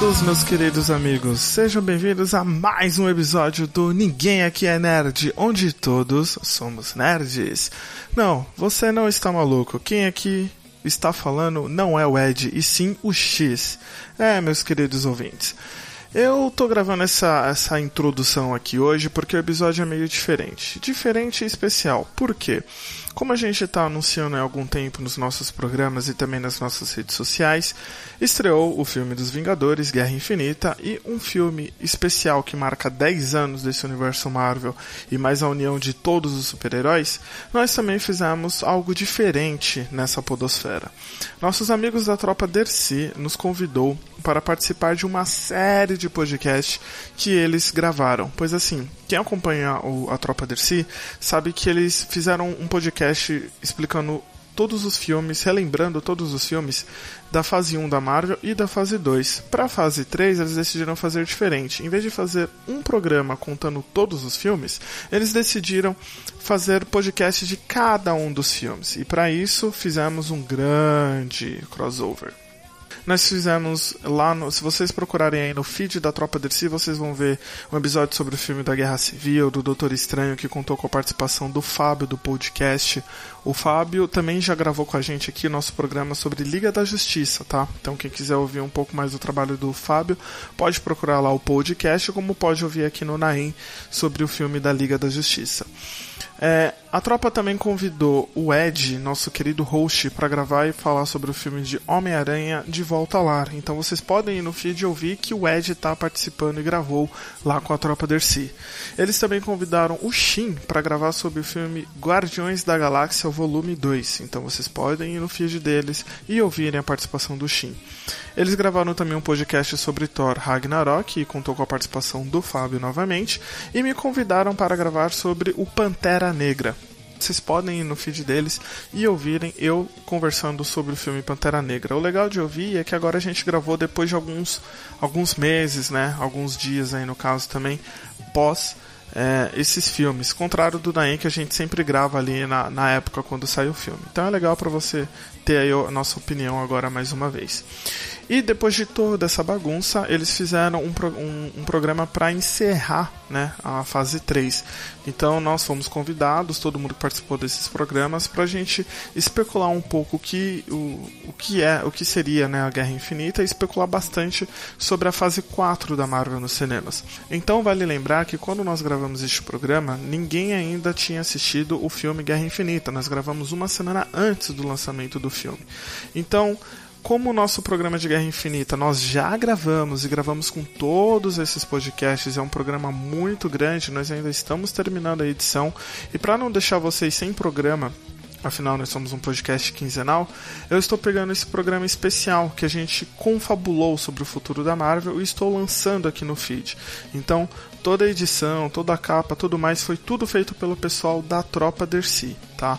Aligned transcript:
Todos, 0.00 0.22
meus 0.22 0.42
queridos 0.42 0.90
amigos. 0.90 1.40
Sejam 1.40 1.82
bem-vindos 1.82 2.32
a 2.32 2.42
mais 2.42 2.98
um 2.98 3.06
episódio 3.06 3.66
do 3.66 3.92
Ninguém 3.92 4.42
Aqui 4.42 4.66
é 4.66 4.78
Nerd, 4.78 5.30
onde 5.36 5.74
todos 5.74 6.38
somos 6.42 6.94
nerds. 6.94 7.70
Não, 8.16 8.46
você 8.56 8.90
não 8.90 9.06
está 9.06 9.30
maluco. 9.30 9.78
Quem 9.78 10.06
aqui 10.06 10.50
está 10.82 11.12
falando 11.12 11.68
não 11.68 12.00
é 12.00 12.06
o 12.06 12.18
Ed, 12.18 12.50
e 12.50 12.62
sim 12.62 12.96
o 13.02 13.12
X. 13.12 13.78
É, 14.18 14.40
meus 14.40 14.62
queridos 14.62 15.04
ouvintes. 15.04 15.54
Eu 16.14 16.50
tô 16.56 16.66
gravando 16.66 17.02
essa, 17.02 17.46
essa 17.50 17.78
introdução 17.78 18.54
aqui 18.54 18.78
hoje 18.78 19.10
porque 19.10 19.36
o 19.36 19.38
episódio 19.38 19.82
é 19.82 19.86
meio 19.86 20.08
diferente. 20.08 20.80
Diferente 20.80 21.44
e 21.44 21.46
especial. 21.46 22.10
Por 22.16 22.34
quê? 22.34 22.64
Como 23.14 23.32
a 23.32 23.36
gente 23.36 23.64
está 23.64 23.84
anunciando 23.84 24.36
há 24.36 24.40
algum 24.40 24.66
tempo 24.66 25.02
nos 25.02 25.16
nossos 25.16 25.50
programas 25.50 26.08
e 26.08 26.14
também 26.14 26.38
nas 26.38 26.60
nossas 26.60 26.94
redes 26.94 27.16
sociais, 27.16 27.74
estreou 28.20 28.78
o 28.80 28.84
filme 28.84 29.14
dos 29.14 29.30
Vingadores, 29.30 29.90
Guerra 29.90 30.10
Infinita, 30.10 30.76
e 30.80 31.00
um 31.04 31.18
filme 31.18 31.72
especial 31.80 32.42
que 32.42 32.56
marca 32.56 32.88
10 32.88 33.34
anos 33.34 33.62
desse 33.62 33.84
universo 33.84 34.30
Marvel 34.30 34.74
e 35.10 35.18
mais 35.18 35.42
a 35.42 35.48
união 35.48 35.78
de 35.78 35.92
todos 35.92 36.34
os 36.34 36.46
super-heróis, 36.46 37.20
nós 37.52 37.74
também 37.74 37.98
fizemos 37.98 38.62
algo 38.62 38.94
diferente 38.94 39.86
nessa 39.90 40.22
podosfera. 40.22 40.90
Nossos 41.42 41.70
amigos 41.70 42.06
da 42.06 42.16
tropa 42.16 42.46
Dercy 42.46 43.12
nos 43.16 43.36
convidou 43.36 43.98
para 44.22 44.40
participar 44.40 44.94
de 44.94 45.06
uma 45.06 45.24
série 45.24 45.96
de 45.96 46.08
podcasts 46.08 46.80
que 47.16 47.30
eles 47.30 47.70
gravaram. 47.70 48.30
Pois 48.36 48.52
assim, 48.54 48.88
quem 49.08 49.18
acompanha 49.18 49.80
a 50.10 50.18
Tropa 50.18 50.46
Dercy 50.46 50.86
sabe 51.18 51.52
que 51.52 51.68
eles 51.68 52.06
fizeram 52.08 52.50
um 52.60 52.68
podcast 52.68 53.09
explicando 53.62 54.22
todos 54.54 54.84
os 54.84 54.98
filmes, 54.98 55.42
relembrando 55.42 56.00
todos 56.02 56.34
os 56.34 56.46
filmes 56.46 56.84
da 57.30 57.42
fase 57.42 57.78
1 57.78 57.88
da 57.88 58.00
Marvel 58.00 58.38
e 58.42 58.54
da 58.54 58.66
fase 58.66 58.98
2. 58.98 59.44
Para 59.50 59.64
a 59.64 59.68
fase 59.68 60.04
3, 60.04 60.40
eles 60.40 60.54
decidiram 60.54 60.94
fazer 60.94 61.24
diferente. 61.24 61.82
Em 61.82 61.88
vez 61.88 62.02
de 62.02 62.10
fazer 62.10 62.48
um 62.68 62.82
programa 62.82 63.36
contando 63.36 63.82
todos 63.94 64.24
os 64.24 64.36
filmes, 64.36 64.80
eles 65.10 65.32
decidiram 65.32 65.96
fazer 66.40 66.84
podcast 66.84 67.46
de 67.46 67.56
cada 67.56 68.12
um 68.12 68.32
dos 68.32 68.52
filmes. 68.52 68.96
E 68.96 69.04
para 69.04 69.30
isso, 69.30 69.72
fizemos 69.72 70.30
um 70.30 70.42
grande 70.42 71.64
crossover. 71.70 72.34
Nós 73.06 73.26
fizemos 73.26 73.96
lá 74.04 74.34
no. 74.34 74.50
Se 74.50 74.62
vocês 74.62 74.90
procurarem 74.90 75.40
aí 75.40 75.54
no 75.54 75.62
feed 75.62 76.00
da 76.00 76.12
Tropa 76.12 76.38
DC, 76.38 76.68
vocês 76.68 76.98
vão 76.98 77.14
ver 77.14 77.38
um 77.72 77.76
episódio 77.76 78.16
sobre 78.16 78.34
o 78.34 78.38
filme 78.38 78.62
da 78.62 78.74
Guerra 78.74 78.98
Civil, 78.98 79.50
do 79.50 79.62
Doutor 79.62 79.92
Estranho, 79.92 80.36
que 80.36 80.48
contou 80.48 80.76
com 80.76 80.86
a 80.86 80.90
participação 80.90 81.50
do 81.50 81.62
Fábio 81.62 82.06
do 82.06 82.18
podcast. 82.18 83.02
O 83.44 83.54
Fábio 83.54 84.06
também 84.06 84.40
já 84.40 84.54
gravou 84.54 84.84
com 84.84 84.96
a 84.96 85.00
gente 85.00 85.30
aqui 85.30 85.48
nosso 85.48 85.72
programa 85.72 86.14
sobre 86.14 86.44
Liga 86.44 86.70
da 86.70 86.84
Justiça, 86.84 87.44
tá? 87.44 87.66
Então 87.80 87.96
quem 87.96 88.10
quiser 88.10 88.36
ouvir 88.36 88.60
um 88.60 88.68
pouco 88.68 88.94
mais 88.94 89.12
do 89.12 89.18
trabalho 89.18 89.56
do 89.56 89.72
Fábio, 89.72 90.16
pode 90.56 90.80
procurar 90.80 91.20
lá 91.20 91.32
o 91.32 91.40
podcast, 91.40 92.12
como 92.12 92.34
pode 92.34 92.62
ouvir 92.62 92.84
aqui 92.84 93.04
no 93.04 93.16
Naim 93.16 93.54
sobre 93.90 94.22
o 94.22 94.28
filme 94.28 94.60
da 94.60 94.72
Liga 94.72 94.98
da 94.98 95.08
Justiça. 95.08 95.66
É, 96.42 96.72
a 96.90 97.00
tropa 97.02 97.30
também 97.30 97.56
convidou 97.56 98.30
o 98.34 98.52
Ed, 98.52 98.98
nosso 98.98 99.30
querido 99.30 99.62
host, 99.62 100.08
para 100.10 100.26
gravar 100.26 100.66
e 100.66 100.72
falar 100.72 101.04
sobre 101.04 101.30
o 101.30 101.34
filme 101.34 101.60
de 101.60 101.78
Homem-Aranha 101.86 102.64
de 102.66 102.82
Volta 102.82 103.18
ao 103.18 103.26
Lar. 103.26 103.50
Então 103.54 103.76
vocês 103.76 104.00
podem 104.00 104.38
ir 104.38 104.42
no 104.42 104.52
feed 104.52 104.86
ouvir 104.86 105.16
que 105.16 105.34
o 105.34 105.46
Ed 105.46 105.72
está 105.72 105.94
participando 105.94 106.58
e 106.58 106.62
gravou 106.62 107.10
lá 107.44 107.60
com 107.60 107.74
a 107.74 107.78
tropa 107.78 108.06
Dercy. 108.06 108.50
Eles 108.96 109.18
também 109.18 109.40
convidaram 109.40 109.98
o 110.02 110.10
Shin 110.10 110.54
para 110.66 110.80
gravar 110.80 111.12
sobre 111.12 111.40
o 111.40 111.44
filme 111.44 111.86
Guardiões 112.00 112.64
da 112.64 112.78
Galáxia 112.78 113.29
Volume 113.30 113.74
2. 113.74 114.20
Então 114.20 114.42
vocês 114.42 114.68
podem 114.68 115.16
ir 115.16 115.20
no 115.20 115.28
feed 115.28 115.60
deles 115.60 116.04
e 116.28 116.40
ouvirem 116.40 116.80
a 116.80 116.82
participação 116.82 117.36
do 117.36 117.48
Shin. 117.48 117.76
Eles 118.36 118.54
gravaram 118.54 118.94
também 118.94 119.16
um 119.16 119.20
podcast 119.20 119.76
sobre 119.76 120.06
Thor 120.06 120.38
Ragnarok 120.38 121.20
e 121.20 121.24
contou 121.24 121.54
com 121.54 121.62
a 121.62 121.66
participação 121.66 122.26
do 122.26 122.40
Fábio 122.40 122.80
novamente 122.80 123.40
e 123.74 123.82
me 123.82 123.94
convidaram 123.94 124.54
para 124.54 124.76
gravar 124.76 125.10
sobre 125.10 125.54
o 125.56 125.66
Pantera 125.66 126.32
Negra. 126.32 126.76
Vocês 127.18 127.38
podem 127.38 127.80
ir 127.80 127.84
no 127.84 127.94
feed 127.94 128.24
deles 128.24 128.58
e 128.94 129.06
ouvirem 129.06 129.52
eu 129.58 129.86
conversando 130.06 130.64
sobre 130.64 130.94
o 130.94 130.96
filme 130.96 131.20
Pantera 131.20 131.60
Negra. 131.60 131.94
O 131.94 132.00
legal 132.00 132.30
de 132.30 132.40
ouvir 132.40 132.78
é 132.78 132.84
que 132.84 132.94
agora 132.94 133.18
a 133.18 133.20
gente 133.20 133.44
gravou 133.44 133.76
depois 133.76 134.08
de 134.08 134.14
alguns, 134.14 134.62
alguns 135.00 135.34
meses, 135.34 135.90
né? 135.90 136.16
Alguns 136.18 136.56
dias 136.56 136.94
aí 136.94 137.04
no 137.04 137.14
caso 137.14 137.46
também, 137.48 137.78
pós 138.32 138.74
é, 139.14 139.50
esses 139.54 139.88
filmes. 139.88 140.32
Contrário 140.32 140.78
do 140.78 140.92
Daem 140.92 141.18
que 141.18 141.26
a 141.26 141.30
gente 141.30 141.54
sempre 141.54 141.82
grava 141.82 142.18
ali 142.18 142.46
na, 142.46 142.70
na 142.70 142.90
época 142.90 143.22
quando 143.22 143.46
sai 143.46 143.68
o 143.68 143.74
filme. 143.74 144.00
Então 144.10 144.26
é 144.26 144.30
legal 144.30 144.56
para 144.56 144.70
você 144.70 145.06
ter 145.44 145.58
aí 145.58 145.72
a 145.72 145.90
nossa 145.90 146.18
opinião 146.18 146.62
agora 146.62 146.90
mais 146.90 147.12
uma 147.12 147.28
vez. 147.28 147.64
E 148.30 148.40
depois 148.40 148.76
de 148.76 148.86
toda 148.86 149.26
essa 149.26 149.42
bagunça, 149.42 150.06
eles 150.08 150.30
fizeram 150.36 150.84
um, 150.84 150.94
um, 151.18 151.52
um 151.58 151.64
programa 151.64 152.06
para 152.06 152.30
encerrar 152.30 153.12
né, 153.28 153.52
a 153.64 153.82
fase 153.82 154.20
3. 154.20 154.64
Então 155.04 155.40
nós 155.40 155.64
fomos 155.64 155.88
convidados, 155.88 156.60
todo 156.60 156.78
mundo 156.78 156.94
que 156.94 157.00
participou 157.00 157.36
desses 157.36 157.66
programas, 157.66 158.28
para 158.28 158.44
a 158.44 158.46
gente 158.46 158.86
especular 159.16 159.68
um 159.70 159.80
pouco 159.80 160.14
o 160.14 160.18
que, 160.18 160.64
o, 160.68 161.10
o 161.28 161.32
que 161.36 161.60
é, 161.60 161.82
o 161.84 161.90
que 161.90 162.04
seria 162.04 162.46
né, 162.46 162.60
a 162.62 162.70
Guerra 162.70 162.92
Infinita 162.92 163.42
e 163.42 163.44
especular 163.44 163.88
bastante 163.88 164.48
sobre 164.78 165.08
a 165.08 165.12
fase 165.12 165.42
4 165.42 165.96
da 165.96 166.06
Marvel 166.06 166.38
nos 166.38 166.52
cinemas. 166.52 167.02
Então 167.32 167.64
vale 167.64 167.84
lembrar 167.84 168.26
que 168.26 168.38
quando 168.38 168.62
nós 168.62 168.80
gravamos 168.80 169.24
este 169.24 169.42
programa, 169.42 169.96
ninguém 169.96 170.52
ainda 170.52 170.94
tinha 170.94 171.20
assistido 171.20 171.84
o 171.84 171.88
filme 171.88 172.22
Guerra 172.22 172.44
Infinita. 172.44 172.92
Nós 172.92 173.08
gravamos 173.08 173.50
uma 173.50 173.66
semana 173.66 174.06
antes 174.14 174.50
do 174.50 174.64
lançamento 174.64 175.18
do 175.18 175.30
filme. 175.30 175.58
Então, 176.14 176.56
como 177.02 177.30
o 177.30 177.32
nosso 177.32 177.62
programa 177.62 177.98
de 177.98 178.08
Guerra 178.08 178.22
Infinita 178.22 178.76
nós 178.76 179.00
já 179.00 179.36
gravamos 179.36 180.04
e 180.04 180.08
gravamos 180.08 180.50
com 180.50 180.62
todos 180.62 181.38
esses 181.38 181.64
podcasts, 181.64 182.36
é 182.36 182.42
um 182.42 182.48
programa 182.48 182.92
muito 182.92 183.48
grande, 183.48 183.90
nós 183.90 184.10
ainda 184.10 184.30
estamos 184.30 184.72
terminando 184.72 185.22
a 185.22 185.26
edição. 185.26 185.72
E 186.12 186.18
para 186.18 186.38
não 186.38 186.50
deixar 186.50 186.78
vocês 186.78 187.14
sem 187.14 187.32
programa, 187.32 187.92
afinal 188.42 188.78
nós 188.78 188.88
somos 188.88 189.12
um 189.12 189.18
podcast 189.18 189.72
quinzenal, 189.72 190.28
eu 190.68 190.78
estou 190.78 190.96
pegando 190.96 191.32
esse 191.32 191.46
programa 191.46 191.84
especial 191.84 192.52
que 192.56 192.64
a 192.64 192.68
gente 192.68 193.06
confabulou 193.16 193.98
sobre 193.98 194.22
o 194.22 194.26
futuro 194.26 194.64
da 194.64 194.74
Marvel 194.76 195.20
e 195.20 195.24
estou 195.24 195.54
lançando 195.56 196.08
aqui 196.08 196.24
no 196.24 196.36
feed. 196.36 196.76
Então, 197.14 197.48
toda 197.82 198.04
a 198.04 198.08
edição, 198.08 198.68
toda 198.68 198.92
a 198.92 198.98
capa, 198.98 199.34
tudo 199.34 199.58
mais 199.58 199.82
foi 199.82 199.96
tudo 199.96 200.26
feito 200.26 200.54
pelo 200.54 200.76
pessoal 200.76 201.22
da 201.22 201.42
Tropa 201.42 201.86
Dercy, 201.86 202.36
tá? 202.56 202.78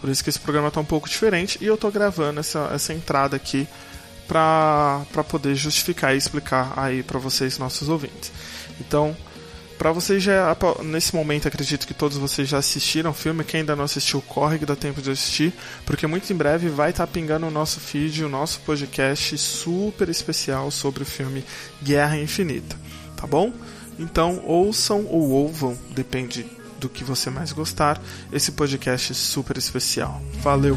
Por 0.00 0.10
isso 0.10 0.22
que 0.22 0.30
esse 0.30 0.40
programa 0.40 0.68
está 0.68 0.80
um 0.80 0.84
pouco 0.84 1.08
diferente 1.08 1.58
e 1.60 1.66
eu 1.66 1.74
estou 1.74 1.90
gravando 1.90 2.40
essa, 2.40 2.70
essa 2.72 2.92
entrada 2.92 3.36
aqui 3.36 3.66
para 4.26 5.04
poder 5.28 5.54
justificar 5.54 6.14
e 6.14 6.18
explicar 6.18 6.72
aí 6.76 7.02
para 7.02 7.18
vocês, 7.18 7.58
nossos 7.58 7.88
ouvintes. 7.88 8.32
Então, 8.80 9.16
para 9.78 9.90
vocês 9.90 10.22
já 10.22 10.56
nesse 10.84 11.14
momento 11.14 11.48
acredito 11.48 11.86
que 11.86 11.92
todos 11.92 12.16
vocês 12.16 12.48
já 12.48 12.58
assistiram 12.58 13.10
o 13.10 13.14
filme, 13.14 13.42
quem 13.42 13.60
ainda 13.60 13.74
não 13.74 13.84
assistiu, 13.84 14.22
corre 14.22 14.58
que 14.58 14.64
dá 14.64 14.76
tempo 14.76 15.02
de 15.02 15.10
assistir, 15.10 15.52
porque 15.84 16.06
muito 16.06 16.32
em 16.32 16.36
breve 16.36 16.68
vai 16.68 16.90
estar 16.90 17.06
tá 17.06 17.12
pingando 17.12 17.46
o 17.46 17.50
nosso 17.50 17.80
feed, 17.80 18.24
o 18.24 18.28
nosso 18.28 18.60
podcast 18.60 19.36
super 19.36 20.08
especial 20.08 20.70
sobre 20.70 21.02
o 21.02 21.06
filme 21.06 21.44
Guerra 21.82 22.16
Infinita, 22.16 22.76
tá 23.16 23.26
bom? 23.26 23.52
Então 23.98 24.42
ouçam 24.44 25.06
ou 25.06 25.30
ouvam, 25.30 25.76
depende 25.90 26.46
do 26.78 26.88
que 26.88 27.04
você 27.04 27.30
mais 27.30 27.52
gostar, 27.52 28.00
esse 28.32 28.52
podcast 28.52 29.14
super 29.14 29.56
especial. 29.56 30.20
Valeu! 30.42 30.76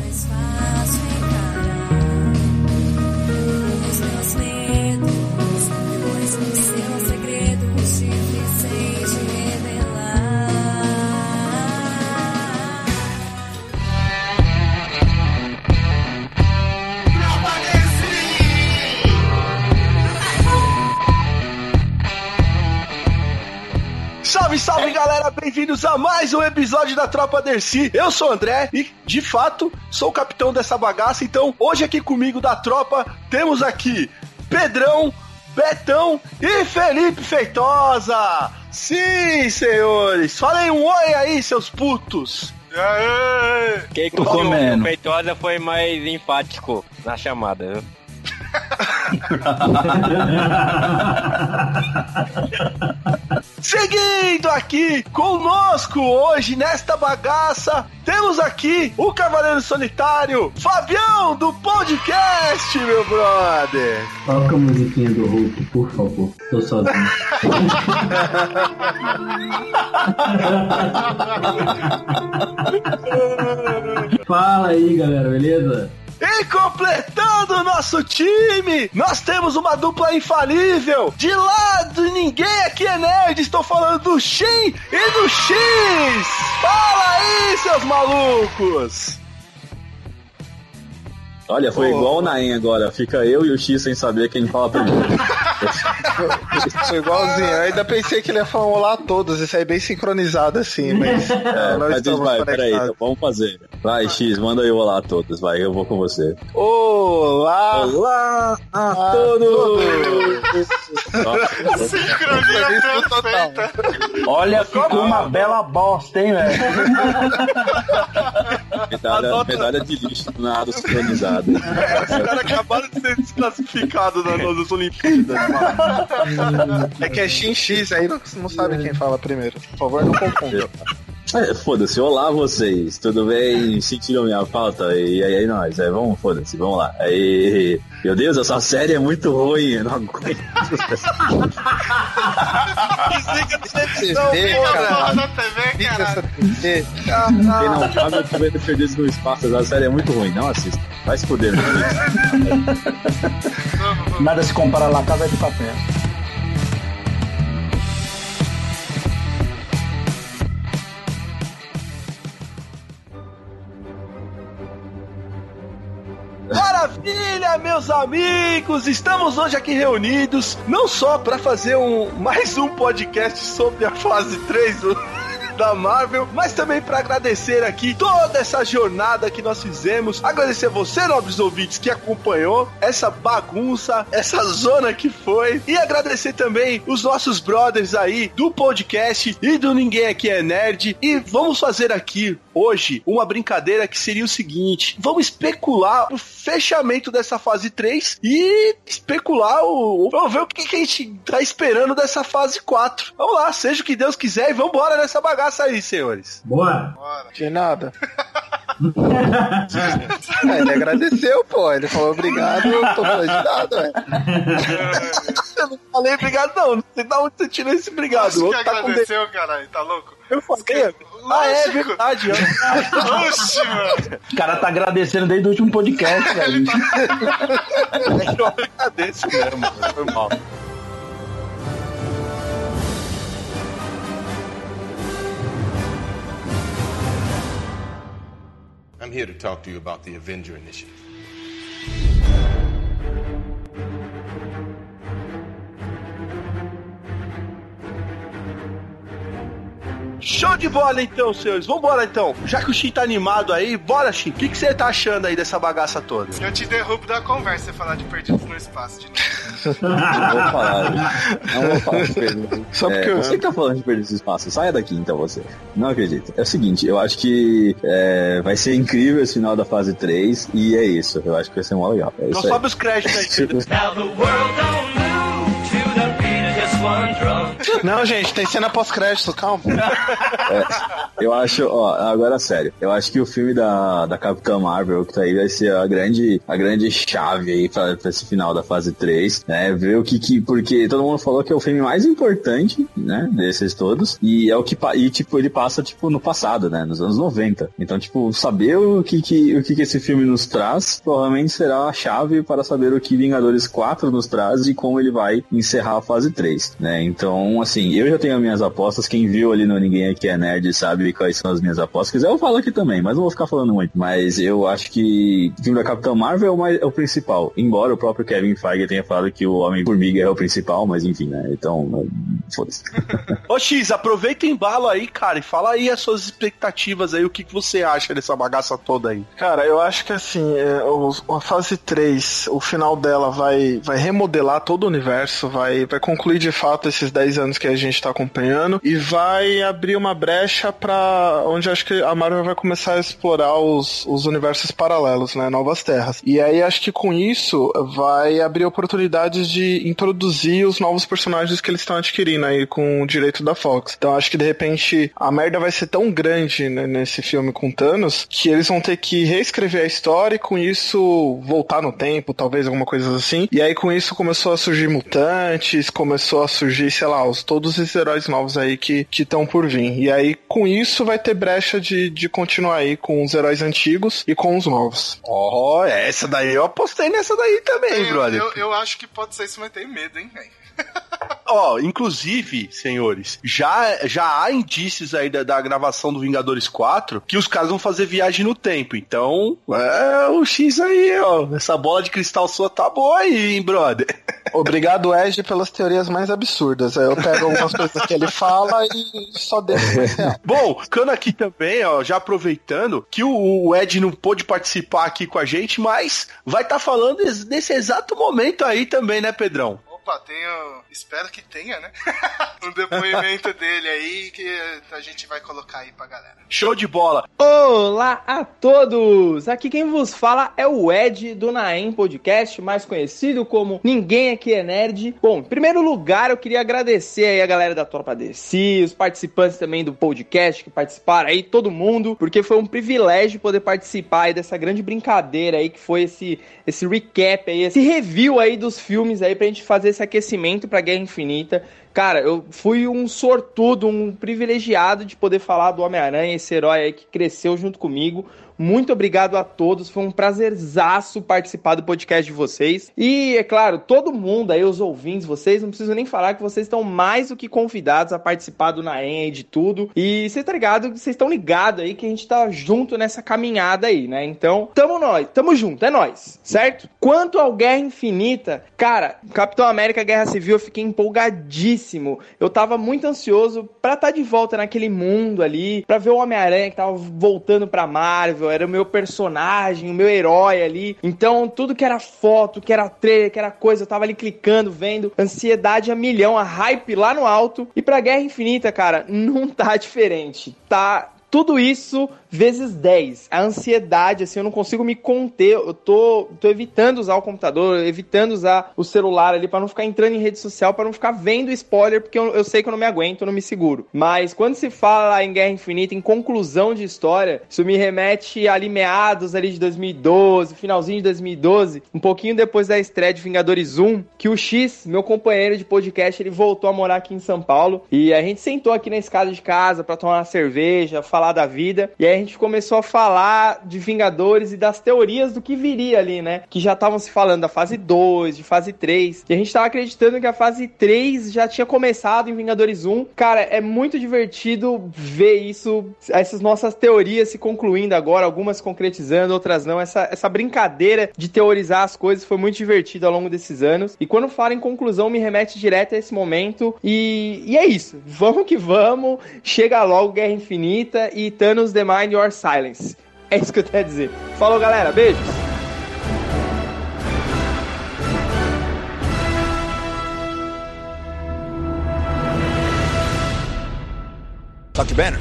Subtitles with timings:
[25.65, 27.89] Bem-vindos a mais um episódio da Tropa Dercy.
[27.91, 31.23] Eu sou o André e, de fato, sou o capitão dessa bagaça.
[31.23, 34.07] Então, hoje aqui comigo da tropa temos aqui
[34.47, 35.11] Pedrão,
[35.55, 38.51] Betão e Felipe Feitosa.
[38.69, 42.53] Sim, senhores, falem um oi aí, seus putos.
[43.91, 44.83] Quem que comendo?
[44.83, 47.83] O Feitosa foi mais enfático na chamada, viu?
[53.61, 63.05] Seguindo aqui conosco hoje nesta bagaça, temos aqui o Cavaleiro Solitário, Fabião do podcast, meu
[63.05, 63.99] brother.
[64.25, 66.31] Toca a musiquinha do Hulk, por favor.
[66.51, 66.93] Tô sozinho.
[74.27, 75.89] Fala aí, galera, beleza?
[76.21, 81.13] E completando o nosso time, nós temos uma dupla infalível.
[81.17, 83.41] De lado, ninguém aqui é nerd.
[83.41, 86.27] Estou falando do Shin e do X.
[86.61, 89.24] Fala aí, seus malucos.
[91.47, 91.97] Olha, foi oh.
[91.97, 92.91] igual o Naem agora.
[92.91, 94.97] Fica eu e o X sem saber quem fala primeiro.
[96.87, 97.47] foi igualzinho.
[97.47, 99.39] Eu ainda pensei que ele ia falar olá a todos.
[99.39, 101.29] Isso aí é bem sincronizado assim, mas.
[101.55, 103.59] É, nós mas vai, peraí, então vamos fazer.
[103.81, 105.39] Vai, X, manda aí olá a todos.
[105.39, 106.35] Vai, eu vou com você.
[106.53, 107.85] Olá!
[107.85, 109.85] Olá a, a todos!
[111.87, 113.71] Sincronia perfeita!
[114.27, 116.59] Olha, ficou uma bela bosta, hein, velho?
[118.89, 121.51] Medalha, medalha de lixo nada sincronizado.
[121.51, 125.37] Os caras acabaram de ser desclassificados nas Olimpíadas.
[126.99, 129.59] É que é XX, aí não, não sabe quem fala primeiro.
[129.59, 130.69] Por favor, não confunda.
[131.33, 133.81] É, foda-se, olá vocês, tudo bem?
[133.81, 134.93] Sentiram minha falta?
[134.95, 136.93] E aí, aí nós, é, vamos, foda-se, vamos lá.
[136.99, 140.37] Aí, meu Deus, essa série é muito ruim, eu não aguento.
[143.09, 145.15] Desliga a televisão, porra!
[145.15, 146.23] da TV, caralho!
[146.61, 146.83] Quem
[147.69, 150.79] não sabe, eu tô vendo Perdidos no Espaço, a série é muito ruim, não assista.
[151.05, 151.53] Vai se fuder,
[154.19, 155.73] Nada se compara lá, Casa de Papel.
[166.85, 168.85] Maravilha, meus amigos!
[168.87, 174.37] Estamos hoje aqui reunidos não só para fazer um mais um podcast sobre a fase
[174.41, 174.95] 3 do
[175.55, 180.23] da Marvel, mas também para agradecer aqui toda essa jornada que nós fizemos.
[180.23, 185.61] Agradecer a você, nobres ouvintes, que acompanhou essa bagunça, essa zona que foi.
[185.67, 190.97] E agradecer também os nossos brothers aí do podcast e do Ninguém Aqui é Nerd.
[191.01, 197.11] E vamos fazer aqui hoje uma brincadeira que seria o seguinte: vamos especular o fechamento
[197.11, 200.09] dessa fase 3 e especular o.
[200.11, 203.13] Vamos ver o que, que a gente tá esperando dessa fase 4.
[203.17, 206.41] Vamos lá, seja o que Deus quiser e vamos embora nessa bagaça bagaça aí, senhores.
[206.45, 206.93] Boa.
[206.95, 207.31] Bora.
[207.33, 207.93] De nada.
[210.49, 211.71] é, ele agradeceu, pô.
[211.71, 213.93] Ele falou obrigado, eu tô falando de nada, velho.
[215.57, 216.75] eu não falei obrigado, não.
[216.77, 218.31] Não sei de onde você tirou esse obrigado.
[218.31, 220.15] Você que tá agradeceu, caralho, tá louco?
[220.29, 220.95] Eu falei.
[221.31, 222.31] Ah, é verdade.
[222.31, 224.19] Oxi, mano.
[224.31, 226.65] O cara tá agradecendo desde o último podcast, velho.
[228.37, 229.61] eu agradeço mesmo,
[229.93, 230.29] foi mal.
[239.05, 240.89] I'm here to talk to you about the Avenger Initiative.
[250.19, 251.67] Show de bola então, senhores.
[251.67, 252.35] Vambora então.
[252.45, 254.31] Já que o Shin tá animado aí, bora, Shin.
[254.31, 256.31] O que, você tá achando aí dessa bagaça toda?
[256.43, 259.44] Eu te derrubo da conversa falar de Perdidos no Espaço de novo.
[259.81, 260.91] Não vou falar.
[261.53, 262.65] Não vou falar de.
[262.71, 263.17] Só porque é, eu...
[263.17, 264.51] Você que tá falando de no Espaço.
[264.51, 265.41] Saia daqui então, você.
[265.75, 266.33] Não acredito.
[266.37, 270.49] É o seguinte, eu acho que é, vai ser incrível esse final da fase 3
[270.53, 271.21] e é isso.
[271.25, 272.13] Eu acho que vai ser mó legal.
[272.19, 273.47] É então sobe os créditos aí.
[273.69, 276.25] Now the world don't move to the
[277.83, 279.63] não, gente, tem cena pós-crédito, calma.
[279.65, 285.05] É, eu acho, ó, agora sério, eu acho que o filme da, da Capitã Marvel
[285.05, 288.53] que tá aí vai ser a grande, a grande chave aí pra, pra esse final
[288.53, 289.73] da fase 3, né?
[289.73, 290.41] Ver o que que.
[290.41, 293.29] Porque todo mundo falou que é o filme mais importante, né?
[293.31, 294.17] Desses todos.
[294.21, 294.77] E é o que.
[294.95, 296.85] E, tipo, ele passa, tipo, no passado, né?
[296.85, 297.69] Nos anos 90.
[297.79, 301.85] Então, tipo, saber o que que, o que, que esse filme nos traz provavelmente será
[301.85, 305.97] a chave para saber o que Vingadores 4 nos traz e como ele vai encerrar
[305.97, 307.03] a fase 3 né?
[307.03, 309.07] Então, assim, eu já tenho as minhas apostas.
[309.07, 312.11] Quem viu ali no Ninguém Aqui é Nerd sabe quais são as minhas apostas.
[312.11, 313.91] Quiser, eu falo aqui também, mas não vou ficar falando muito.
[313.95, 317.51] Mas eu acho que o filme da Capitã Marvel é o, mais, é o principal.
[317.57, 321.27] Embora o próprio Kevin Feige tenha falado que o Homem-Formiga é o principal, mas enfim,
[321.27, 321.49] né?
[321.51, 322.07] Então,
[322.53, 322.83] foda-se.
[323.49, 327.29] Ô X, aproveita o embalo aí, cara, e fala aí as suas expectativas aí, o
[327.29, 329.23] que, que você acha dessa bagaça toda aí.
[329.37, 330.81] Cara, eu acho que assim, é,
[331.29, 336.39] a fase 3, o final dela vai, vai remodelar todo o universo, vai, vai concluir
[336.39, 340.13] de fato fato esses 10 anos que a gente tá acompanhando e vai abrir uma
[340.13, 345.35] brecha para onde acho que a Marvel vai começar a explorar os, os universos paralelos,
[345.35, 346.21] né, novas terras.
[346.25, 351.69] E aí acho que com isso vai abrir oportunidades de introduzir os novos personagens que
[351.69, 353.95] eles estão adquirindo aí com o direito da Fox.
[353.97, 357.71] Então acho que de repente a merda vai ser tão grande né, nesse filme com
[357.71, 362.33] Thanos que eles vão ter que reescrever a história e com isso voltar no tempo,
[362.33, 363.47] talvez alguma coisa assim.
[363.51, 367.77] E aí com isso começou a surgir mutantes, começou a surgir, sei lá, os, todos
[367.77, 369.97] esses heróis novos aí que estão por vir.
[369.99, 374.23] E aí com isso vai ter brecha de, de continuar aí com os heróis antigos
[374.27, 375.19] e com os novos.
[375.23, 378.41] Ó, oh, essa daí eu apostei nessa daí também, eu, brother.
[378.41, 380.51] Eu, eu, acho que pode ser isso, mas tenho medo, hein, velho.
[381.47, 387.37] Ó, inclusive, senhores, já, já há indícios aí da, da, gravação do Vingadores 4 que
[387.37, 388.95] os caras vão fazer viagem no tempo.
[388.95, 391.47] Então, é o X aí, ó.
[391.55, 394.07] Essa bola de cristal sua tá boa aí, hein, brother.
[394.53, 396.95] Obrigado, Ed, pelas teorias mais absurdas.
[396.95, 399.85] Eu pego algumas coisas que ele fala e só deixo.
[400.43, 405.27] Bom, ficando aqui também, ó, já aproveitando que o, o Ed não pôde participar aqui
[405.27, 409.79] com a gente, mas vai estar tá falando nesse exato momento aí também, né, Pedrão?
[410.05, 410.83] Opa, tenho.
[410.91, 411.91] Espero que tenha, né?
[412.63, 414.47] um depoimento dele aí que
[414.91, 416.35] a gente vai colocar aí pra galera.
[416.47, 417.27] Show de bola!
[417.39, 419.49] Olá a todos!
[419.49, 424.53] Aqui quem vos fala é o Ed do Naem Podcast, mais conhecido como Ninguém Aqui
[424.53, 425.15] é Nerd.
[425.19, 429.57] Bom, em primeiro lugar, eu queria agradecer aí a galera da Tropa DC, os participantes
[429.57, 434.35] também do podcast que participaram aí, todo mundo, porque foi um privilégio poder participar aí
[434.35, 439.23] dessa grande brincadeira aí que foi esse, esse recap aí, esse review aí dos filmes
[439.23, 441.63] aí pra gente fazer esse aquecimento pra Guerra Infinita.
[441.95, 446.91] Cara, eu fui um sortudo, um privilegiado de poder falar do Homem-Aranha, esse herói aí
[446.91, 448.25] que cresceu junto comigo.
[448.57, 452.91] Muito obrigado a todos, foi um prazerzaço participar do podcast de vocês.
[452.97, 456.65] E, é claro, todo mundo aí, os ouvintes, vocês, não preciso nem falar que vocês
[456.65, 459.89] estão mais do que convidados a participar do Naem de tudo.
[459.95, 464.07] E você tá vocês estão ligados aí que a gente tá junto nessa caminhada aí,
[464.07, 464.23] né?
[464.23, 466.89] Então, tamo nós, tamo junto, é nós, certo?
[466.99, 471.84] Quanto ao Guerra Infinita, cara, Capitão América Guerra Civil, eu fiquei empolgadíssimo.
[472.39, 476.17] Eu tava muito ansioso pra estar tá de volta naquele mundo ali, pra ver o
[476.17, 480.97] Homem-Aranha que tava voltando pra Marvel era o meu personagem, o meu herói ali.
[481.03, 484.71] Então, tudo que era foto, que era trailer, que era coisa, eu tava ali clicando,
[484.71, 487.67] vendo, ansiedade a milhão, a hype lá no alto.
[487.75, 490.55] E pra Guerra Infinita, cara, não tá diferente.
[490.67, 493.27] Tá tudo isso vezes 10.
[493.31, 495.53] A ansiedade, assim, eu não consigo me conter.
[495.53, 499.85] Eu tô, tô evitando usar o computador, evitando usar o celular ali para não ficar
[499.85, 502.71] entrando em rede social, para não ficar vendo spoiler, porque eu, eu, sei que eu
[502.71, 503.87] não me aguento, eu não me seguro.
[503.91, 508.69] Mas quando se fala em Guerra Infinita, em conclusão de história, isso me remete ali
[508.69, 514.03] meados ali de 2012, finalzinho de 2012, um pouquinho depois da estreia de Vingadores 1,
[514.17, 517.83] que o X, meu companheiro de podcast, ele voltou a morar aqui em São Paulo
[517.91, 521.45] e a gente sentou aqui na escada de casa para tomar uma cerveja, falar da
[521.45, 521.91] vida.
[521.99, 525.99] E aí a gente começou a falar de Vingadores e das teorias do que viria
[525.99, 526.43] ali, né?
[526.49, 529.25] Que já estavam se falando da fase 2, de fase 3.
[529.29, 533.05] E a gente tava acreditando que a fase 3 já tinha começado em Vingadores 1.
[533.15, 539.65] Cara, é muito divertido ver isso, essas nossas teorias se concluindo agora, algumas concretizando, outras
[539.65, 539.79] não.
[539.79, 543.95] Essa, essa brincadeira de teorizar as coisas foi muito divertido ao longo desses anos.
[543.99, 546.75] E quando falo em conclusão, me remete direto a esse momento.
[546.83, 547.97] E, e é isso.
[548.05, 549.19] Vamos que vamos.
[549.43, 552.97] Chega logo Guerra Infinita e Thanos The Mind Your Silence.
[553.29, 554.09] É isso que eu tenho a dizer.
[554.37, 554.91] Falou, galera.
[554.91, 555.19] Beijos.
[564.73, 564.95] Dr.
[564.95, 565.19] Banner.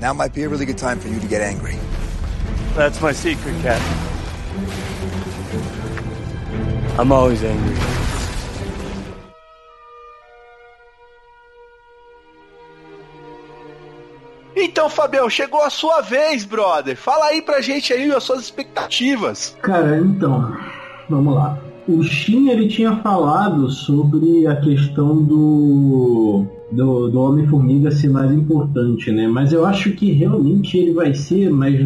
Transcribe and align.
Now 0.00 0.12
might 0.12 0.34
be 0.34 0.42
a 0.44 0.48
really 0.48 0.66
good 0.66 0.78
time 0.78 0.98
for 0.98 1.08
you 1.08 1.20
to 1.20 1.26
get 1.26 1.42
angry. 1.42 1.78
That's 2.74 3.00
my 3.00 3.12
secret, 3.12 3.54
Cap. 3.62 3.80
I'm 6.98 7.12
always 7.12 7.42
angry. 7.42 8.03
Então, 14.56 14.88
Fabião, 14.88 15.28
chegou 15.28 15.62
a 15.62 15.70
sua 15.70 16.00
vez, 16.00 16.44
brother. 16.44 16.96
Fala 16.96 17.26
aí 17.26 17.42
pra 17.42 17.60
gente 17.60 17.92
aí 17.92 18.10
as 18.10 18.22
suas 18.22 18.42
expectativas. 18.42 19.56
Cara, 19.62 19.98
então, 19.98 20.56
vamos 21.08 21.34
lá. 21.34 21.58
O 21.86 22.02
Shin, 22.02 22.48
ele 22.48 22.68
tinha 22.68 22.96
falado 22.96 23.68
sobre 23.68 24.46
a 24.46 24.56
questão 24.56 25.22
do 25.22 26.46
do, 26.72 27.08
do 27.08 27.20
Homem-Formiga 27.20 27.90
ser 27.90 28.08
mais 28.08 28.32
importante, 28.32 29.12
né? 29.12 29.28
Mas 29.28 29.52
eu 29.52 29.64
acho 29.64 29.92
que 29.92 30.10
realmente 30.12 30.76
ele 30.76 30.92
vai 30.92 31.14
ser, 31.14 31.50
mas 31.50 31.78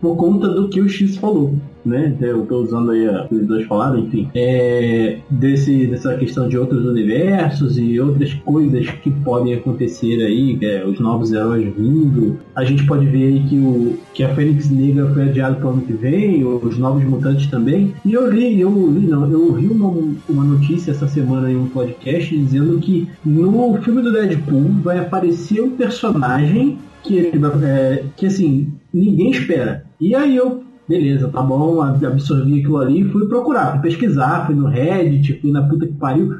por 0.00 0.16
conta 0.16 0.48
do 0.48 0.68
que 0.68 0.80
o 0.80 0.88
X 0.88 1.16
falou 1.16 1.54
né? 1.84 2.14
Eu 2.20 2.46
tô 2.46 2.58
usando 2.58 2.90
aí 2.90 3.06
a, 3.08 3.26
os 3.30 3.46
dois 3.46 3.66
falaram, 3.66 4.00
enfim. 4.00 4.28
É, 4.34 5.18
desse, 5.30 5.86
dessa 5.86 6.16
questão 6.16 6.48
de 6.48 6.58
outros 6.58 6.84
universos 6.84 7.78
e 7.78 7.98
outras 8.00 8.32
coisas 8.34 8.88
que 9.02 9.10
podem 9.10 9.54
acontecer 9.54 10.22
aí, 10.22 10.58
é, 10.62 10.84
os 10.84 10.98
novos 11.00 11.32
heróis 11.32 11.64
vindo. 11.76 12.38
A 12.54 12.64
gente 12.64 12.84
pode 12.86 13.06
ver 13.06 13.24
aí 13.24 13.44
que, 13.48 13.56
o, 13.56 13.98
que 14.14 14.22
a 14.22 14.34
Fênix 14.34 14.70
Negra 14.70 15.08
foi 15.12 15.24
adiada 15.24 15.56
para 15.56 15.66
o 15.66 15.70
ano 15.70 15.82
que 15.82 15.92
vem, 15.92 16.44
os 16.44 16.78
novos 16.78 17.04
mutantes 17.04 17.46
também. 17.46 17.94
E 18.04 18.12
eu 18.12 18.30
li, 18.30 18.60
eu 18.60 18.70
li, 18.70 19.06
não, 19.06 19.30
eu 19.30 19.46
ouvi 19.46 19.66
uma, 19.66 20.14
uma 20.28 20.44
notícia 20.44 20.90
essa 20.90 21.08
semana 21.08 21.50
em 21.50 21.56
um 21.56 21.68
podcast 21.68 22.36
dizendo 22.36 22.78
que 22.78 23.08
no 23.24 23.80
filme 23.82 24.02
do 24.02 24.12
Deadpool 24.12 24.70
vai 24.82 24.98
aparecer 24.98 25.60
um 25.62 25.70
personagem 25.70 26.78
que, 27.02 27.18
é, 27.64 28.04
que 28.16 28.26
assim, 28.26 28.72
ninguém 28.92 29.30
espera. 29.30 29.84
E 30.00 30.14
aí 30.14 30.36
eu 30.36 30.62
beleza, 30.90 31.28
tá 31.28 31.40
bom, 31.40 31.80
absorvi 31.80 32.58
aquilo 32.58 32.78
ali, 32.78 33.04
fui 33.04 33.28
procurar, 33.28 33.74
fui 33.74 33.82
pesquisar, 33.82 34.44
fui 34.44 34.56
no 34.56 34.66
Reddit, 34.66 35.40
fui 35.40 35.52
na 35.52 35.62
puta 35.62 35.86
que 35.86 35.92
pariu. 35.92 36.34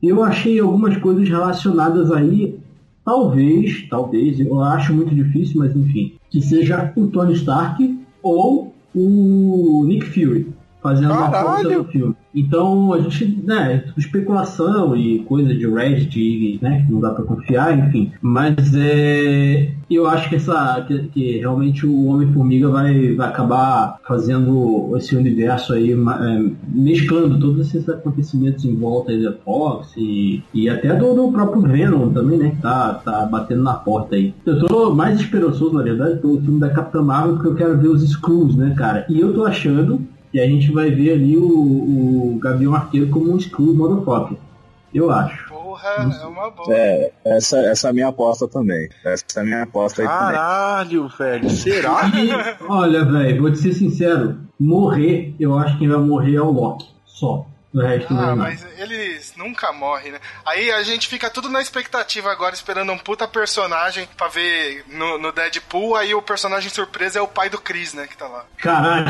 Eu 0.00 0.22
achei 0.22 0.60
algumas 0.60 0.96
coisas 0.98 1.28
relacionadas 1.28 2.12
aí, 2.12 2.56
talvez, 3.04 3.84
talvez, 3.90 4.38
eu 4.38 4.62
acho 4.62 4.94
muito 4.94 5.12
difícil, 5.12 5.58
mas 5.58 5.74
enfim, 5.74 6.12
que 6.30 6.40
seja 6.40 6.92
o 6.94 7.08
Tony 7.08 7.32
Stark 7.32 7.98
ou 8.22 8.72
o 8.94 9.84
Nick 9.88 10.06
Fury. 10.06 10.46
fazendo 10.80 11.12
uma 11.12 11.28
Caralho! 11.28 11.62
força 11.62 11.78
no 11.78 11.84
filme. 11.86 12.16
Então 12.36 12.92
a 12.92 13.00
gente, 13.00 13.42
né, 13.42 13.82
especulação 13.96 14.94
e 14.94 15.20
coisa 15.20 15.54
de 15.54 15.66
Reddit, 15.66 16.58
né, 16.60 16.84
que 16.84 16.92
não 16.92 17.00
dá 17.00 17.10
pra 17.10 17.24
confiar, 17.24 17.76
enfim. 17.78 18.12
Mas 18.20 18.74
é, 18.74 19.70
eu 19.90 20.06
acho 20.06 20.28
que 20.28 20.36
essa, 20.36 20.84
que, 20.86 20.98
que 21.08 21.38
realmente 21.38 21.86
o 21.86 22.06
Homem-Formiga 22.06 22.68
vai, 22.68 23.14
vai 23.14 23.28
acabar 23.28 23.98
fazendo 24.06 24.94
esse 24.98 25.16
universo 25.16 25.72
aí, 25.72 25.92
é, 25.92 26.50
mesclando 26.68 27.40
todos 27.40 27.68
esses 27.68 27.88
acontecimentos 27.88 28.66
em 28.66 28.76
volta 28.76 29.16
da 29.16 29.32
Fox 29.32 29.94
e, 29.96 30.42
e 30.52 30.68
até 30.68 30.94
do, 30.94 31.14
do 31.14 31.32
próprio 31.32 31.62
Venom 31.62 32.10
também, 32.10 32.38
né, 32.38 32.50
que 32.50 32.60
tá, 32.60 32.94
tá 32.94 33.24
batendo 33.24 33.62
na 33.62 33.74
porta 33.74 34.14
aí. 34.14 34.34
Eu 34.44 34.66
tô 34.66 34.94
mais 34.94 35.18
esperançoso, 35.18 35.74
na 35.74 35.82
verdade, 35.82 36.18
pelo 36.18 36.38
filme 36.42 36.60
da 36.60 36.68
Capitã 36.68 37.00
Marvel, 37.00 37.34
porque 37.36 37.48
eu 37.48 37.54
quero 37.54 37.78
ver 37.78 37.88
os 37.88 38.02
Skrulls, 38.02 38.56
né, 38.56 38.74
cara? 38.76 39.06
E 39.08 39.18
eu 39.18 39.32
tô 39.32 39.46
achando 39.46 40.00
que 40.36 40.40
a 40.42 40.46
gente 40.46 40.70
vai 40.70 40.90
ver 40.90 41.12
ali 41.12 41.34
o, 41.34 41.48
o 41.48 42.38
Gavião 42.38 42.74
Arqueiro 42.74 43.08
como 43.08 43.32
um 43.32 43.38
Skrull 43.38 43.74
motherfucker. 43.74 44.36
Eu 44.92 45.10
acho. 45.10 45.48
Porra, 45.48 45.88
é 45.88 46.26
uma 46.26 46.50
boa. 46.50 46.76
É, 46.76 47.10
essa, 47.24 47.56
essa 47.60 47.86
é 47.86 47.90
a 47.90 47.94
minha 47.94 48.08
aposta 48.08 48.46
também. 48.46 48.90
Essa 49.02 49.24
é 49.36 49.40
a 49.40 49.44
minha 49.44 49.62
aposta 49.62 50.02
aí 50.02 50.08
também. 50.08 50.34
Caralho, 50.34 51.08
velho. 51.08 51.48
Será? 51.48 52.02
E, 52.14 52.30
olha, 52.68 53.02
velho, 53.06 53.40
vou 53.40 53.50
te 53.50 53.56
ser 53.56 53.72
sincero, 53.72 54.36
morrer, 54.60 55.34
eu 55.40 55.56
acho 55.56 55.72
que 55.72 55.78
quem 55.78 55.88
vai 55.88 56.00
morrer 56.00 56.34
é 56.34 56.42
o 56.42 56.50
Loki. 56.50 56.86
Só. 57.06 57.46
O 57.76 57.80
resto 57.80 58.14
Ah, 58.14 58.34
mas 58.34 58.66
eles 58.78 59.34
nunca 59.36 59.70
morrem, 59.70 60.12
né? 60.12 60.18
Aí 60.46 60.70
a 60.70 60.82
gente 60.82 61.08
fica 61.08 61.28
tudo 61.28 61.50
na 61.50 61.60
expectativa 61.60 62.32
agora, 62.32 62.54
esperando 62.54 62.90
um 62.90 62.96
puta 62.96 63.28
personagem 63.28 64.08
pra 64.16 64.28
ver 64.28 64.82
no, 64.90 65.18
no 65.18 65.30
Deadpool. 65.30 65.94
Aí 65.94 66.14
o 66.14 66.22
personagem 66.22 66.70
surpresa 66.70 67.18
é 67.18 67.22
o 67.22 67.28
pai 67.28 67.50
do 67.50 67.58
Chris, 67.58 67.92
né? 67.92 68.06
Que 68.06 68.16
tá 68.16 68.26
lá. 68.26 68.46
Caralho, 68.56 69.06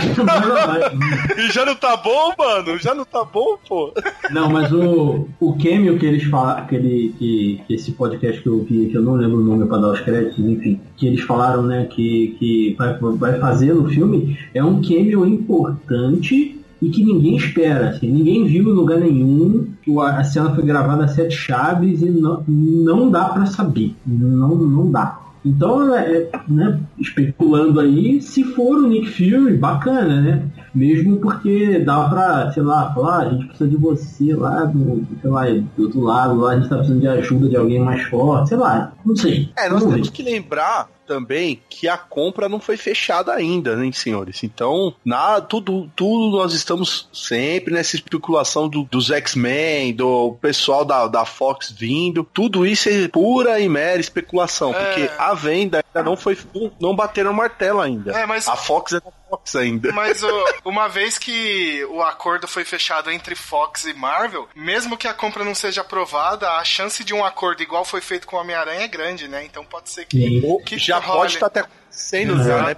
E 1.38 1.52
já 1.52 1.64
não 1.64 1.76
tá 1.76 1.96
bom, 1.96 2.34
mano? 2.36 2.76
Já 2.78 2.92
não 2.92 3.04
tá 3.04 3.22
bom, 3.22 3.56
pô? 3.68 3.94
Não, 4.30 4.50
mas 4.50 4.72
o, 4.72 5.28
o 5.38 5.52
cameo 5.52 5.96
que 5.96 6.06
eles 6.06 6.24
falam, 6.24 6.58
aquele, 6.58 7.14
que, 7.16 7.62
que 7.68 7.74
esse 7.74 7.92
podcast 7.92 8.42
que 8.42 8.48
eu 8.48 8.64
vi, 8.64 8.88
que 8.88 8.96
eu 8.96 9.02
não 9.02 9.14
lembro 9.14 9.38
o 9.38 9.44
nome 9.44 9.64
pra 9.68 9.78
dar 9.78 9.92
os 9.92 10.00
créditos, 10.00 10.40
enfim, 10.40 10.80
que 10.96 11.06
eles 11.06 11.20
falaram, 11.20 11.62
né, 11.62 11.84
que, 11.84 12.34
que 12.36 12.74
vai, 12.76 12.98
vai 12.98 13.38
fazer 13.38 13.72
no 13.72 13.88
filme, 13.88 14.36
é 14.52 14.64
um 14.64 14.82
cameo 14.82 15.24
importante 15.24 16.60
e 16.80 16.90
que 16.90 17.04
ninguém 17.04 17.36
espera, 17.36 17.88
assim, 17.90 18.10
ninguém 18.10 18.44
viu 18.44 18.64
em 18.68 18.74
lugar 18.74 18.98
nenhum, 18.98 19.66
o- 19.86 20.00
a 20.00 20.22
cena 20.24 20.54
foi 20.54 20.64
gravada 20.64 21.04
a 21.04 21.08
sete 21.08 21.34
chaves 21.34 22.02
e 22.02 22.10
não, 22.10 22.42
não 22.46 23.10
dá 23.10 23.24
pra 23.30 23.46
saber, 23.46 23.94
não, 24.06 24.54
não 24.54 24.90
dá. 24.90 25.18
Então, 25.44 25.94
é, 25.94 26.28
né, 26.48 26.80
especulando 26.98 27.78
aí, 27.78 28.20
se 28.20 28.42
for 28.42 28.78
o 28.78 28.88
Nick 28.88 29.06
Fury, 29.10 29.56
bacana, 29.56 30.20
né? 30.20 30.42
Mesmo 30.74 31.18
porque 31.18 31.78
dá 31.78 32.08
pra, 32.08 32.50
sei 32.52 32.62
lá, 32.64 32.92
falar, 32.92 33.14
ah, 33.14 33.26
a 33.26 33.28
gente 33.30 33.46
precisa 33.46 33.70
de 33.70 33.76
você 33.76 34.34
lá 34.34 34.64
do, 34.64 35.06
sei 35.22 35.30
lá, 35.30 35.44
do 35.46 35.82
outro 35.84 36.00
lado, 36.00 36.34
lá 36.40 36.50
a 36.52 36.56
gente 36.56 36.68
tá 36.68 36.76
precisando 36.76 37.00
de 37.00 37.08
ajuda 37.08 37.48
de 37.48 37.56
alguém 37.56 37.78
mais 37.80 38.02
forte, 38.08 38.48
sei 38.48 38.58
lá, 38.58 38.92
não 39.04 39.14
sei. 39.16 39.48
É, 39.56 39.68
nós 39.68 39.84
temos 39.84 40.08
ver. 40.08 40.12
que 40.12 40.22
lembrar 40.22 40.88
também 41.06 41.62
que 41.68 41.88
a 41.88 41.96
compra 41.96 42.48
não 42.48 42.58
foi 42.60 42.76
fechada 42.76 43.32
ainda, 43.32 43.76
né, 43.76 43.90
senhores? 43.92 44.42
Então, 44.42 44.94
na, 45.04 45.40
tudo, 45.40 45.90
tudo 45.94 46.36
nós 46.36 46.52
estamos 46.52 47.08
sempre 47.12 47.72
nessa 47.72 47.96
especulação 47.96 48.68
do- 48.68 48.84
dos 48.84 49.10
X-Men, 49.10 49.94
do 49.94 50.36
pessoal 50.40 50.84
da, 50.84 51.06
da 51.06 51.24
Fox 51.24 51.70
vindo. 51.70 52.24
Tudo 52.32 52.66
isso 52.66 52.88
é 52.88 53.08
pura 53.08 53.60
e 53.60 53.68
mera 53.68 54.00
especulação, 54.00 54.72
porque 54.72 55.10
a 55.18 55.34
venda 55.34 55.82
ainda 55.86 56.08
não 56.08 56.16
foi. 56.16 56.36
Não 56.80 56.94
bateram 56.94 57.30
o 57.30 57.34
martelo 57.34 57.80
ainda. 57.80 58.12
É, 58.12 58.26
mas- 58.26 58.48
A 58.48 58.56
Fox 58.56 58.92
é 58.92 59.00
da 59.00 59.10
Fox 59.28 59.56
ainda. 59.56 59.92
Mas 59.92 60.22
o- 60.22 60.44
uma 60.64 60.88
vez 60.88 61.18
que 61.18 61.84
o 61.86 62.02
acordo 62.02 62.46
foi 62.46 62.64
fechado 62.64 63.10
entre 63.10 63.34
Fox 63.34 63.84
e 63.84 63.92
Marvel, 63.94 64.48
mesmo 64.54 64.96
que 64.96 65.08
a 65.08 65.14
compra 65.14 65.44
não 65.44 65.54
seja 65.54 65.80
aprovada, 65.80 66.48
a 66.52 66.64
chance 66.64 67.02
de 67.02 67.12
um 67.12 67.24
acordo 67.24 67.62
igual 67.62 67.84
foi 67.84 68.00
feito 68.00 68.26
com 68.26 68.36
o 68.36 68.40
Homem-Aranha 68.40 68.82
é 68.84 68.88
grande, 68.88 69.26
né? 69.28 69.44
Então 69.44 69.64
pode 69.64 69.90
ser 69.90 70.04
que, 70.06 70.40
que 70.64 70.78
Já 70.78 70.98
role. 70.98 71.18
pode 71.20 71.34
estar 71.34 71.46
até 71.46 71.60
acontecendo, 71.60 72.36
já, 72.44 72.62
né? 72.62 72.74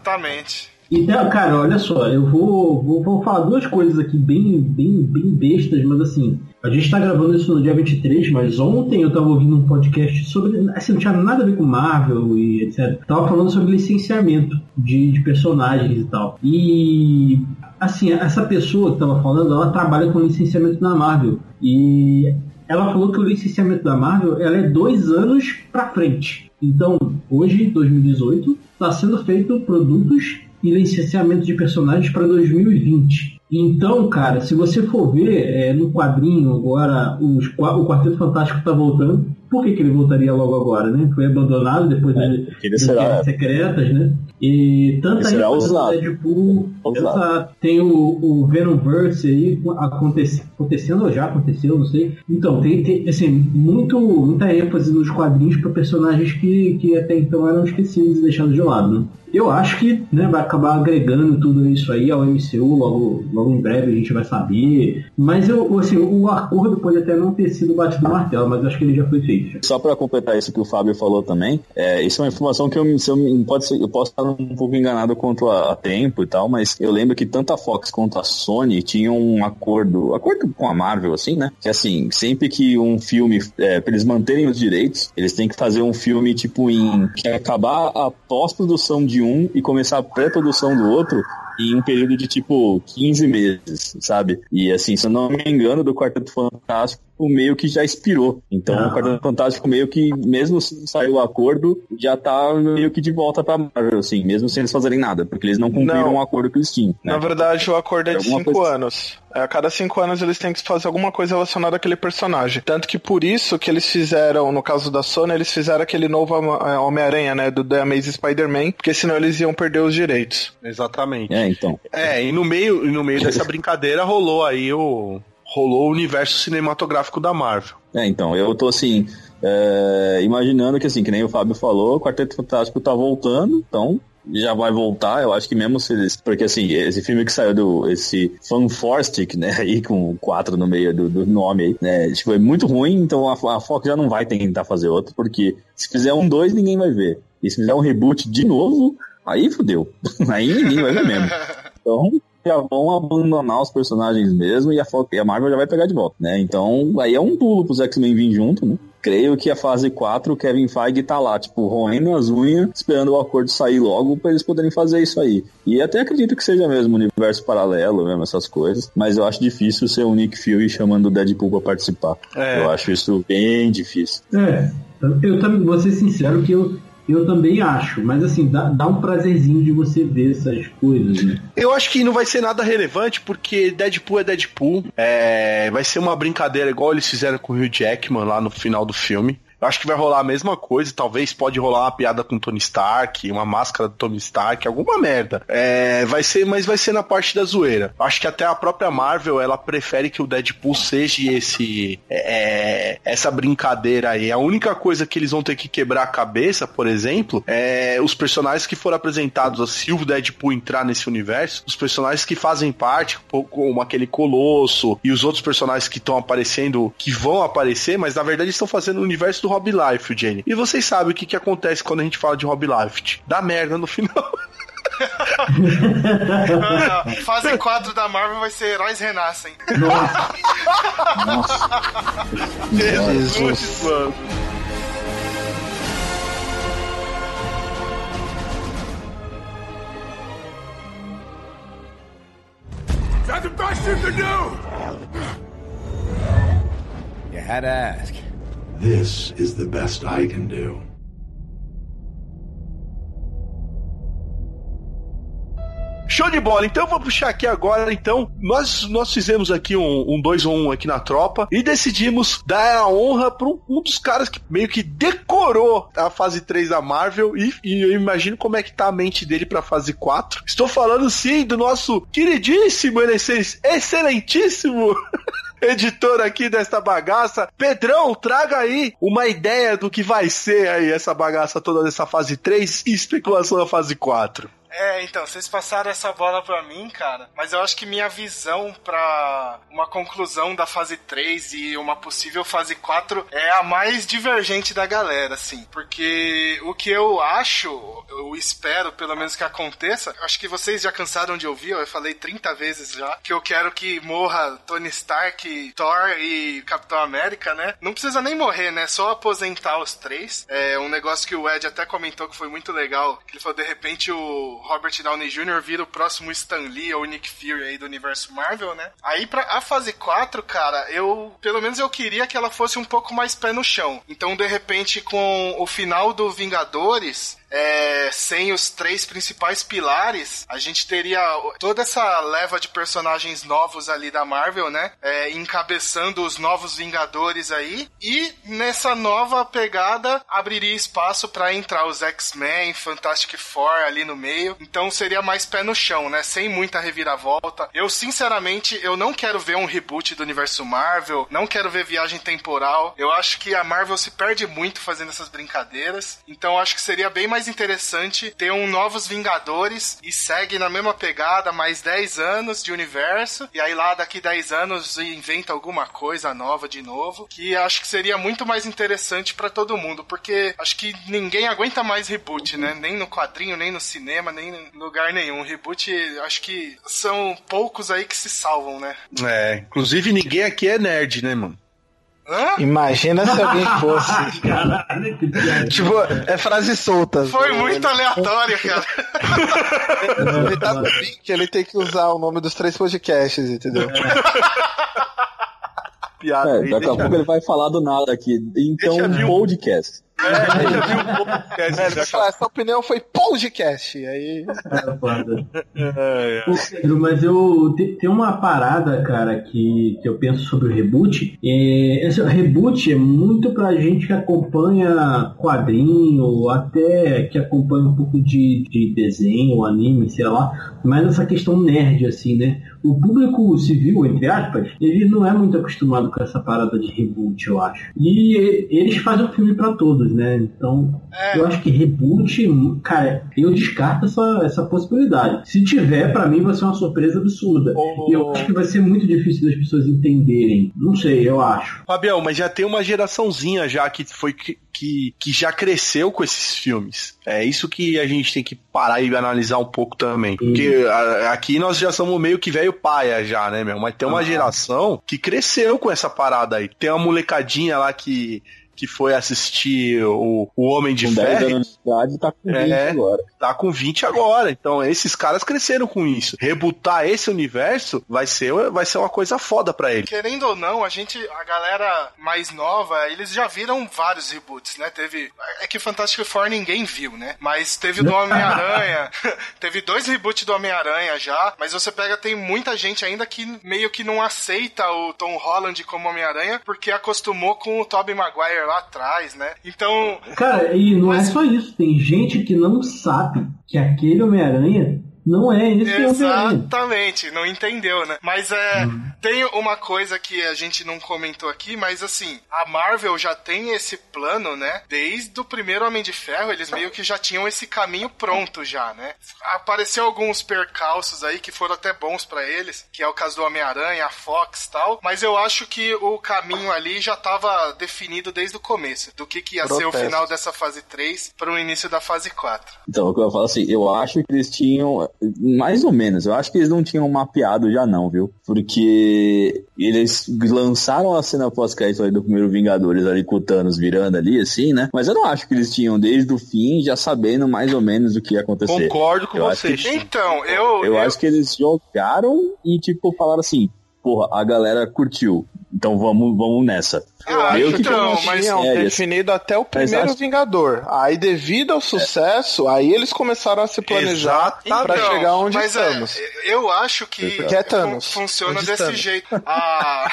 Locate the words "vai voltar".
134.52-135.22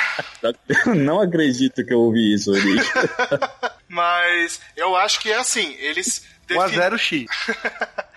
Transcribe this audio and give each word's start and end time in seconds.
não 0.94 1.22
acredito 1.22 1.86
que 1.86 1.94
eu 1.94 2.02
ouvi 2.02 2.34
isso, 2.34 2.52
mas 3.88 4.60
eu 4.76 4.96
acho 4.96 5.20
que 5.22 5.32
é 5.32 5.38
assim, 5.38 5.74
eles 5.80 6.24
1 6.52 6.60
a 6.62 6.66
defin- 6.66 6.76
0 6.76 6.98
X. 6.98 7.26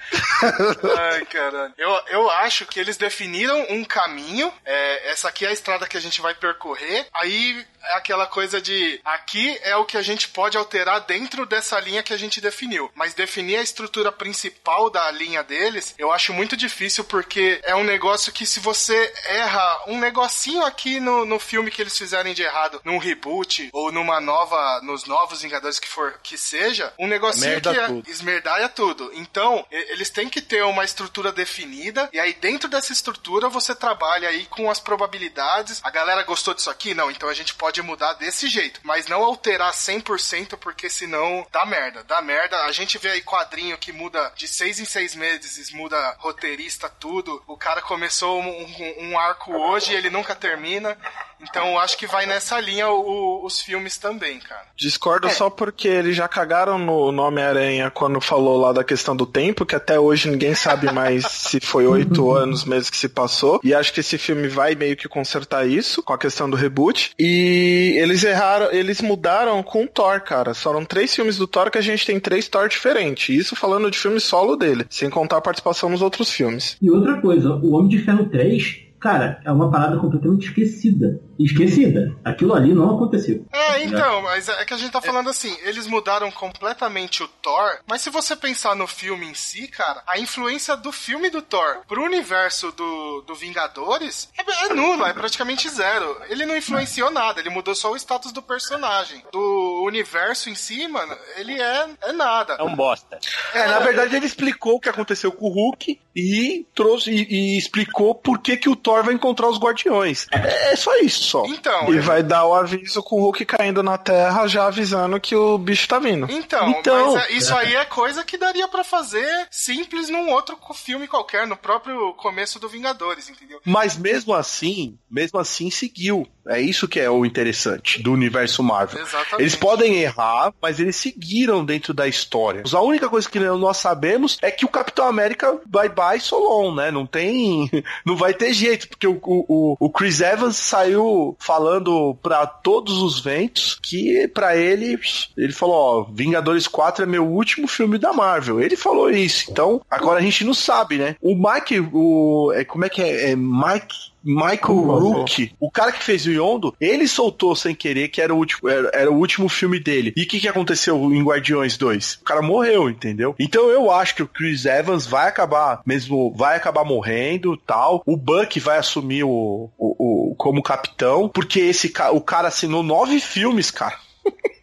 Ai, 0.98 1.24
caralho. 1.26 1.74
Eu, 1.76 1.90
eu 2.08 2.30
acho 2.30 2.66
que 2.66 2.78
eles 2.80 2.96
definiram 2.96 3.66
um 3.70 3.84
caminho. 3.84 4.52
é, 4.64 5.10
essa 5.10 5.28
aqui 5.28 5.44
é 5.44 5.48
a 5.48 5.52
estrada 5.52 5.86
que 5.86 5.96
a 5.96 6.00
gente 6.00 6.20
vai 6.20 6.34
percorrer. 6.34 7.06
Aí 7.14 7.64
é 7.88 7.96
aquela 7.96 8.26
coisa 8.26 8.60
de 8.60 9.00
aqui 9.04 9.58
é 9.62 9.76
o 9.76 9.84
que 9.84 9.96
a 9.96 10.02
gente 10.02 10.28
pode 10.28 10.56
alterar 10.56 11.00
dentro 11.00 11.46
dessa 11.46 11.78
linha 11.80 12.02
que 12.02 12.12
a 12.12 12.16
gente 12.16 12.40
definiu. 12.40 12.90
Mas 12.94 13.14
definir 13.14 13.56
a 13.56 13.62
estrutura 13.62 14.12
principal 14.12 14.90
da 14.90 15.10
linha 15.10 15.42
deles, 15.42 15.94
eu 15.98 16.12
acho 16.12 16.32
muito 16.32 16.56
difícil 16.56 17.04
porque 17.04 17.60
é 17.64 17.74
um 17.74 17.84
negócio 17.84 18.32
que 18.32 18.46
se 18.46 18.60
você 18.60 19.12
erra 19.26 19.84
um 19.86 19.98
negocinho 19.98 20.64
aqui 20.64 21.00
no, 21.00 21.24
no 21.24 21.38
filme 21.38 21.70
que 21.70 21.82
eles 21.82 21.96
fizerem 21.96 22.34
de 22.34 22.42
errado, 22.42 22.80
num 22.84 22.98
reboot 22.98 23.70
ou 23.72 23.90
numa 23.90 24.20
nova, 24.20 24.80
nos 24.82 25.06
novos 25.06 25.42
Vingadores 25.42 25.78
que 25.78 25.88
for 25.88 26.18
que 26.22 26.36
seja, 26.36 26.92
um 26.98 27.06
negocinho 27.06 27.52
Merda 27.52 27.72
que 27.72 27.80
é, 27.80 27.86
tudo. 27.86 28.10
esmerdalha 28.10 28.68
tudo. 28.68 29.10
Então, 29.14 29.66
eles 29.70 30.10
têm 30.10 30.28
que 30.28 30.42
ter 30.42 30.62
uma 30.64 30.84
estrutura 30.84 31.32
definida, 31.32 32.08
e 32.12 32.20
aí 32.20 32.34
dentro 32.34 32.68
dessa 32.68 32.92
estrutura 32.92 33.48
você 33.48 33.74
trabalha 33.74 34.28
aí 34.28 34.46
com 34.46 34.70
as 34.70 34.80
probabilidades. 34.80 35.80
A 35.82 35.90
galera 35.90 36.22
gostou 36.22 36.54
disso 36.54 36.70
aqui? 36.70 36.94
Não, 36.94 37.10
então 37.10 37.28
a 37.28 37.34
gente 37.34 37.54
pode 37.54 37.77
mudar 37.82 38.14
desse 38.14 38.48
jeito, 38.48 38.80
mas 38.82 39.06
não 39.06 39.22
alterar 39.22 39.72
100%, 39.72 40.56
porque 40.58 40.88
senão 40.90 41.46
dá 41.52 41.64
merda, 41.66 42.02
dá 42.04 42.20
merda. 42.22 42.56
A 42.64 42.72
gente 42.72 42.98
vê 42.98 43.10
aí 43.10 43.20
quadrinho 43.22 43.76
que 43.78 43.92
muda 43.92 44.32
de 44.36 44.46
seis 44.48 44.78
em 44.80 44.84
seis 44.84 45.14
meses, 45.14 45.70
muda 45.72 46.16
roteirista, 46.18 46.88
tudo. 46.88 47.42
O 47.46 47.56
cara 47.56 47.80
começou 47.82 48.40
um, 48.40 48.48
um- 48.48 49.10
um 49.10 49.18
arco 49.18 49.52
hoje 49.54 49.92
e 49.92 49.96
ele 49.96 50.10
nunca 50.10 50.34
termina. 50.34 50.96
Então 51.40 51.68
eu 51.68 51.78
acho 51.78 51.96
que 51.96 52.06
vai 52.06 52.26
nessa 52.26 52.58
linha 52.60 52.88
o- 52.88 53.44
os 53.44 53.60
filmes 53.60 53.96
também, 53.96 54.40
cara. 54.40 54.66
Discordo 54.76 55.30
só 55.30 55.48
porque 55.48 55.86
eles 55.86 56.16
já 56.16 56.26
cagaram 56.26 56.78
no 56.78 57.12
nome 57.12 57.40
Aranha 57.40 57.90
quando 57.90 58.20
falou 58.20 58.56
lá 58.58 58.72
da 58.72 58.82
questão 58.82 59.14
do 59.16 59.24
tempo, 59.26 59.64
que 59.64 59.76
até 59.76 59.98
hoje 60.00 60.28
ninguém 60.28 60.54
sabe 60.54 60.90
mais 60.92 61.24
se 61.26 61.60
foi 61.60 61.86
oito 61.86 62.30
anos 62.32 62.64
mesmo 62.64 62.90
que 62.90 62.96
se 62.96 63.08
passou. 63.08 63.60
E 63.62 63.72
acho 63.74 63.92
que 63.92 64.00
esse 64.00 64.18
filme 64.18 64.48
vai 64.48 64.74
meio 64.74 64.96
que 64.96 65.08
consertar 65.08 65.66
isso 65.68 66.02
com 66.02 66.12
a 66.12 66.18
questão 66.18 66.50
do 66.50 66.56
reboot. 66.56 67.12
E 67.18 67.57
eles 67.58 68.24
erraram, 68.24 68.68
eles 68.72 69.00
mudaram 69.00 69.62
com 69.62 69.84
o 69.84 69.88
Thor, 69.88 70.20
cara. 70.20 70.54
Foram 70.54 70.84
três 70.84 71.14
filmes 71.14 71.36
do 71.36 71.46
Thor 71.46 71.70
que 71.70 71.78
a 71.78 71.82
gente 71.82 72.06
tem 72.06 72.18
três 72.20 72.48
Thor 72.48 72.68
diferentes. 72.68 73.34
Isso 73.34 73.56
falando 73.56 73.90
de 73.90 73.98
filme 73.98 74.20
solo 74.20 74.56
dele, 74.56 74.86
sem 74.90 75.10
contar 75.10 75.38
a 75.38 75.42
participação 75.42 75.88
nos 75.88 76.02
outros 76.02 76.30
filmes. 76.30 76.76
E 76.80 76.90
outra 76.90 77.20
coisa, 77.20 77.54
o 77.54 77.72
Homem 77.72 77.88
de 77.88 77.98
Ferro 77.98 78.26
3, 78.28 78.82
cara, 79.00 79.40
é 79.44 79.52
uma 79.52 79.70
parada 79.70 79.96
completamente 79.98 80.48
esquecida. 80.48 81.20
Esquecida. 81.38 82.16
Aquilo 82.24 82.54
ali 82.54 82.74
não 82.74 82.96
aconteceu. 82.96 83.46
É, 83.52 83.84
então, 83.84 84.22
mas 84.22 84.48
é 84.48 84.64
que 84.64 84.74
a 84.74 84.76
gente 84.76 84.90
tá 84.90 85.00
falando 85.00 85.30
assim, 85.30 85.56
eles 85.62 85.86
mudaram 85.86 86.30
completamente 86.30 87.22
o 87.22 87.28
Thor, 87.28 87.78
mas 87.86 88.02
se 88.02 88.10
você 88.10 88.34
pensar 88.34 88.74
no 88.74 88.86
filme 88.86 89.26
em 89.26 89.34
si, 89.34 89.68
cara, 89.68 90.02
a 90.06 90.18
influência 90.18 90.76
do 90.76 90.90
filme 90.90 91.30
do 91.30 91.40
Thor 91.40 91.82
pro 91.86 92.02
universo 92.02 92.72
do, 92.72 93.22
do 93.22 93.34
Vingadores 93.34 94.28
é, 94.36 94.66
é 94.66 94.74
nula, 94.74 95.10
é 95.10 95.12
praticamente 95.12 95.68
zero. 95.68 96.20
Ele 96.28 96.44
não 96.44 96.56
influenciou 96.56 97.10
nada, 97.10 97.40
ele 97.40 97.50
mudou 97.50 97.74
só 97.74 97.92
o 97.92 97.96
status 97.96 98.32
do 98.32 98.42
personagem. 98.42 99.22
Do 99.32 99.84
universo 99.86 100.50
em 100.50 100.54
si, 100.54 100.88
mano, 100.88 101.16
ele 101.36 101.60
é, 101.60 101.88
é 102.02 102.12
nada. 102.12 102.56
É 102.58 102.62
um 102.64 102.74
bosta. 102.74 103.18
É, 103.54 103.66
na 103.66 103.78
verdade 103.78 104.16
ele 104.16 104.26
explicou 104.26 104.74
o 104.74 104.80
que 104.80 104.88
aconteceu 104.88 105.30
com 105.30 105.46
o 105.46 105.52
Hulk 105.52 106.00
e 106.14 106.66
trouxe 106.74 107.10
e, 107.10 107.54
e 107.54 107.58
explicou 107.58 108.14
por 108.14 108.38
que, 108.40 108.56
que 108.56 108.68
o 108.68 108.76
Thor 108.76 109.04
vai 109.04 109.14
encontrar 109.14 109.48
os 109.48 109.58
Guardiões. 109.58 110.26
É, 110.32 110.72
é 110.72 110.76
só 110.76 110.96
isso 110.98 111.27
só. 111.28 111.44
Então, 111.46 111.92
E 111.92 111.98
vai 112.00 112.22
dar 112.22 112.44
o 112.46 112.54
aviso 112.54 113.02
com 113.02 113.16
o 113.16 113.22
Hulk 113.24 113.44
caindo 113.44 113.82
na 113.82 113.98
Terra, 113.98 114.46
já 114.46 114.66
avisando 114.66 115.20
que 115.20 115.34
o 115.36 115.58
bicho 115.58 115.86
tá 115.88 115.98
vindo. 115.98 116.26
Então, 116.30 116.70
Então, 116.70 117.14
mas 117.14 117.28
é- 117.30 117.32
isso 117.32 117.54
aí 117.54 117.74
é 117.76 117.84
coisa 117.84 118.24
que 118.24 118.36
daria 118.38 118.66
pra 118.68 118.82
fazer 118.84 119.46
simples 119.50 120.08
num 120.08 120.30
outro 120.30 120.56
filme 120.74 121.06
qualquer, 121.06 121.46
no 121.46 121.56
próprio 121.56 122.12
começo 122.14 122.58
do 122.58 122.68
Vingadores, 122.68 123.28
entendeu? 123.28 123.60
Mas 123.64 123.96
mesmo 123.96 124.34
assim, 124.34 124.98
mesmo 125.10 125.38
assim 125.38 125.70
seguiu. 125.70 126.26
É 126.46 126.58
isso 126.60 126.88
que 126.88 126.98
é 126.98 127.10
o 127.10 127.26
interessante 127.26 128.02
do 128.02 128.10
universo 128.10 128.62
Marvel. 128.62 129.02
Exatamente. 129.02 129.42
Eles 129.42 129.54
podem 129.54 129.96
errar, 129.96 130.52
mas 130.62 130.80
eles 130.80 130.96
seguiram 130.96 131.62
dentro 131.62 131.92
da 131.92 132.08
história. 132.08 132.62
A 132.72 132.80
única 132.80 133.06
coisa 133.08 133.28
que 133.28 133.38
nós 133.38 133.76
sabemos 133.76 134.38
é 134.40 134.50
que 134.50 134.64
o 134.64 134.68
Capitão 134.68 135.06
América 135.06 135.58
bye 135.66 135.90
bye 135.90 136.18
Solon, 136.20 136.74
né? 136.74 136.90
Não 136.90 137.04
tem. 137.04 137.70
Não 138.06 138.16
vai 138.16 138.32
ter 138.32 138.54
jeito, 138.54 138.88
porque 138.88 139.06
o, 139.06 139.18
o, 139.22 139.76
o 139.78 139.90
Chris 139.90 140.20
Evans 140.20 140.56
saiu 140.56 141.04
falando 141.38 142.16
pra 142.22 142.46
todos 142.46 142.98
os 143.02 143.20
ventos 143.20 143.78
que 143.82 144.28
pra 144.28 144.56
ele. 144.56 144.98
Ele 145.36 145.52
falou: 145.52 145.74
Ó, 145.74 146.02
Vingadores 146.12 146.66
4 146.66 147.04
é 147.04 147.06
meu 147.06 147.26
último 147.26 147.66
filme 147.66 147.98
da 147.98 148.12
Marvel. 148.12 148.60
Ele 148.60 148.76
falou 148.76 149.10
isso. 149.10 149.50
Então, 149.50 149.80
agora 149.90 150.18
a 150.18 150.22
gente 150.22 150.44
não 150.44 150.54
sabe, 150.54 150.96
né? 150.96 151.16
O 151.20 151.34
Mike, 151.34 151.80
o. 151.92 152.52
é, 152.54 152.64
como 152.64 152.84
é 152.84 152.88
que 152.88 153.02
é? 153.02 153.30
É 153.30 153.36
Mike. 153.36 154.17
Michael. 154.28 154.78
Rook, 154.98 155.52
o 155.58 155.70
cara 155.70 155.92
que 155.92 156.02
fez 156.02 156.26
o 156.26 156.30
Yondo, 156.30 156.74
ele 156.80 157.06
soltou 157.08 157.54
sem 157.56 157.74
querer 157.74 158.08
que 158.08 158.20
era 158.20 158.34
o 158.34 158.36
último, 158.38 158.68
era, 158.68 158.90
era 158.92 159.10
o 159.10 159.16
último 159.16 159.48
filme 159.48 159.80
dele. 159.80 160.12
E 160.16 160.22
o 160.22 160.26
que, 160.28 160.40
que 160.40 160.48
aconteceu 160.48 160.96
em 161.14 161.22
Guardiões 161.22 161.76
2? 161.76 162.18
O 162.20 162.24
cara 162.24 162.42
morreu, 162.42 162.88
entendeu? 162.90 163.34
Então 163.38 163.68
eu 163.70 163.90
acho 163.90 164.14
que 164.14 164.22
o 164.22 164.28
Chris 164.28 164.64
Evans 164.64 165.06
vai 165.06 165.28
acabar, 165.28 165.80
mesmo, 165.86 166.32
vai 166.36 166.56
acabar 166.56 166.84
morrendo 166.84 167.56
tal. 167.56 168.02
O 168.06 168.16
Buck 168.16 168.58
vai 168.60 168.78
assumir 168.78 169.24
o, 169.24 169.70
o, 169.78 170.30
o- 170.32 170.34
como 170.36 170.62
capitão, 170.62 171.28
porque 171.28 171.60
esse 171.60 171.92
o 172.12 172.20
cara 172.20 172.48
assinou 172.48 172.82
nove 172.82 173.18
filmes, 173.20 173.70
cara. 173.70 173.96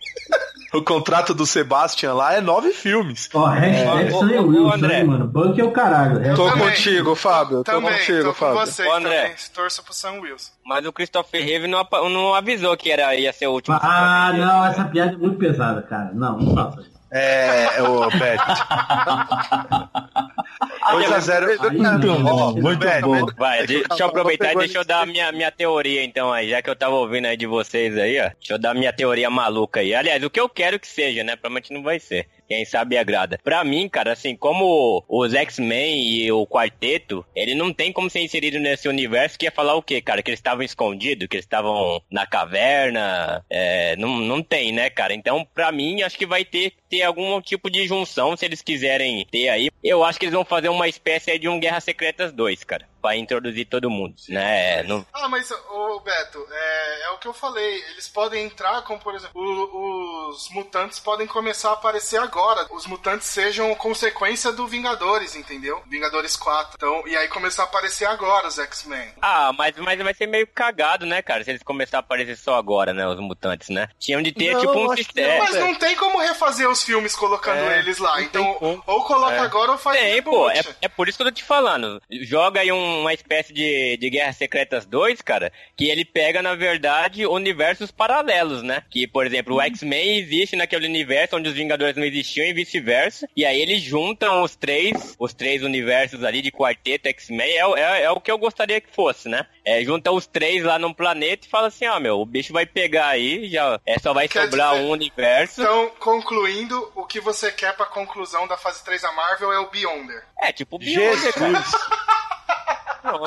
o 0.73 0.81
contrato 0.81 1.33
do 1.33 1.45
Sebastian 1.45 2.13
lá 2.13 2.33
é 2.35 2.41
nove 2.41 2.71
filmes. 2.71 3.29
Ó, 3.33 3.45
hashtag 3.45 4.13
ô, 4.13 4.47
Wilson, 4.47 4.73
André. 4.73 4.99
hein, 4.99 5.05
mano? 5.05 5.27
Banco 5.27 5.59
é 5.59 5.63
o 5.63 5.71
caralho. 5.71 6.35
Tô 6.35 6.49
também. 6.49 6.69
contigo, 6.69 7.15
Fábio. 7.15 7.63
Tô 7.63 7.71
Também, 7.71 7.91
contigo, 7.93 8.19
tô 8.23 8.27
com 8.29 8.33
Fábio. 8.33 8.55
você 8.65 8.85
Ô, 8.87 8.93
André. 8.93 9.21
também. 9.21 9.35
Torço 9.53 9.83
pro 9.83 9.93
Sam 9.93 10.13
Wilson. 10.21 10.51
Mas 10.65 10.85
o 10.85 10.93
Christopher 10.93 11.43
Reeve 11.43 11.67
não, 11.67 11.87
não 12.09 12.33
avisou 12.33 12.75
que 12.75 12.91
era, 12.91 13.15
ia 13.15 13.31
ser 13.31 13.47
o 13.47 13.51
último. 13.53 13.77
Ah, 13.81 14.33
não, 14.35 14.65
essa 14.65 14.83
piada 14.85 15.13
é 15.13 15.17
muito 15.17 15.37
pesada, 15.37 15.81
cara. 15.81 16.11
Não, 16.13 16.37
não 16.37 16.55
faça 16.55 16.81
isso. 16.81 16.95
É, 17.11 17.81
ô, 17.83 18.09
Beto. 18.09 18.43
2x0. 20.93 21.47
Muito 21.73 22.07
bom, 22.23 22.53
muito 22.61 22.85
bom. 23.01 23.25
Vai, 23.37 23.65
de- 23.65 23.83
deixa 23.87 24.03
eu 24.03 24.07
aproveitar 24.07 24.45
e 24.45 24.55
deixa 24.65 24.77
eu 24.79 24.85
dar 24.85 25.01
a 25.01 25.05
minha, 25.05 25.31
minha 25.31 25.51
teoria 25.51 26.03
então 26.03 26.31
aí, 26.31 26.49
já 26.49 26.61
que 26.61 26.69
eu 26.69 26.75
tava 26.75 26.95
ouvindo 26.95 27.25
aí 27.25 27.35
de 27.37 27.45
vocês 27.47 27.97
aí, 27.97 28.19
ó. 28.19 28.29
Deixa 28.39 28.53
eu 28.53 28.57
dar 28.59 28.73
minha 28.73 28.93
teoria 28.93 29.29
maluca 29.29 29.79
aí. 29.79 29.93
Aliás, 29.95 30.23
o 30.23 30.29
que 30.29 30.39
eu 30.39 30.47
quero 30.49 30.79
que 30.79 30.87
seja, 30.87 31.23
né? 31.23 31.35
Provavelmente 31.35 31.73
não 31.73 31.81
vai 31.83 31.99
ser. 31.99 32.27
Quem 32.47 32.65
sabe 32.65 32.97
agrada. 32.97 33.39
Pra 33.43 33.63
mim, 33.63 33.89
cara, 33.89 34.13
assim, 34.13 34.35
como 34.35 35.03
os 35.07 35.33
X-Men 35.33 36.01
e 36.07 36.31
o 36.31 36.45
quarteto, 36.45 37.25
ele 37.35 37.55
não 37.55 37.73
tem 37.73 37.91
como 37.91 38.09
ser 38.09 38.21
inserido 38.21 38.59
nesse 38.59 38.87
universo 38.87 39.37
que 39.37 39.45
ia 39.45 39.51
falar 39.51 39.75
o 39.75 39.81
quê, 39.81 40.01
cara? 40.01 40.21
Que 40.21 40.29
eles 40.29 40.39
estavam 40.39 40.63
escondidos, 40.63 41.27
que 41.27 41.37
eles 41.37 41.45
estavam 41.45 42.01
na 42.09 42.25
caverna. 42.25 43.43
É, 43.49 43.95
não, 43.97 44.19
não 44.19 44.41
tem, 44.41 44.71
né, 44.71 44.89
cara? 44.89 45.13
Então, 45.13 45.47
pra 45.53 45.71
mim, 45.71 46.01
acho 46.01 46.17
que 46.17 46.25
vai 46.25 46.45
ter, 46.45 46.73
ter 46.89 47.01
algum 47.01 47.41
tipo 47.41 47.69
de 47.69 47.87
junção, 47.87 48.35
se 48.37 48.45
eles 48.45 48.61
quiserem 48.61 49.25
ter 49.29 49.49
aí. 49.49 49.69
Eu 49.83 50.03
acho 50.03 50.19
que 50.19 50.25
eles 50.25 50.35
vão 50.35 50.45
fazer 50.45 50.69
uma 50.69 50.87
espécie 50.87 51.37
de 51.39 51.49
um 51.49 51.59
Guerra 51.59 51.79
Secretas 51.79 52.31
2, 52.31 52.63
cara. 52.63 52.87
Pra 53.05 53.15
introduzir 53.15 53.65
todo 53.67 53.87
mundo, 53.89 54.15
né? 54.29 54.81
Não, 54.83 55.05
Ah, 55.13 55.29
mas, 55.29 55.51
ô 55.51 55.99
Beto, 55.99 56.43
é, 56.51 57.03
é 57.05 57.09
o 57.11 57.17
que 57.19 57.27
eu 57.27 57.33
falei. 57.33 57.75
Eles 57.91 58.07
podem 58.07 58.45
entrar, 58.45 58.81
como 58.83 58.99
por 58.99 59.13
exemplo, 59.13 59.39
o- 59.39 60.29
os 60.29 60.49
mutantes 60.49 60.99
podem 60.99 61.27
começar 61.27 61.69
a 61.69 61.73
aparecer 61.73 62.19
agora. 62.19 62.65
Os 62.71 62.87
mutantes 62.87 63.27
sejam 63.27 63.73
consequência 63.75 64.51
do 64.51 64.65
Vingadores, 64.67 65.35
entendeu? 65.35 65.81
Vingadores 65.87 66.35
4. 66.35 66.73
Então, 66.75 67.07
e 67.07 67.15
aí 67.15 67.27
começar 67.27 67.61
a 67.61 67.65
aparecer 67.65 68.05
agora 68.05 68.47
os 68.47 68.57
X-Men. 68.57 69.13
Ah, 69.21 69.51
mas, 69.53 69.75
mas 69.77 69.99
vai 70.01 70.13
ser 70.15 70.25
meio 70.27 70.47
cagado, 70.47 71.05
né, 71.05 71.21
cara? 71.21 71.43
Se 71.43 71.51
eles 71.51 71.61
começarem 71.63 71.99
a 72.01 72.05
aparecer 72.05 72.35
só 72.37 72.55
agora, 72.55 72.91
né? 72.91 73.07
Os 73.07 73.19
mutantes, 73.19 73.69
né? 73.69 73.87
Tinham 73.99 74.21
de 74.23 74.31
ter, 74.31 74.53
Não, 74.53 74.61
tipo, 74.61 74.73
um 74.73 74.95
sistema. 74.97 75.43
Mas 75.43 75.55
não 75.55 75.75
tem 75.75 75.95
como 75.95 76.17
refazer 76.19 76.67
os 76.67 76.81
filmes 76.83 77.15
colocando 77.15 77.59
É, 77.69 77.77
eles 77.79 77.99
lá. 77.99 78.19
Então, 78.21 78.81
ou 78.87 79.03
coloca 79.03 79.35
É. 79.35 79.39
agora 79.39 79.73
ou 79.73 79.77
faz 79.77 79.99
Tem, 79.99 80.23
pô. 80.23 80.49
É, 80.49 80.61
é 80.81 80.87
por 80.87 81.07
isso 81.07 81.17
que 81.17 81.21
eu 81.21 81.27
tô 81.27 81.31
te 81.31 81.43
falando. 81.43 82.01
Joga 82.09 82.61
aí 82.61 82.71
um- 82.71 82.94
uma 82.99 83.13
espécie 83.13 83.53
de, 83.53 83.97
de 83.97 84.09
Guerra 84.09 84.33
Secretas 84.33 84.85
2, 84.85 85.21
cara, 85.21 85.51
que 85.75 85.89
ele 85.89 86.03
pega, 86.05 86.41
na 86.41 86.55
verdade, 86.55 87.25
universos 87.25 87.91
paralelos, 87.91 88.61
né? 88.63 88.83
Que, 88.89 89.07
por 89.07 89.25
exemplo, 89.25 89.55
o 89.55 89.61
X-Men 89.61 90.17
existe 90.17 90.55
naquele 90.55 90.87
universo 90.87 91.35
onde 91.37 91.49
os 91.49 91.55
Vingadores 91.55 91.95
não 91.95 92.05
existiam 92.05 92.45
e 92.45 92.53
vice-versa. 92.53 93.27
E 93.35 93.45
aí 93.45 93.59
eles 93.61 93.81
juntam 93.81 94.43
os 94.43 94.55
três, 94.55 95.15
os 95.19 95.33
três 95.33 95.63
universos 95.63 96.23
ali 96.23 96.41
de 96.41 96.51
quarteto 96.51 97.07
X-Men. 97.09 97.55
É, 97.57 97.65
o- 97.67 97.77
é, 97.77 98.03
é 98.03 98.11
o 98.11 98.19
que 98.21 98.31
eu 98.31 98.37
gostaria 98.37 98.79
que 98.81 98.89
fosse, 98.93 99.27
né? 99.29 99.45
É, 99.63 99.83
junta 99.83 100.11
os 100.11 100.27
três 100.27 100.63
lá 100.63 100.77
num 100.77 100.93
planeta 100.93 101.47
e 101.47 101.49
fala 101.49 101.67
assim, 101.67 101.87
ó, 101.87 101.99
meu, 101.99 102.19
o 102.19 102.25
bicho 102.25 102.53
vai 102.53 102.65
pegar 102.65 103.07
aí, 103.07 103.49
já 103.49 103.79
é, 103.85 103.97
só 103.99 104.13
vai 104.13 104.27
Quer 104.27 104.43
sobrar 104.43 104.73
dizer- 104.73 104.85
um 104.85 104.89
universo. 104.91 105.61
Então, 105.61 105.89
concluindo, 105.99 106.91
o 106.95 107.05
que 107.05 107.19
você 107.19 107.51
quer 107.51 107.75
pra 107.75 107.85
conclusão 107.85 108.47
da 108.47 108.57
fase 108.57 108.83
3 108.83 109.01
da 109.01 109.11
Marvel 109.11 109.51
é 109.51 109.59
o 109.59 109.69
Beyonder. 109.69 110.23
É, 110.39 110.51
tipo, 110.51 110.77
Beyonder, 110.77 111.33
cara. 111.33 111.63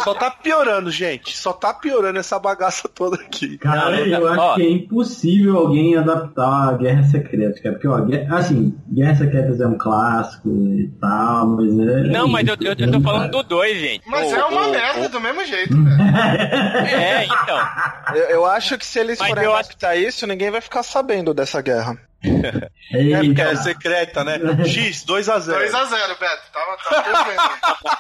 Só 0.05 0.15
tá 0.15 0.31
piorando, 0.31 0.91
gente. 0.91 1.37
Só 1.37 1.53
tá 1.53 1.73
piorando 1.75 2.19
essa 2.19 2.39
bagaça 2.39 2.89
toda 2.89 3.17
aqui. 3.17 3.59
Cara, 3.59 4.01
eu 4.01 4.29
acho 4.29 4.41
ó. 4.41 4.55
que 4.55 4.63
é 4.63 4.71
impossível 4.71 5.57
alguém 5.59 5.97
adaptar 5.97 6.69
a 6.69 6.73
Guerra 6.73 7.03
Secreta, 7.05 7.61
cara. 7.63 7.75
Porque, 7.75 7.89
ó, 7.89 7.99
guerra- 8.01 8.39
assim, 8.39 8.75
Guerra 8.93 9.15
Secretas 9.17 9.61
é 9.61 9.67
um 9.67 9.77
clássico 9.79 10.49
e 10.49 10.89
tal, 11.01 11.47
mas 11.49 11.79
é. 11.79 12.03
Não, 12.09 12.27
mas 12.29 12.47
eu, 12.49 12.57
eu, 12.61 12.75
eu 12.79 12.91
tô 12.93 13.01
falando 13.01 13.31
do 13.31 13.43
dois, 13.43 13.79
gente. 13.79 14.03
Mas 14.07 14.33
O- 14.33 14.37
é 14.37 14.45
uma 14.45 14.67
o- 14.69 14.71
merda 14.71 15.09
do 15.09 15.21
mesmo 15.21 15.45
jeito, 15.45 15.75
velho. 15.77 16.03
É, 16.89 17.25
então. 17.25 17.59
Eu, 18.15 18.25
eu 18.31 18.47
acho 18.47 18.77
que 18.79 18.87
se 18.87 18.99
eles 18.99 19.19
Mas 19.19 19.29
forem 19.29 19.45
eu 19.45 19.53
acho- 19.53 19.61
adaptar 19.71 19.97
isso, 19.97 20.27
ninguém 20.27 20.51
vai 20.51 20.61
ficar 20.61 20.83
sabendo 20.83 21.33
dessa 21.35 21.61
guerra. 21.61 21.97
É 22.21 23.23
porque 23.23 23.41
é 23.41 23.51
Eita. 23.51 23.57
secreta, 23.57 24.25
né? 24.25 24.41
X, 24.67 25.05
2x0. 25.05 25.71
2x0, 25.71 26.19
Beto. 26.19 26.43
Tava, 26.53 26.77
tava 26.83 27.25
perfeito. 27.25 27.41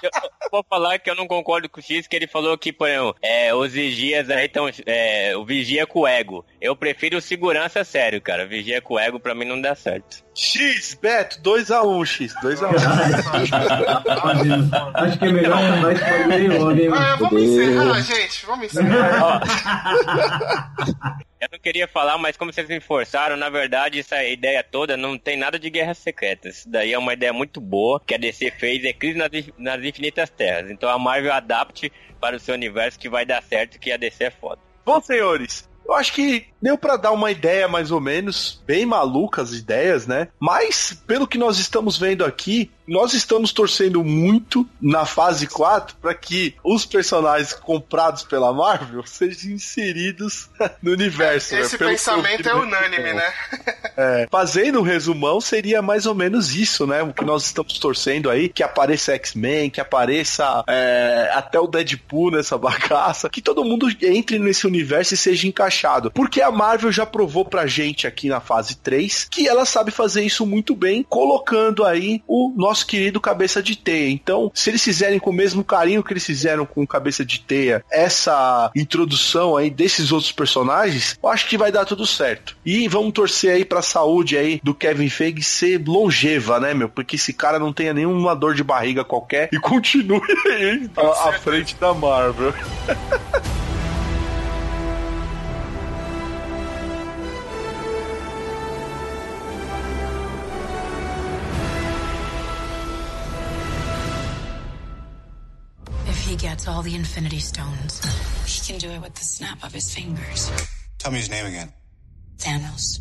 Eu, 0.03 0.11
eu 0.43 0.49
vou 0.51 0.65
falar 0.69 0.99
que 0.99 1.09
eu 1.09 1.15
não 1.15 1.29
concordo 1.29 1.69
com 1.69 1.79
o 1.79 1.83
X, 1.83 2.09
que 2.09 2.17
ele 2.17 2.27
falou 2.27 2.59
que, 2.59 2.73
por 2.73 2.89
exemplo, 2.89 3.15
é, 3.23 3.55
os 3.55 3.73
vigias 3.73 4.29
aí 4.29 4.47
estão. 4.47 4.69
É, 4.87 5.37
o 5.37 5.45
vigia 5.45 5.87
com 5.87 6.01
o 6.01 6.07
ego. 6.07 6.45
Eu 6.61 6.75
prefiro 6.75 7.19
o 7.19 7.21
segurança 7.21 7.85
sério, 7.85 8.21
cara. 8.21 8.45
Vigia 8.47 8.83
com 8.83 8.95
o 8.95 8.99
ego 8.99 9.21
pra 9.21 9.37
mim 9.37 9.45
não 9.45 9.61
dá 9.61 9.77
certo. 9.77 10.27
X, 10.35 10.95
Beto, 11.01 11.41
2x1, 11.41 12.05
X, 12.07 12.35
2x1. 12.43 12.69
Acho 14.95 15.19
que 15.19 15.25
é 15.25 15.33
melhor 15.33 15.93
esse 15.93 16.05
bagulho 16.05 16.59
logo, 16.65 16.81
hein, 16.81 16.91
Ah, 16.93 17.17
vamos 17.21 17.41
encerrar, 17.43 18.01
gente. 18.01 18.47
Vamos 18.47 18.67
encerrar. 18.67 19.41
Eu 21.40 21.48
não 21.53 21.59
queria 21.59 21.87
falar, 21.87 22.18
mas 22.18 22.37
como 22.37 22.53
vocês 22.53 22.68
me 22.68 22.81
forçaram, 22.81 23.37
na 23.37 23.48
verdade, 23.48 24.01
essa 24.01 24.24
ideia 24.24 24.62
toda 24.64 24.96
não 24.96 25.16
tem 25.16 25.37
nada 25.37 25.57
de 25.57 25.70
guerras 25.70 25.98
secretas. 25.98 26.59
Isso 26.59 26.70
daí 26.70 26.92
é 26.92 26.98
uma 26.98 27.12
ideia 27.12 27.33
muito 27.33 27.61
boa 27.61 28.01
que 28.05 28.12
a 28.12 28.18
DC 28.18 28.51
fez, 28.53 28.85
é 28.85 28.92
crise 28.92 29.16
nas, 29.16 29.31
nas 29.57 29.85
infinitas 29.85 30.29
terras. 30.31 30.68
Então 30.68 30.88
a 30.88 30.98
Marvel 30.98 31.33
adapte 31.33 31.92
para 32.20 32.37
o 32.37 32.40
seu 32.40 32.55
universo 32.55 32.98
que 32.98 33.09
vai 33.09 33.24
dar 33.24 33.40
certo, 33.42 33.79
que 33.79 33.92
a 33.92 33.96
DC 33.96 34.24
é 34.24 34.31
foda. 34.31 34.61
Bom, 34.85 35.01
senhores, 35.01 35.68
eu 35.87 35.94
acho 35.94 36.12
que 36.12 36.46
deu 36.61 36.77
pra 36.77 36.97
dar 36.97 37.12
uma 37.12 37.31
ideia 37.31 37.68
mais 37.68 37.90
ou 37.90 38.01
menos, 38.01 38.61
bem 38.66 38.85
maluca 38.85 39.42
as 39.42 39.53
ideias, 39.53 40.07
né? 40.07 40.29
Mas, 40.38 40.97
pelo 41.07 41.27
que 41.27 41.38
nós 41.38 41.59
estamos 41.59 41.99
vendo 41.99 42.25
aqui, 42.25 42.71
nós 42.88 43.12
estamos 43.12 43.53
torcendo 43.53 44.03
muito 44.03 44.66
na 44.81 45.05
fase 45.05 45.47
4 45.47 45.97
para 46.01 46.14
que 46.14 46.55
os 46.64 46.87
personagens 46.87 47.53
comprados 47.53 48.23
pela 48.23 48.53
Marvel 48.53 49.05
sejam 49.07 49.53
inseridos 49.53 50.49
no 50.83 50.92
universo. 50.92 51.55
né? 51.55 51.61
Esse 51.61 51.77
que 51.77 51.85
eu 51.85 51.88
pensamento 51.88 52.49
é 52.49 52.55
unânime, 52.55 53.12
né? 53.12 53.33
É, 54.01 54.29
fazendo 54.31 54.79
um 54.79 54.83
resumão, 54.83 55.40
seria 55.40 55.83
mais 55.83 56.07
ou 56.07 56.14
menos 56.14 56.55
isso, 56.55 56.87
né? 56.87 57.03
O 57.03 57.12
que 57.12 57.25
nós 57.25 57.47
estamos 57.47 57.81
torcendo 57.81 58.31
aí, 58.31 58.49
que 58.49 58.62
apareça 58.62 59.12
X-Men, 59.14 59.71
que 59.71 59.81
apareça 59.81 60.62
é, 60.68 61.33
até 61.35 61.59
o 61.59 61.66
Deadpool 61.66 62.31
nessa 62.31 62.57
bagaça, 62.57 63.29
que 63.29 63.42
todo 63.42 63.64
mundo 63.64 63.88
entre 64.01 64.38
nesse 64.38 64.68
universo 64.68 65.14
e 65.14 65.16
seja 65.16 65.49
encaixado. 65.49 66.12
Porque 66.12 66.40
a 66.40 66.48
Marvel 66.51 66.93
já 66.93 67.07
provou 67.07 67.45
pra 67.45 67.67
gente 67.67 68.07
aqui 68.07 68.29
na 68.29 68.41
fase 68.41 68.77
3 68.77 69.29
que 69.31 69.49
ela 69.49 69.65
sabe 69.65 69.91
fazer 69.91 70.23
isso 70.23 70.47
muito 70.47 70.75
bem, 70.75 71.05
colocando 71.09 71.85
aí 71.85 72.23
o 72.27 72.53
nosso 72.57 72.87
querido 72.87 73.21
Cabeça 73.21 73.63
de 73.63 73.77
Teia. 73.77 74.11
Então, 74.11 74.51
se 74.55 74.71
eles 74.71 74.83
fizerem 74.83 75.19
com 75.19 75.31
o 75.31 75.35
mesmo 75.35 75.65
carinho 75.65 76.03
que 76.03 76.13
eles 76.13 76.25
fizeram 76.25 76.65
com 76.65 76.87
Cabeça 76.87 77.25
de 77.25 77.41
Teia, 77.41 77.85
essa 77.91 78.71
introdução 78.75 79.57
aí 79.57 79.71
desses 79.71 80.13
outros 80.13 80.33
personagens, 80.33 81.19
eu 81.23 81.29
acho 81.29 81.47
que 81.47 81.59
vai 81.59 81.73
dar 81.73 81.85
tudo 81.85 82.07
certo. 82.07 82.57
E 82.65 82.89
vamos 82.89 83.13
torcer 83.13 83.53
aí 83.53 83.65
pra 83.65 83.83
saúde 83.83 84.37
aí 84.37 84.61
do 84.63 84.75
Kevin 84.75 85.09
Feige 85.09 85.43
ser 85.43 85.83
longeva, 85.87 86.61
né, 86.61 86.75
meu? 86.75 86.89
Porque 86.89 87.17
esse 87.17 87.33
cara 87.33 87.59
não 87.59 87.73
tenha 87.73 87.95
nenhuma 87.95 88.35
dor 88.35 88.55
de 88.55 88.63
barriga 88.63 89.05
qualquer 89.05 89.49
e 89.53 89.59
continue 89.61 90.21
aí 90.47 90.91
à, 90.97 91.29
à 91.29 91.33
frente 91.33 91.75
da 91.77 91.93
Marvel. 91.95 92.55
all 106.79 106.83
the 106.85 106.95
Infinity 106.95 107.41
Stones, 107.41 108.01
he 108.47 108.64
can 108.64 108.79
do 108.79 108.88
it 108.88 109.01
with 109.01 109.12
the 109.14 109.25
snap 109.25 109.64
of 109.64 109.73
his 109.73 109.93
fingers. 109.93 110.49
Tell 110.99 111.11
me 111.11 111.19
his 111.19 111.29
name 111.29 111.45
again. 111.45 111.73
Thanos. 112.37 113.01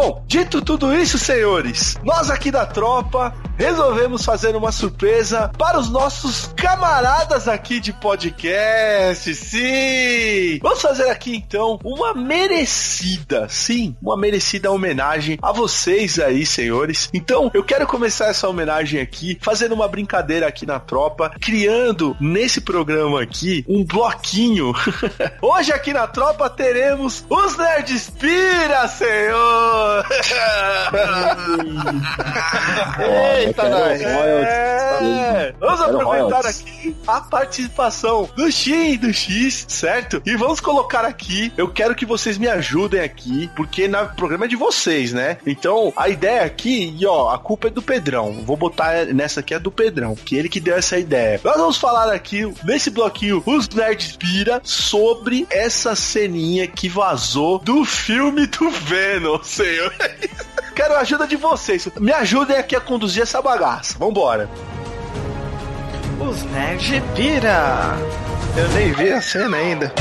Bom, 0.00 0.22
dito 0.28 0.62
tudo 0.62 0.94
isso, 0.94 1.18
senhores, 1.18 1.98
nós 2.04 2.30
aqui 2.30 2.52
da 2.52 2.64
tropa 2.64 3.34
resolvemos 3.56 4.24
fazer 4.24 4.54
uma 4.54 4.70
surpresa 4.70 5.50
para 5.58 5.76
os 5.76 5.90
nossos 5.90 6.52
camaradas 6.54 7.48
aqui 7.48 7.80
de 7.80 7.92
podcast. 7.92 9.34
Sim! 9.34 10.60
Vamos 10.62 10.80
fazer 10.80 11.08
aqui 11.10 11.34
então 11.34 11.80
uma 11.82 12.14
merecida, 12.14 13.48
sim, 13.48 13.96
uma 14.00 14.16
merecida 14.16 14.70
homenagem 14.70 15.36
a 15.42 15.50
vocês 15.50 16.20
aí, 16.20 16.46
senhores. 16.46 17.10
Então, 17.12 17.50
eu 17.52 17.64
quero 17.64 17.84
começar 17.84 18.26
essa 18.26 18.48
homenagem 18.48 19.00
aqui 19.00 19.36
fazendo 19.42 19.74
uma 19.74 19.88
brincadeira 19.88 20.46
aqui 20.46 20.64
na 20.64 20.78
tropa, 20.78 21.32
criando 21.40 22.16
nesse 22.20 22.60
programa 22.60 23.20
aqui 23.20 23.64
um 23.68 23.84
bloquinho. 23.84 24.72
Hoje 25.42 25.72
aqui 25.72 25.92
na 25.92 26.06
tropa 26.06 26.48
teremos 26.48 27.24
os 27.28 27.56
Nerds 27.56 28.10
Pira, 28.10 28.86
senhor! 28.86 29.87
Eita, 33.38 33.68
nós. 33.68 34.00
É, 34.00 35.54
vamos 35.58 35.80
aproveitar 35.80 36.46
aqui 36.46 36.96
a 37.06 37.20
participação 37.20 38.28
do 38.34 38.50
X 38.50 38.94
e 38.94 38.98
do 38.98 39.12
X, 39.12 39.66
certo? 39.68 40.22
E 40.24 40.36
vamos 40.36 40.60
colocar 40.60 41.04
aqui, 41.04 41.52
eu 41.56 41.68
quero 41.68 41.94
que 41.94 42.06
vocês 42.06 42.38
me 42.38 42.48
ajudem 42.48 43.00
aqui, 43.00 43.50
porque 43.56 43.88
na 43.88 44.06
programa 44.06 44.46
é 44.46 44.48
de 44.48 44.56
vocês, 44.56 45.12
né? 45.12 45.38
Então, 45.46 45.92
a 45.96 46.08
ideia 46.08 46.42
aqui, 46.42 46.94
e 46.98 47.06
ó, 47.06 47.30
a 47.30 47.38
culpa 47.38 47.68
é 47.68 47.70
do 47.70 47.82
Pedrão. 47.82 48.32
Vou 48.44 48.56
botar 48.56 49.06
nessa 49.06 49.40
aqui 49.40 49.54
é 49.54 49.58
do 49.58 49.70
Pedrão, 49.70 50.14
que 50.14 50.36
ele 50.36 50.48
que 50.48 50.60
deu 50.60 50.76
essa 50.76 50.98
ideia. 50.98 51.40
Nós 51.44 51.56
vamos 51.56 51.76
falar 51.76 52.12
aqui, 52.12 52.50
nesse 52.64 52.90
bloquinho, 52.90 53.42
os 53.46 53.68
Nerds 53.68 54.16
Pira, 54.16 54.60
sobre 54.64 55.46
essa 55.50 55.94
ceninha 55.94 56.66
que 56.66 56.88
vazou 56.88 57.58
do 57.58 57.84
filme 57.84 58.46
do 58.46 58.70
Venom, 58.70 59.38
Quero 60.74 60.94
a 60.94 61.00
ajuda 61.00 61.26
de 61.26 61.36
vocês. 61.36 61.88
Me 61.98 62.12
ajudem 62.12 62.56
aqui 62.56 62.76
a 62.76 62.80
conduzir 62.80 63.22
essa 63.22 63.42
bagaça. 63.42 63.98
Vambora. 63.98 64.48
Os 66.20 66.42
Nerd 66.44 67.02
Pira. 67.14 67.96
Eu 68.56 68.68
nem 68.70 68.92
vi 68.92 69.12
a 69.12 69.20
cena 69.20 69.56
ainda. 69.56 69.92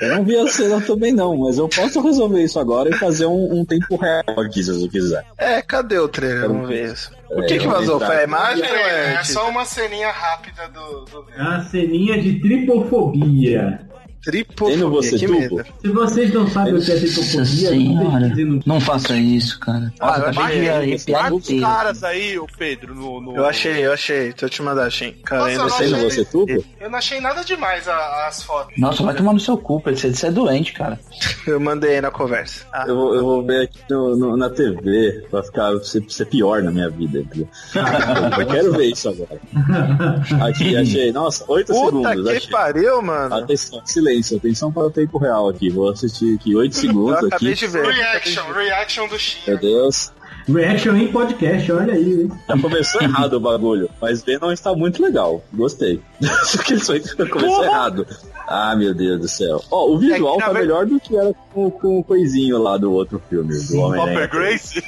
Eu 0.00 0.16
não 0.16 0.24
vi 0.24 0.36
a 0.38 0.46
cena 0.46 0.80
também 0.80 1.12
não, 1.12 1.36
mas 1.36 1.58
eu 1.58 1.68
posso 1.68 2.00
resolver 2.00 2.42
isso 2.42 2.58
agora 2.58 2.88
e 2.88 2.94
fazer 2.94 3.26
um, 3.26 3.60
um 3.60 3.64
tempo 3.64 3.96
real 3.96 4.40
aqui, 4.40 4.62
se 4.62 4.72
você 4.72 4.88
quiser. 4.88 5.24
É, 5.36 5.60
cadê 5.60 5.98
o 5.98 6.08
trailer? 6.08 6.48
Vamos 6.48 6.68
ver 6.68 6.92
isso. 6.92 7.10
O 7.30 7.42
que 7.42 7.58
que 7.58 7.66
vazou? 7.66 8.00
Foi 8.00 8.16
a 8.16 8.24
imagem 8.24 8.64
ou 8.64 8.76
É, 8.76 9.12
é... 9.12 9.14
é 9.14 9.24
só 9.24 9.48
uma 9.48 9.64
ceninha 9.64 10.10
rápida 10.10 10.68
do. 10.68 11.04
do... 11.04 11.26
É 11.36 11.42
uma 11.42 11.64
ceninha 11.64 12.20
de 12.20 12.40
tripofobia. 12.40 13.80
Tripofobia, 14.22 14.74
Tendo 14.76 14.90
você 14.90 15.18
que 15.18 15.26
tubo? 15.26 15.38
medo. 15.40 15.64
Se 15.80 15.88
vocês 15.88 16.34
não 16.34 16.46
sabem 16.48 16.74
o 16.74 16.80
que 16.84 16.92
é 16.92 16.96
tripofobia, 16.96 17.44
Senhora, 17.46 18.28
não 18.36 18.60
não 18.66 18.80
faça 18.80 19.16
isso, 19.16 19.58
cara. 19.58 19.92
Ah, 19.98 20.06
Nossa, 20.06 20.20
eu 20.20 20.28
achei. 20.44 20.68
arrepiar 20.68 21.22
Marca 21.22 21.36
os 21.36 21.60
caras 21.60 22.04
aí, 22.04 22.38
o 22.38 22.46
Pedro, 22.58 22.94
no. 22.94 23.20
no- 23.20 23.36
Eu 23.36 23.46
achei, 23.46 23.86
eu 23.86 23.92
achei. 23.92 24.28
Deixa 24.30 24.44
eu 24.44 24.50
te 24.50 24.62
mandar, 24.62 24.90
Shin. 24.90 25.12
Cara, 25.24 25.40
Nossa, 25.44 25.50
ainda 25.52 25.62
eu 25.64 25.70
sei 25.70 25.86
achei- 25.86 25.98
Tendo 25.98 26.10
você 26.10 26.24
tubo? 26.26 26.64
Eu 26.80 26.90
não 26.90 26.98
achei 26.98 27.20
nada 27.20 27.42
demais 27.42 27.88
a- 27.88 28.26
as 28.28 28.42
fotos. 28.42 28.74
Nossa, 28.76 29.02
vai 29.02 29.14
tomar 29.14 29.32
no 29.32 29.40
seu 29.40 29.56
cu, 29.56 29.80
Pedro. 29.80 29.98
Você 29.98 30.12
você 30.12 30.26
é 30.26 30.30
doente, 30.30 30.72
cara. 30.74 31.00
Eu 31.46 31.58
mandei 31.58 31.94
aí 31.94 32.00
na 32.02 32.10
conversa. 32.10 32.66
Ah, 32.72 32.84
Eu 32.86 32.94
vou, 32.96 33.14
eu 33.14 33.24
vou 33.24 33.42
ver 33.46 33.62
aqui 33.62 33.78
no- 33.88 34.16
no- 34.16 34.36
na 34.36 34.50
TV 34.50 35.24
pra 35.30 35.42
ficar 35.42 35.70
pra 35.72 35.82
ser, 35.82 36.02
pra 36.02 36.10
ser 36.10 36.26
pior 36.26 36.62
na 36.62 36.70
minha 36.70 36.90
vida. 36.90 37.24
eu 38.38 38.46
quero 38.46 38.72
ver 38.72 38.86
isso 38.92 39.08
agora. 39.08 39.40
Aqui, 40.46 40.76
achei. 40.76 41.10
Nossa, 41.12 41.44
8 41.48 41.72
Puta 41.72 41.86
segundos. 41.86 42.30
que 42.30 42.36
Achei. 42.36 42.50
pariu, 42.50 43.00
mano. 43.02 43.34
Atenção, 43.34 43.80
silêncio, 43.86 44.09
atenção 44.18 44.72
para 44.72 44.86
o 44.86 44.90
tempo 44.90 45.18
real 45.18 45.48
aqui. 45.48 45.70
Vou 45.70 45.88
assistir 45.90 46.34
aqui 46.34 46.54
8 46.54 46.74
Eu 46.76 46.80
segundos 46.80 47.24
acabei 47.24 47.52
aqui. 47.52 47.60
de 47.60 47.66
ver. 47.66 47.84
Reaction, 47.86 48.52
reaction 48.52 49.08
do 49.08 49.18
Shin. 49.18 49.38
Meu 49.46 49.58
Deus. 49.58 50.12
Reaction 50.48 50.96
em 50.96 51.12
podcast, 51.12 51.70
olha 51.70 51.92
aí, 51.94 52.22
hein? 52.22 52.32
Já 52.48 52.58
começou 52.58 53.02
errado 53.02 53.34
o 53.34 53.40
bagulho, 53.40 53.88
mas 54.00 54.22
Venom 54.22 54.50
está 54.50 54.74
muito 54.74 55.00
legal. 55.02 55.44
Gostei. 55.52 56.00
Só 56.44 56.58
que 56.62 56.74
isso 56.74 56.92
aí 56.92 57.00
começou 57.28 57.62
errado. 57.64 58.06
Ah, 58.48 58.74
meu 58.74 58.92
Deus 58.92 59.20
do 59.20 59.28
céu. 59.28 59.62
Ó, 59.70 59.90
o 59.92 59.98
visual 59.98 60.34
É 60.34 60.38
que, 60.38 60.40
na 60.40 60.46
tá 60.46 60.52
ver- 60.52 60.60
melhor 60.60 60.86
do 60.86 60.98
que 60.98 61.16
era 61.16 61.32
com, 61.52 61.70
com 61.70 62.00
o 62.00 62.04
coisinho 62.04 62.58
lá 62.60 62.76
do 62.76 62.90
outro 62.92 63.22
filme, 63.30 63.54
do 63.56 63.78
Homem-Aranha. 63.78 64.28
Topper 64.28 64.40
Grace? 64.40 64.82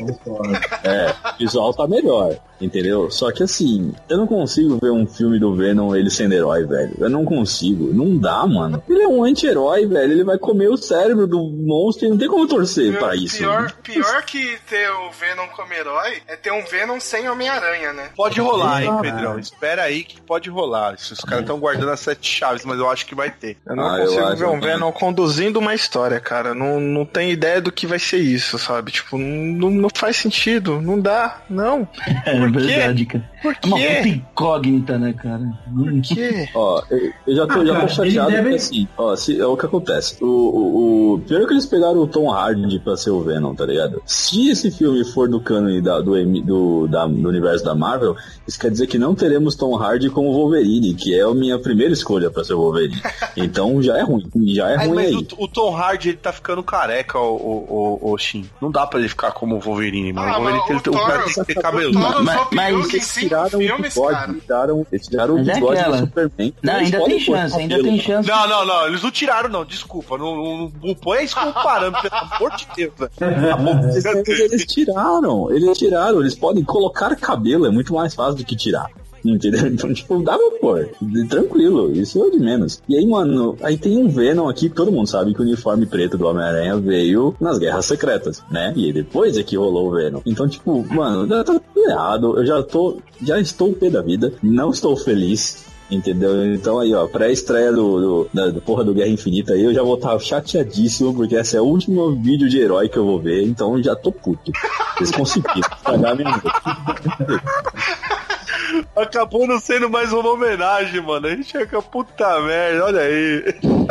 É, 0.83 1.15
o 1.35 1.39
visual 1.39 1.73
tá 1.73 1.87
melhor, 1.87 2.35
entendeu? 2.65 3.11
Só 3.11 3.31
que 3.33 3.43
assim, 3.43 3.93
eu 4.09 4.17
não 4.17 4.27
consigo 4.27 4.79
ver 4.81 4.91
um 4.91 5.07
filme 5.07 5.39
do 5.39 5.55
Venom 5.55 5.95
ele 5.95 6.11
sendo 6.11 6.35
herói, 6.35 6.65
velho. 6.65 6.95
Eu 6.99 7.11
não 7.11 7.25
consigo. 7.25 7.93
Não 7.93 8.17
dá, 8.17 8.47
mano. 8.47 8.83
Ele 8.89 9.03
é 9.03 9.09
um 9.09 9.25
anti-herói, 9.25 9.87
velho. 9.87 10.13
Ele 10.13 10.25
vai 10.25 10.39
comer 10.39 10.69
o 10.69 10.77
cérebro 10.77 11.27
do 11.27 11.39
monstro 11.43 12.07
e 12.07 12.11
não 12.11 12.19
tem 12.19 12.29
como 12.29 12.47
torcer 12.47 12.99
pra 12.99 13.15
isso. 13.15 13.39
Pior, 13.39 13.73
pior 13.83 14.23
que 14.25 14.57
ter 14.69 14.89
o 14.91 15.11
Venom 15.11 15.47
como 15.57 15.73
herói 15.73 16.23
é 16.27 16.37
ter 16.37 16.53
um 16.53 16.65
Venom 16.65 16.99
sem 17.01 17.29
Homem-Aranha, 17.29 17.93
né? 17.93 18.11
Pode 18.17 18.41
rolar, 18.41 18.83
hein, 18.83 18.89
Ah. 18.91 19.01
Pedrão? 19.01 19.39
Espera 19.39 19.83
aí 19.83 20.05
que 20.05 20.21
pode 20.21 20.49
rolar. 20.51 20.95
Os 20.95 21.21
caras 21.21 21.41
estão 21.41 21.59
guardando 21.59 21.91
as 21.91 22.01
sete 22.01 22.29
chaves, 22.31 22.65
mas 22.65 22.79
eu 22.79 22.89
acho 22.89 23.07
que 23.07 23.15
vai 23.15 23.31
ter. 23.31 23.57
Eu 23.67 23.77
não 23.77 23.85
Ah, 23.89 23.99
eu 23.99 24.05
consigo 24.07 24.25
acho 24.27 24.37
ver 24.37 24.47
um 24.47 24.61
que- 24.61 24.67
Venom 24.67 24.93
conduzindo 24.93 25.59
uma 25.59 25.75
história, 25.75 26.21
cara. 26.21 26.55
Não, 26.55 26.79
não 26.81 27.05
tem 27.05 27.31
ideia 27.31 27.61
do 27.61 27.73
que 27.73 27.87
vai 27.87 27.99
ser 27.99 28.19
isso, 28.19 28.59
sabe? 28.59 28.93
Tipo, 28.93 29.19
não, 29.19 29.71
não 29.71 29.89
faz 29.95 30.17
sentido. 30.17 30.81
Não 30.81 31.01
dá, 31.01 31.43
não. 31.49 31.87
É 32.59 32.63
quê? 32.63 32.69
verdade, 32.69 33.07
cara. 33.07 33.31
Por 33.43 33.53
É 33.63 33.67
uma 33.67 33.77
quê? 33.77 33.87
puta 33.97 34.09
incógnita, 34.09 34.99
né, 34.99 35.13
cara? 35.13 35.53
Por 35.75 36.01
quê? 36.03 36.49
Ó, 36.55 36.83
eu, 36.91 37.13
eu 37.27 37.37
já 37.37 37.47
tô, 37.47 37.61
Ah, 37.61 37.65
já 37.65 37.73
tô 37.75 37.81
cara, 37.81 37.89
chateado 37.89 38.31
eles 38.31 38.37
devem- 38.37 38.43
porque 38.43 38.55
assim, 38.57 38.89
ó, 38.97 39.17
se, 39.17 39.41
é 39.41 39.47
o 39.47 39.57
que 39.57 39.67
acontece. 39.67 40.23
O, 40.23 40.27
o, 40.27 41.15
o- 41.15 41.19
primeiro 41.21 41.47
que 41.49 41.55
eles 41.55 41.67
pegaram 41.67 41.99
o 41.99 42.07
Tom 42.07 42.31
Hardy 42.33 42.79
pra 42.79 42.97
ser 42.97 43.11
o 43.11 43.21
Venom, 43.21 43.55
tá 43.55 43.67
ligado? 43.67 44.01
Se 44.07 44.49
esse 44.51 44.71
filme 44.71 45.05
for 45.05 45.29
do 45.29 45.41
cânone 45.41 45.81
da, 45.81 46.01
do, 46.01 46.13
do, 46.43 46.87
da- 46.89 47.07
do 47.07 47.29
universo 47.29 47.65
da 47.65 47.75
Marvel, 47.75 48.17
isso 48.47 48.59
quer 48.59 48.71
dizer 48.71 48.87
que 48.87 48.99
não 48.99 49.15
teremos 49.15 49.55
Tom 49.57 49.77
Hardy 49.77 50.09
como 50.11 50.33
Wolverine, 50.33 50.95
que 50.95 51.15
é 51.19 51.23
a 51.23 51.35
minha 51.35 51.59
primeira 51.59 51.93
escolha 51.93 52.31
pra 52.31 52.45
ser 52.45 52.55
o 52.55 52.59
Wolverine. 52.59 53.01
Então 53.37 53.83
já 53.83 53.99
é 53.99 54.03
ruim, 54.03 54.25
já 54.49 54.71
é 54.71 54.77
Ai, 54.77 54.87
ruim 54.87 54.97
mas 54.97 55.07
aí. 55.07 55.15
o, 55.39 55.45
o 55.45 55.49
Tom 55.49 55.75
Hardy 55.77 56.11
ele 56.11 56.19
tá 56.19 56.33
ficando 56.33 56.63
careca, 56.63 57.19
o, 57.19 57.35
o, 57.37 57.99
o, 58.03 58.13
o 58.13 58.19
Shin. 58.19 58.45
Não 58.61 58.71
dá 58.71 58.87
pra 58.87 58.99
ele 59.01 59.09
ficar 59.09 59.33
como 59.33 59.57
o 59.57 59.61
Wolverine, 59.61 60.13
mano. 60.13 60.29
Ah, 60.29 60.39
o 60.39 60.43
Wolverine 60.43 60.63
mas 60.69 60.83
tem, 60.83 60.93
o 60.95 61.07
cara 61.07 61.23
tem 61.25 61.33
que 61.35 61.45
ter 61.45 61.55
cabelo. 61.63 61.91
o 61.99 62.13
Thor 62.13 62.23
Mas- 62.53 62.67
peruca 62.67 62.89
em 62.89 62.93
Eles 62.93 63.07
cinco 63.07 63.29
tiraram 63.29 63.59
o 63.59 63.63
filmes, 63.63 63.95
bigode, 63.95 64.15
cara. 64.15 64.33
tiraram, 64.35 64.87
eles 64.93 65.07
tiraram 65.07 65.35
o 65.35 65.39
Mas 65.39 65.49
é 65.49 65.55
bigode 65.55 65.79
aquela. 65.81 65.97
do 65.97 66.01
Superman. 66.07 66.55
Não, 66.63 66.75
Eles 66.77 66.95
ainda 66.95 67.05
tem 67.07 67.21
chance, 67.21 67.57
ainda 67.57 67.77
cabelo. 67.77 67.89
tem 67.89 68.01
chance. 68.01 68.29
Não, 68.29 68.49
não, 68.49 68.67
não, 68.67 68.87
eles 68.87 69.03
não 69.03 69.11
tiraram, 69.11 69.49
não. 69.49 69.65
Desculpa. 69.65 70.19
Não, 70.19 70.37
não, 70.37 70.73
não 70.83 70.95
põe 70.95 71.25
isso 71.25 71.35
como 71.37 71.53
parâmetro, 71.53 72.11
pelo 72.11 72.23
amor 72.35 72.57
de 72.57 72.67
Deus, 72.77 72.93
eles 74.53 74.65
tiraram, 74.67 75.51
eles 75.53 75.79
tiraram, 75.79 76.21
eles 76.21 76.35
podem 76.35 76.65
colocar 76.65 77.15
cabelo, 77.17 77.67
é 77.67 77.71
muito 77.71 77.93
mais 77.95 78.15
fácil 78.15 78.37
do 78.37 78.45
que 78.45 78.57
tirar. 78.57 78.91
Entendeu? 79.25 79.67
Então, 79.67 79.93
tipo, 79.93 80.23
pra 80.23 80.39
pôr. 80.61 80.89
Tranquilo, 81.29 81.93
isso 81.93 82.23
é 82.25 82.31
de 82.31 82.39
menos. 82.39 82.83
E 82.89 82.97
aí, 82.97 83.07
mano, 83.07 83.57
aí 83.63 83.77
tem 83.79 83.97
um 83.97 84.09
Venom 84.09 84.49
aqui, 84.49 84.69
todo 84.69 84.93
mundo 84.93 85.09
sabe 85.09 85.35
que 85.35 85.41
o 85.41 85.45
uniforme 85.45 85.87
preto 85.87 86.19
do 86.19 86.27
Homem-Aranha 86.27 86.77
veio 86.77 87.35
nas 87.41 87.59
Guerras 87.59 87.87
Secretas, 87.87 88.43
né? 88.51 88.73
E 88.77 88.93
depois 88.93 89.37
é 89.37 89.43
que 89.43 89.57
rolou 89.57 89.89
o 89.89 89.95
Venom. 89.95 90.21
Então, 90.27 90.49
tipo, 90.49 90.85
mano, 90.95 91.27
tá 91.29 91.45
tudo 91.45 91.63
errado. 91.77 92.39
Eu 92.39 92.47
já 92.47 92.63
tô, 92.63 92.99
já 93.23 93.41
estou 93.41 93.73
pé 93.73 93.91
da 93.91 94.03
vida, 94.03 94.33
não 94.43 94.71
estou 94.71 94.97
feliz. 94.97 95.65
Entendeu? 95.91 96.55
Então 96.55 96.79
aí, 96.79 96.95
ó, 96.95 97.07
pré-estreia 97.07 97.71
do, 97.71 98.01
do, 98.01 98.29
da, 98.33 98.49
do 98.49 98.63
porra 98.63 98.83
do 98.83 98.95
Guerra 98.95 99.11
Infinita 99.11 99.53
aí, 99.53 99.63
eu 99.63 99.75
já 99.75 99.83
vou 99.83 99.97
estar 99.97 100.19
chateadíssimo, 100.19 101.13
porque 101.13 101.35
esse 101.35 101.55
é 101.55 101.61
o 101.61 101.65
último 101.65 102.11
vídeo 102.17 102.49
de 102.49 102.59
herói 102.59 102.89
que 102.89 102.97
eu 102.97 103.05
vou 103.05 103.21
ver, 103.21 103.45
então 103.45 103.81
já 103.83 103.95
tô 103.95 104.11
puto. 104.11 104.51
Vocês 104.97 105.11
conseguiram 105.11 105.61
estragar 105.61 106.17
minha. 106.17 106.43
Acabou 108.97 109.47
não 109.47 109.59
sendo 109.59 109.89
mais 109.91 110.13
uma 110.13 110.31
homenagem, 110.31 111.01
mano. 111.01 111.27
A 111.27 111.31
gente 111.31 111.57
fica 111.57 111.83
puta 111.83 112.41
merda, 112.41 112.85
olha 112.85 113.01
aí. 113.01 113.45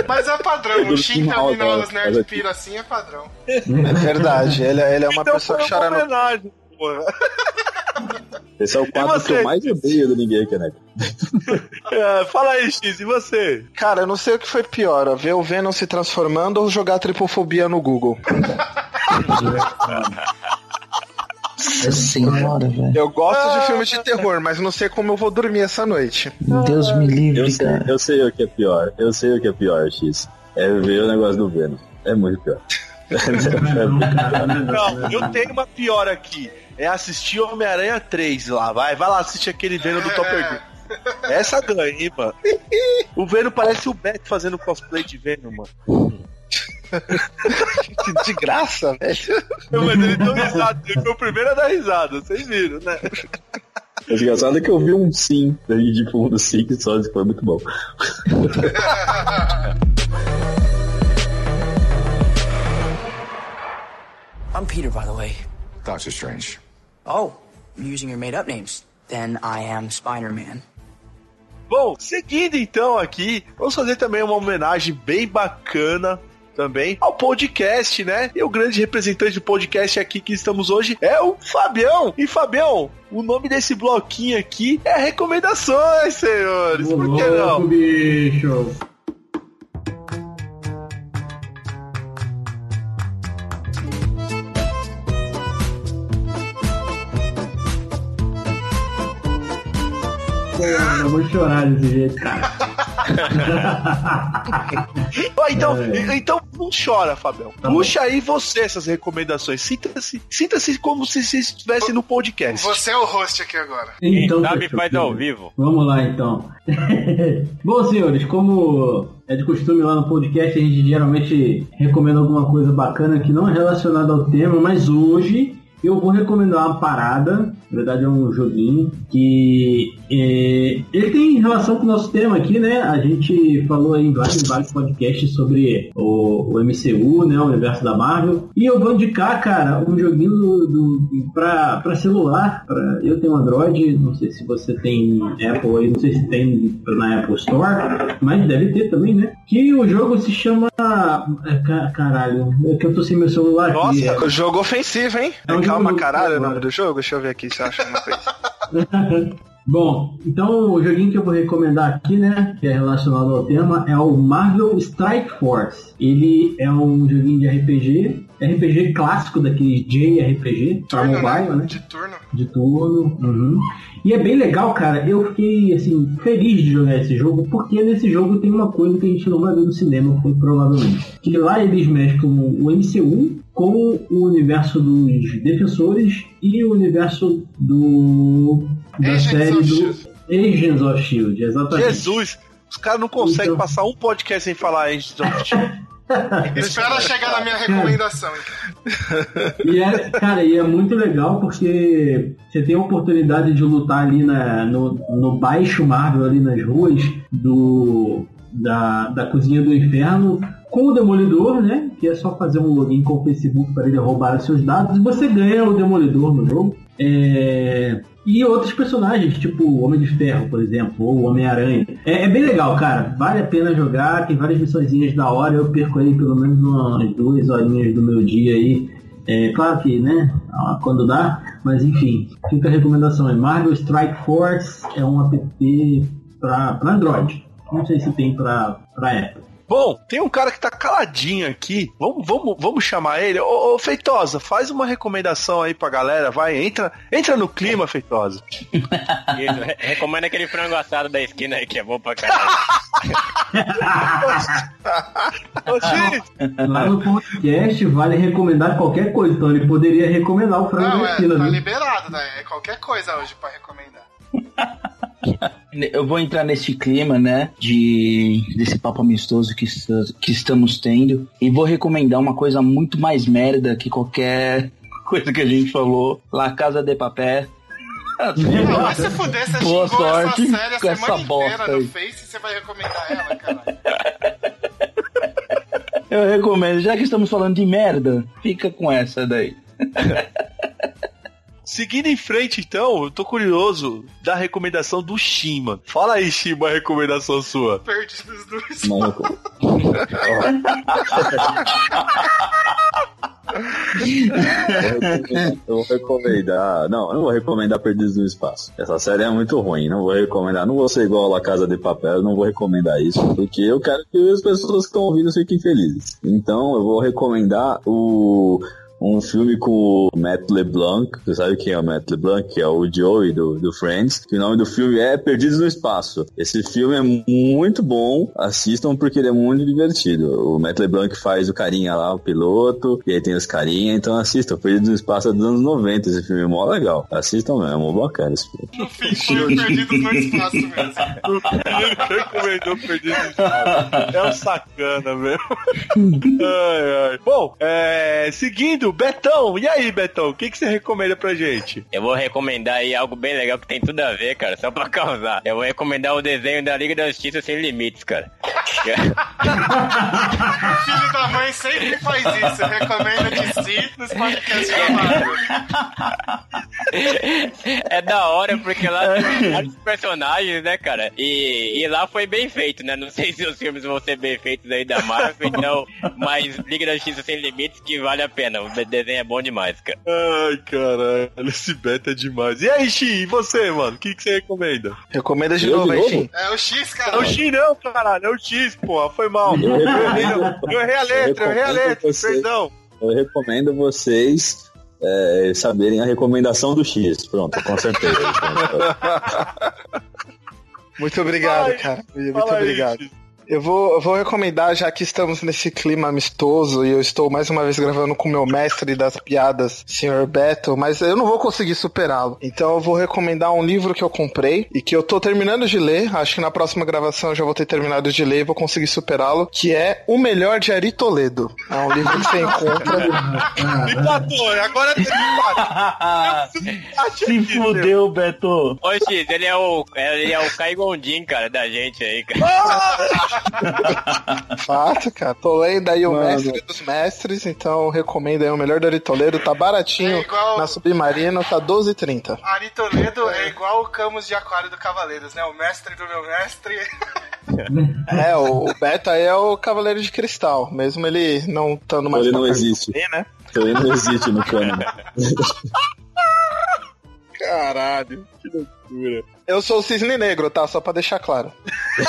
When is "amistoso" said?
269.01-269.55, 406.08-406.86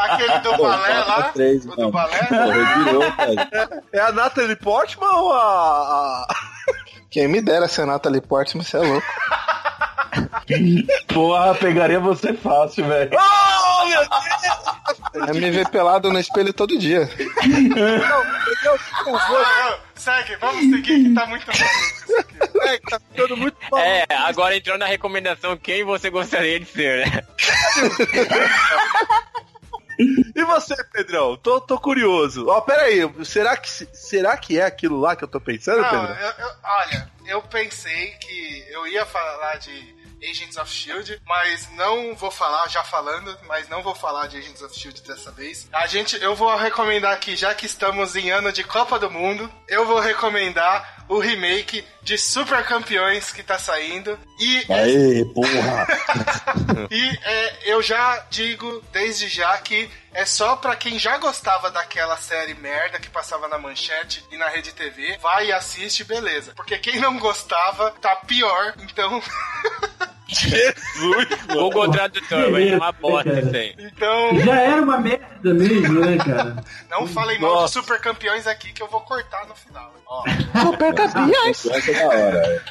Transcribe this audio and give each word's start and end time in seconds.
Aquele 0.00 0.38
do 0.40 0.56
Pô, 0.56 0.62
balé 0.64 0.98
lá. 1.04 1.30
três, 1.32 1.64
o 1.66 1.76
do 1.76 1.90
balé. 1.90 2.18
Porra. 2.26 3.80
É 3.92 4.00
a 4.00 4.12
Natalie 4.12 4.56
Portman 4.56 5.08
ou 5.08 5.32
a... 5.32 6.26
Quem 7.10 7.26
me 7.28 7.40
dera 7.40 7.66
ser 7.68 7.82
a 7.82 7.86
Natalie 7.86 8.20
Portman, 8.20 8.62
você 8.62 8.76
é 8.76 8.80
louco. 8.80 9.06
Porra, 11.12 11.54
pegaria 11.54 11.98
você 12.00 12.32
fácil, 12.34 12.86
velho. 12.86 13.10
Oh, 13.12 13.86
meu 13.86 14.00
Deus! 14.00 15.28
É 15.28 15.32
me 15.32 15.50
ver 15.50 15.68
pelado 15.68 16.12
no 16.12 16.18
espelho 16.18 16.52
todo 16.52 16.78
dia. 16.78 17.08
Ô, 19.06 19.18
segue, 19.94 20.36
vamos 20.36 20.60
seguir 20.62 20.82
que 21.04 21.14
tá 21.14 21.26
muito 21.26 21.46
maluco 21.46 22.29
isso 22.74 22.76
aqui. 22.76 22.76
É, 22.76 22.78
que 22.78 22.90
tá 22.90 23.00
ficando 23.00 23.36
muito 23.36 23.56
mal. 23.70 23.80
É, 23.84 24.06
agora 24.10 24.56
entrou 24.56 24.78
na 24.78 24.86
recomendação 24.86 25.56
quem 25.56 25.84
você 25.84 26.10
gostaria 26.10 26.58
de 26.60 26.66
ser, 26.66 27.06
né? 27.06 27.22
E 30.34 30.44
você, 30.44 30.74
Pedrão? 30.84 31.36
Tô, 31.36 31.60
tô 31.60 31.78
curioso. 31.78 32.46
Ó, 32.48 32.58
pera 32.62 32.84
aí, 32.84 33.00
será 33.24 33.54
que, 33.54 33.68
será 33.68 34.34
que 34.36 34.58
é 34.58 34.64
aquilo 34.64 34.98
lá 34.98 35.14
que 35.14 35.22
eu 35.24 35.28
tô 35.28 35.38
pensando, 35.38 35.82
Não, 35.82 35.90
Pedro? 35.90 36.14
eu- 36.14 36.46
eu- 36.46 36.54
olha, 36.64 37.10
eu 37.26 37.42
pensei 37.42 38.12
que 38.12 38.64
eu 38.70 38.86
ia 38.86 39.04
falar 39.04 39.56
de 39.58 39.94
Agents 40.22 40.56
of 40.56 40.70
Shield, 40.70 41.20
mas 41.26 41.68
não 41.76 42.14
vou 42.14 42.30
falar, 42.30 42.68
já 42.68 42.82
falando, 42.82 43.36
mas 43.46 43.68
não 43.68 43.82
vou 43.82 43.94
falar 43.94 44.26
de 44.26 44.38
Agents 44.38 44.62
of 44.62 44.78
Shield 44.78 45.02
dessa 45.02 45.30
vez. 45.30 45.68
A 45.72 45.86
gente, 45.86 46.20
eu 46.22 46.34
vou 46.34 46.54
recomendar 46.56 47.12
aqui, 47.12 47.36
já 47.36 47.54
que 47.54 47.66
estamos 47.66 48.16
em 48.16 48.30
ano 48.30 48.52
de 48.52 48.64
Copa 48.64 48.98
do 48.98 49.10
Mundo, 49.10 49.50
eu 49.68 49.86
vou 49.86 50.00
recomendar 50.00 51.04
o 51.08 51.18
remake 51.18 51.84
de 52.02 52.16
Super 52.16 52.64
Campeões 52.64 53.32
que 53.32 53.42
tá 53.42 53.58
saindo. 53.58 54.18
E 54.38 54.72
Aê, 54.72 55.24
porra. 55.24 55.86
e 56.90 57.18
é, 57.24 57.72
eu 57.72 57.82
já 57.82 58.24
digo 58.30 58.82
desde 58.92 59.28
já 59.28 59.58
que 59.58 59.90
é 60.12 60.24
só 60.26 60.56
pra 60.56 60.76
quem 60.76 60.98
já 60.98 61.18
gostava 61.18 61.70
daquela 61.70 62.16
série 62.16 62.54
merda 62.54 62.98
que 62.98 63.08
passava 63.08 63.48
na 63.48 63.58
manchete 63.58 64.24
e 64.30 64.36
na 64.36 64.48
rede 64.48 64.72
TV, 64.72 65.18
vai 65.18 65.46
e 65.46 65.52
assiste, 65.52 66.04
beleza. 66.04 66.52
Porque 66.54 66.78
quem 66.78 67.00
não 67.00 67.18
gostava 67.18 67.90
tá 67.92 68.16
pior, 68.16 68.74
então. 68.78 69.22
Jesus, 70.32 71.26
Google 71.52 71.90
Tradutor, 71.90 72.50
vai 72.52 72.68
chamar 72.68 72.92
bosta 72.92 73.40
isso 73.40 73.56
aí. 73.56 73.74
Então, 73.78 74.38
Já 74.44 74.60
era 74.60 74.82
uma 74.82 74.98
merda 74.98 75.54
mesmo, 75.54 76.00
né, 76.00 76.16
cara? 76.18 76.56
não 76.90 77.06
falem 77.06 77.38
mal 77.40 77.50
de 77.50 77.60
Nossa. 77.62 77.80
super 77.80 78.00
campeões 78.00 78.46
aqui 78.46 78.72
que 78.72 78.82
eu 78.82 78.86
vou 78.88 79.00
cortar 79.00 79.46
no 79.46 79.54
final. 79.54 79.92
Ó. 80.06 80.24
Super 80.62 80.94
campeões! 80.94 81.66
É 81.66 81.92
da 81.92 82.08
hora. 82.08 82.62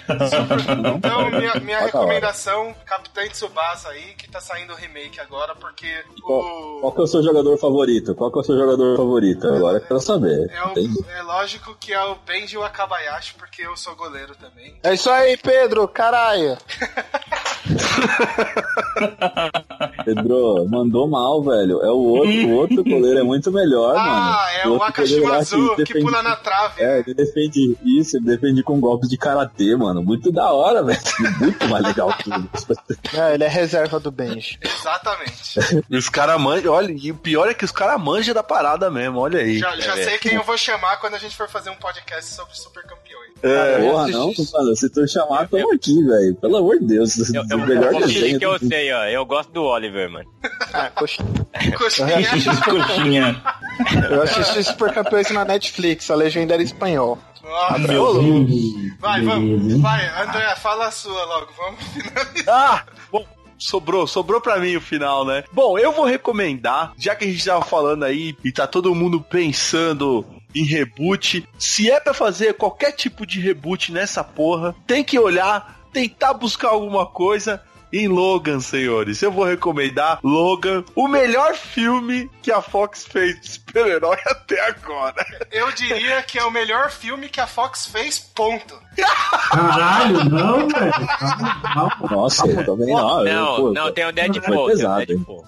Então, 0.98 1.32
minha, 1.32 1.56
minha 1.56 1.80
Tá 1.80 1.86
recomendação, 1.86 2.76
Capitã 2.86 3.26
Tsubasa 3.30 3.90
aí, 3.90 4.14
que 4.18 4.30
tá 4.30 4.42
saindo 4.42 4.74
o 4.74 4.76
remake 4.76 5.20
agora, 5.22 5.56
porque 5.56 5.88
Qual, 6.22 6.40
o. 6.42 6.80
qual 6.82 6.92
que 6.94 7.00
é 7.00 7.04
o 7.04 7.08
seu 7.08 7.24
jogador 7.24 7.58
favorito? 7.58 8.14
Qual 8.16 8.32
que 8.32 8.40
é 8.40 8.42
o 8.42 8.44
seu 8.44 8.58
jogador 8.58 8.98
favorito? 8.98 9.48
Agora 9.48 9.78
eu 9.78 9.82
quero 9.82 10.00
saber. 10.02 10.52
É, 10.52 10.64
o- 10.66 11.06
é 11.18 11.22
lógico 11.24 11.76
que 11.80 11.94
é 11.94 12.04
o 12.04 12.16
Benji 12.16 12.58
Wakabayashi, 12.58 13.36
porque 13.36 13.62
eu 13.62 13.76
sou 13.78 13.96
goleiro 13.96 14.36
também. 14.36 14.78
É 14.84 14.94
isso 14.94 15.10
aí, 15.10 15.38
Pedro, 15.38 15.88
caralho. 15.88 16.58
Pedro, 20.06 20.66
mandou 20.70 21.08
mal, 21.08 21.44
velho. 21.44 21.82
É 21.84 21.90
o 21.92 21.98
outro, 21.98 22.48
o 22.48 22.52
outro 22.56 22.84
goleiro 22.84 23.20
é 23.20 23.24
muito 23.24 23.52
melhor, 23.52 23.96
mano. 23.96 24.10
Ah, 24.10 24.48
é 24.56 24.68
o 24.68 24.78
goleiro 24.78 24.80
lá 24.80 24.88
Akashimazu 24.88 25.76
que, 25.76 25.84
defende- 25.84 26.06
pula 26.06 26.24
na 26.24 26.36
trave. 26.36 26.82
É, 26.82 27.00
ele 27.00 27.14
defende 27.14 27.78
isso, 27.84 28.18
ele 28.18 28.26
defende 28.26 28.64
com 28.64 28.80
golpes 28.80 29.10
de 29.10 29.18
karatê, 29.18 29.76
mano. 29.76 30.02
Muito 30.02 30.32
da 30.32 30.52
hora, 30.52 30.84
velho. 30.84 31.00
Muito 31.40 31.68
mais 31.68 31.84
legal 31.86 32.14
que 32.14 32.30
isso. 32.30 33.20
É, 33.20 33.34
ele 33.36 33.44
é 33.44 33.48
reserva 33.48 34.00
do 34.00 34.12
Benji. 34.12 34.58
Exatamente. 34.62 35.60
E 35.90 35.98
os 35.98 36.10
caras 36.10 36.40
manjam, 36.40 36.74
olha, 36.74 36.92
e 36.92 37.12
o 37.12 37.16
pior 37.16 37.50
é 37.50 37.54
que 37.54 37.66
os 37.66 37.72
caras 37.72 38.02
manjam 38.02 38.34
da 38.34 38.44
parada 38.44 38.90
mesmo, 38.90 39.20
olha 39.20 39.40
aí. 39.40 39.60
Já, 39.60 39.76
já 39.80 39.98
É, 39.98 40.04
sei 40.04 40.18
quem 40.18 40.36
eu 40.36 40.44
vou 40.44 40.58
chamar 40.58 40.98
quando 40.98 41.16
a 41.16 41.20
gente 41.20 41.36
for 41.36 41.50
fazer 41.50 41.70
um 41.70 41.76
podcast 41.76 42.34
sobre 42.34 42.56
super 42.56 42.84
campeões. 42.84 43.09
É, 43.42 43.80
Porra, 43.80 44.08
não, 44.08 44.34
mano. 44.54 44.76
Se 44.76 44.90
tu 44.90 45.08
chamar, 45.08 45.48
tamo 45.48 45.74
aqui, 45.74 46.04
velho. 46.04 46.36
Pelo 46.36 46.58
amor 46.58 46.80
de 46.80 46.88
Deus. 46.88 47.18
Eu, 47.34 47.44
eu, 47.50 47.58
o 47.58 47.68
melhor 47.68 47.94
eu 47.94 48.00
desenho. 48.02 48.40
que 48.40 48.46
eu 48.46 48.60
sei, 48.60 48.92
ó. 48.92 49.06
Eu 49.06 49.26
gosto 49.26 49.52
do 49.52 49.64
Oliver, 49.64 50.10
mano. 50.10 50.30
Ah, 50.74 50.90
coxinha. 50.90 51.28
Coxinha. 51.78 52.10
Coxinha. 52.64 53.44
Eu 54.10 54.24
assisti 54.24 54.64
Super 54.64 54.94
Campeões 54.94 55.30
na 55.32 55.46
Netflix, 55.46 56.10
a 56.12 56.16
legenda 56.16 56.54
era 56.54 56.64
espanhol. 56.64 57.18
Nossa, 57.42 57.88
vai, 59.00 59.24
vamos. 59.24 59.82
Vai, 59.82 60.22
André, 60.22 60.56
fala 60.58 60.88
a 60.88 60.92
sua 60.92 61.24
logo. 61.26 61.48
Vamos 61.58 61.84
finalizar. 61.86 62.46
Ah, 62.48 62.84
bom, 63.12 63.26
sobrou, 63.58 64.06
sobrou 64.06 64.42
pra 64.42 64.60
mim 64.60 64.76
o 64.76 64.82
final, 64.82 65.26
né? 65.26 65.44
Bom, 65.52 65.80
eu 65.80 65.92
vou 65.92 66.06
recomendar, 66.06 66.94
já 66.98 67.16
que 67.16 67.26
a 67.26 67.28
gente 67.28 67.44
tava 67.44 67.64
falando 67.64 68.04
aí 68.04 68.36
e 68.44 68.52
tá 68.52 68.68
todo 68.68 68.94
mundo 68.94 69.22
pensando 69.22 70.26
em 70.54 70.64
reboot, 70.64 71.48
se 71.58 71.90
é 71.90 72.00
pra 72.00 72.14
fazer 72.14 72.54
qualquer 72.56 72.92
tipo 72.92 73.26
de 73.26 73.40
reboot 73.40 73.92
nessa 73.92 74.24
porra, 74.24 74.76
tem 74.88 75.04
que 75.04 75.20
olhar, 75.20 75.80
tentar 75.94 76.34
buscar 76.34 76.70
alguma 76.70 77.06
coisa 77.06 77.62
em 77.92 78.08
Logan, 78.08 78.60
senhores. 78.60 79.22
Eu 79.22 79.32
vou 79.32 79.46
recomendar 79.46 80.20
Logan, 80.24 80.84
o 80.96 81.08
melhor 81.08 81.56
filme 81.56 82.30
que 82.42 82.52
a 82.52 82.62
Fox 82.62 83.06
fez 83.06 83.40
de 83.42 83.50
super-herói 83.50 84.18
até 84.28 84.60
agora. 84.68 85.26
Eu 85.52 85.72
diria 85.72 86.22
que 86.24 86.38
é 86.38 86.44
o 86.44 86.52
melhor 86.52 86.92
filme 86.92 87.30
que 87.30 87.42
a 87.42 87.48
Fox 87.48 87.88
fez, 87.88 88.20
ponto. 88.20 88.80
Caralho, 89.52 90.24
não, 90.30 90.68
velho. 90.68 90.94
Nossa, 92.12 92.48
eu 92.48 92.66
também 92.66 92.88
não. 92.94 93.24
Não, 93.24 93.56
pô, 93.56 93.72
não, 93.74 93.92
tem 93.92 94.06
o 94.06 94.12
Deadpool. 94.12 94.56
Foi 94.56 94.72
pesado? 94.72 95.06
Deadpool. 95.06 95.46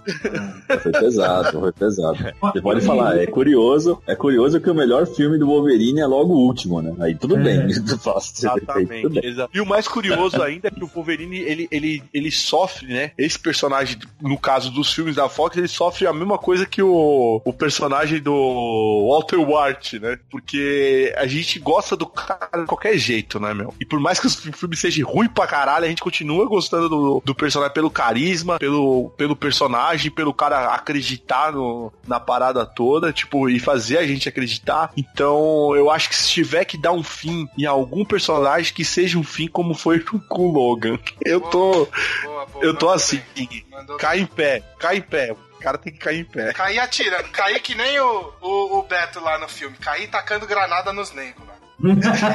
Foi 0.81 0.91
pesado, 0.91 1.59
foi 1.59 1.71
pesado. 1.71 2.17
Você 2.41 2.61
pode 2.61 2.81
falar, 2.81 3.17
é 3.17 3.27
curioso, 3.27 4.01
é 4.07 4.15
curioso 4.15 4.59
que 4.59 4.69
o 4.69 4.75
melhor 4.75 5.05
filme 5.05 5.37
do 5.37 5.47
Wolverine 5.47 5.99
é 6.01 6.05
logo 6.05 6.33
o 6.33 6.45
último, 6.45 6.81
né? 6.81 6.93
Aí 6.99 7.15
tudo 7.15 7.37
É. 7.37 7.43
bem, 7.43 7.67
tu 7.83 7.97
faz, 7.97 8.31
tudo 8.31 8.47
Exatamente. 8.57 9.09
bem. 9.09 9.25
exa- 9.25 9.49
E 9.53 9.61
o 9.61 9.65
mais 9.65 9.87
curioso 9.87 10.41
ainda 10.41 10.67
é 10.67 10.71
que 10.71 10.83
o 10.83 10.87
Wolverine, 10.87 11.37
ele, 11.39 11.67
ele, 11.71 12.03
ele 12.13 12.31
sofre, 12.31 12.87
né? 12.87 13.11
Esse 13.17 13.37
personagem, 13.39 13.97
no 14.21 14.37
caso 14.37 14.71
dos 14.71 14.91
filmes 14.93 15.15
da 15.15 15.29
Fox, 15.29 15.57
ele 15.57 15.67
sofre 15.67 16.07
a 16.07 16.13
mesma 16.13 16.37
coisa 16.37 16.65
que 16.65 16.81
o, 16.81 17.41
o 17.43 17.53
personagem 17.53 18.19
do 18.21 19.07
Walter 19.09 19.37
White, 19.37 19.99
né? 19.99 20.17
Porque 20.29 21.13
a 21.17 21.27
gente 21.27 21.59
gosta 21.59 21.95
do 21.95 22.05
cara 22.05 22.61
de 22.61 22.65
qualquer 22.65 22.97
jeito, 22.97 23.39
né, 23.41 23.53
meu? 23.53 23.73
E 23.79 23.85
por 23.85 23.99
mais 23.99 24.19
que 24.19 24.27
o 24.27 24.29
filme 24.29 24.75
seja 24.75 25.03
ruim 25.05 25.27
pra 25.27 25.47
caralho, 25.47 25.85
a 25.85 25.89
gente 25.89 26.01
continua 26.01 26.47
gostando 26.47 26.87
do, 26.87 27.21
do 27.25 27.35
personagem 27.35 27.73
pelo 27.73 27.89
carisma, 27.89 28.59
pelo, 28.59 29.09
pelo 29.17 29.35
personagem, 29.35 30.11
pelo 30.11 30.33
cara 30.33 30.73
acreditar 30.73 31.51
no, 31.51 31.91
na 32.07 32.19
parada 32.19 32.65
toda, 32.65 33.11
tipo, 33.11 33.49
e 33.49 33.59
fazer 33.59 33.97
a 33.97 34.07
gente 34.07 34.29
acreditar. 34.29 34.91
Então, 34.95 35.75
eu 35.75 35.89
acho 35.89 36.09
que 36.09 36.15
se 36.15 36.29
tiver 36.29 36.65
que 36.65 36.77
dar 36.77 36.91
um 36.91 37.03
fim 37.03 37.47
em 37.57 37.65
algum 37.65 38.05
personagem, 38.05 38.73
que 38.73 38.85
seja 38.85 39.17
um 39.17 39.23
fim 39.23 39.47
como 39.47 39.73
foi 39.73 39.99
com 39.99 40.49
o 40.49 40.51
Logan. 40.51 40.97
Eu 41.23 41.41
tô. 41.41 41.87
Boa, 42.23 42.45
boa, 42.45 42.65
Eu 42.65 42.75
tô 42.75 42.89
assim. 42.89 43.21
bem, 43.35 43.65
Cai 43.97 44.19
em 44.19 44.25
pé, 44.25 44.63
cai 44.79 44.97
em 44.97 45.01
pé. 45.01 45.31
O 45.33 45.63
cara 45.63 45.77
tem 45.77 45.93
que 45.93 45.99
cair 45.99 46.21
em 46.21 46.25
pé. 46.25 46.53
Cair 46.53 46.79
atirando, 46.79 47.29
cair 47.29 47.59
que 47.59 47.75
nem 47.75 47.99
o, 47.99 48.33
o, 48.41 48.79
o 48.79 48.83
Beto 48.83 49.19
lá 49.19 49.37
no 49.37 49.47
filme, 49.47 49.77
cair 49.77 50.09
tacando 50.09 50.47
granada 50.47 50.91
nos 50.91 51.11
negros. 51.11 51.50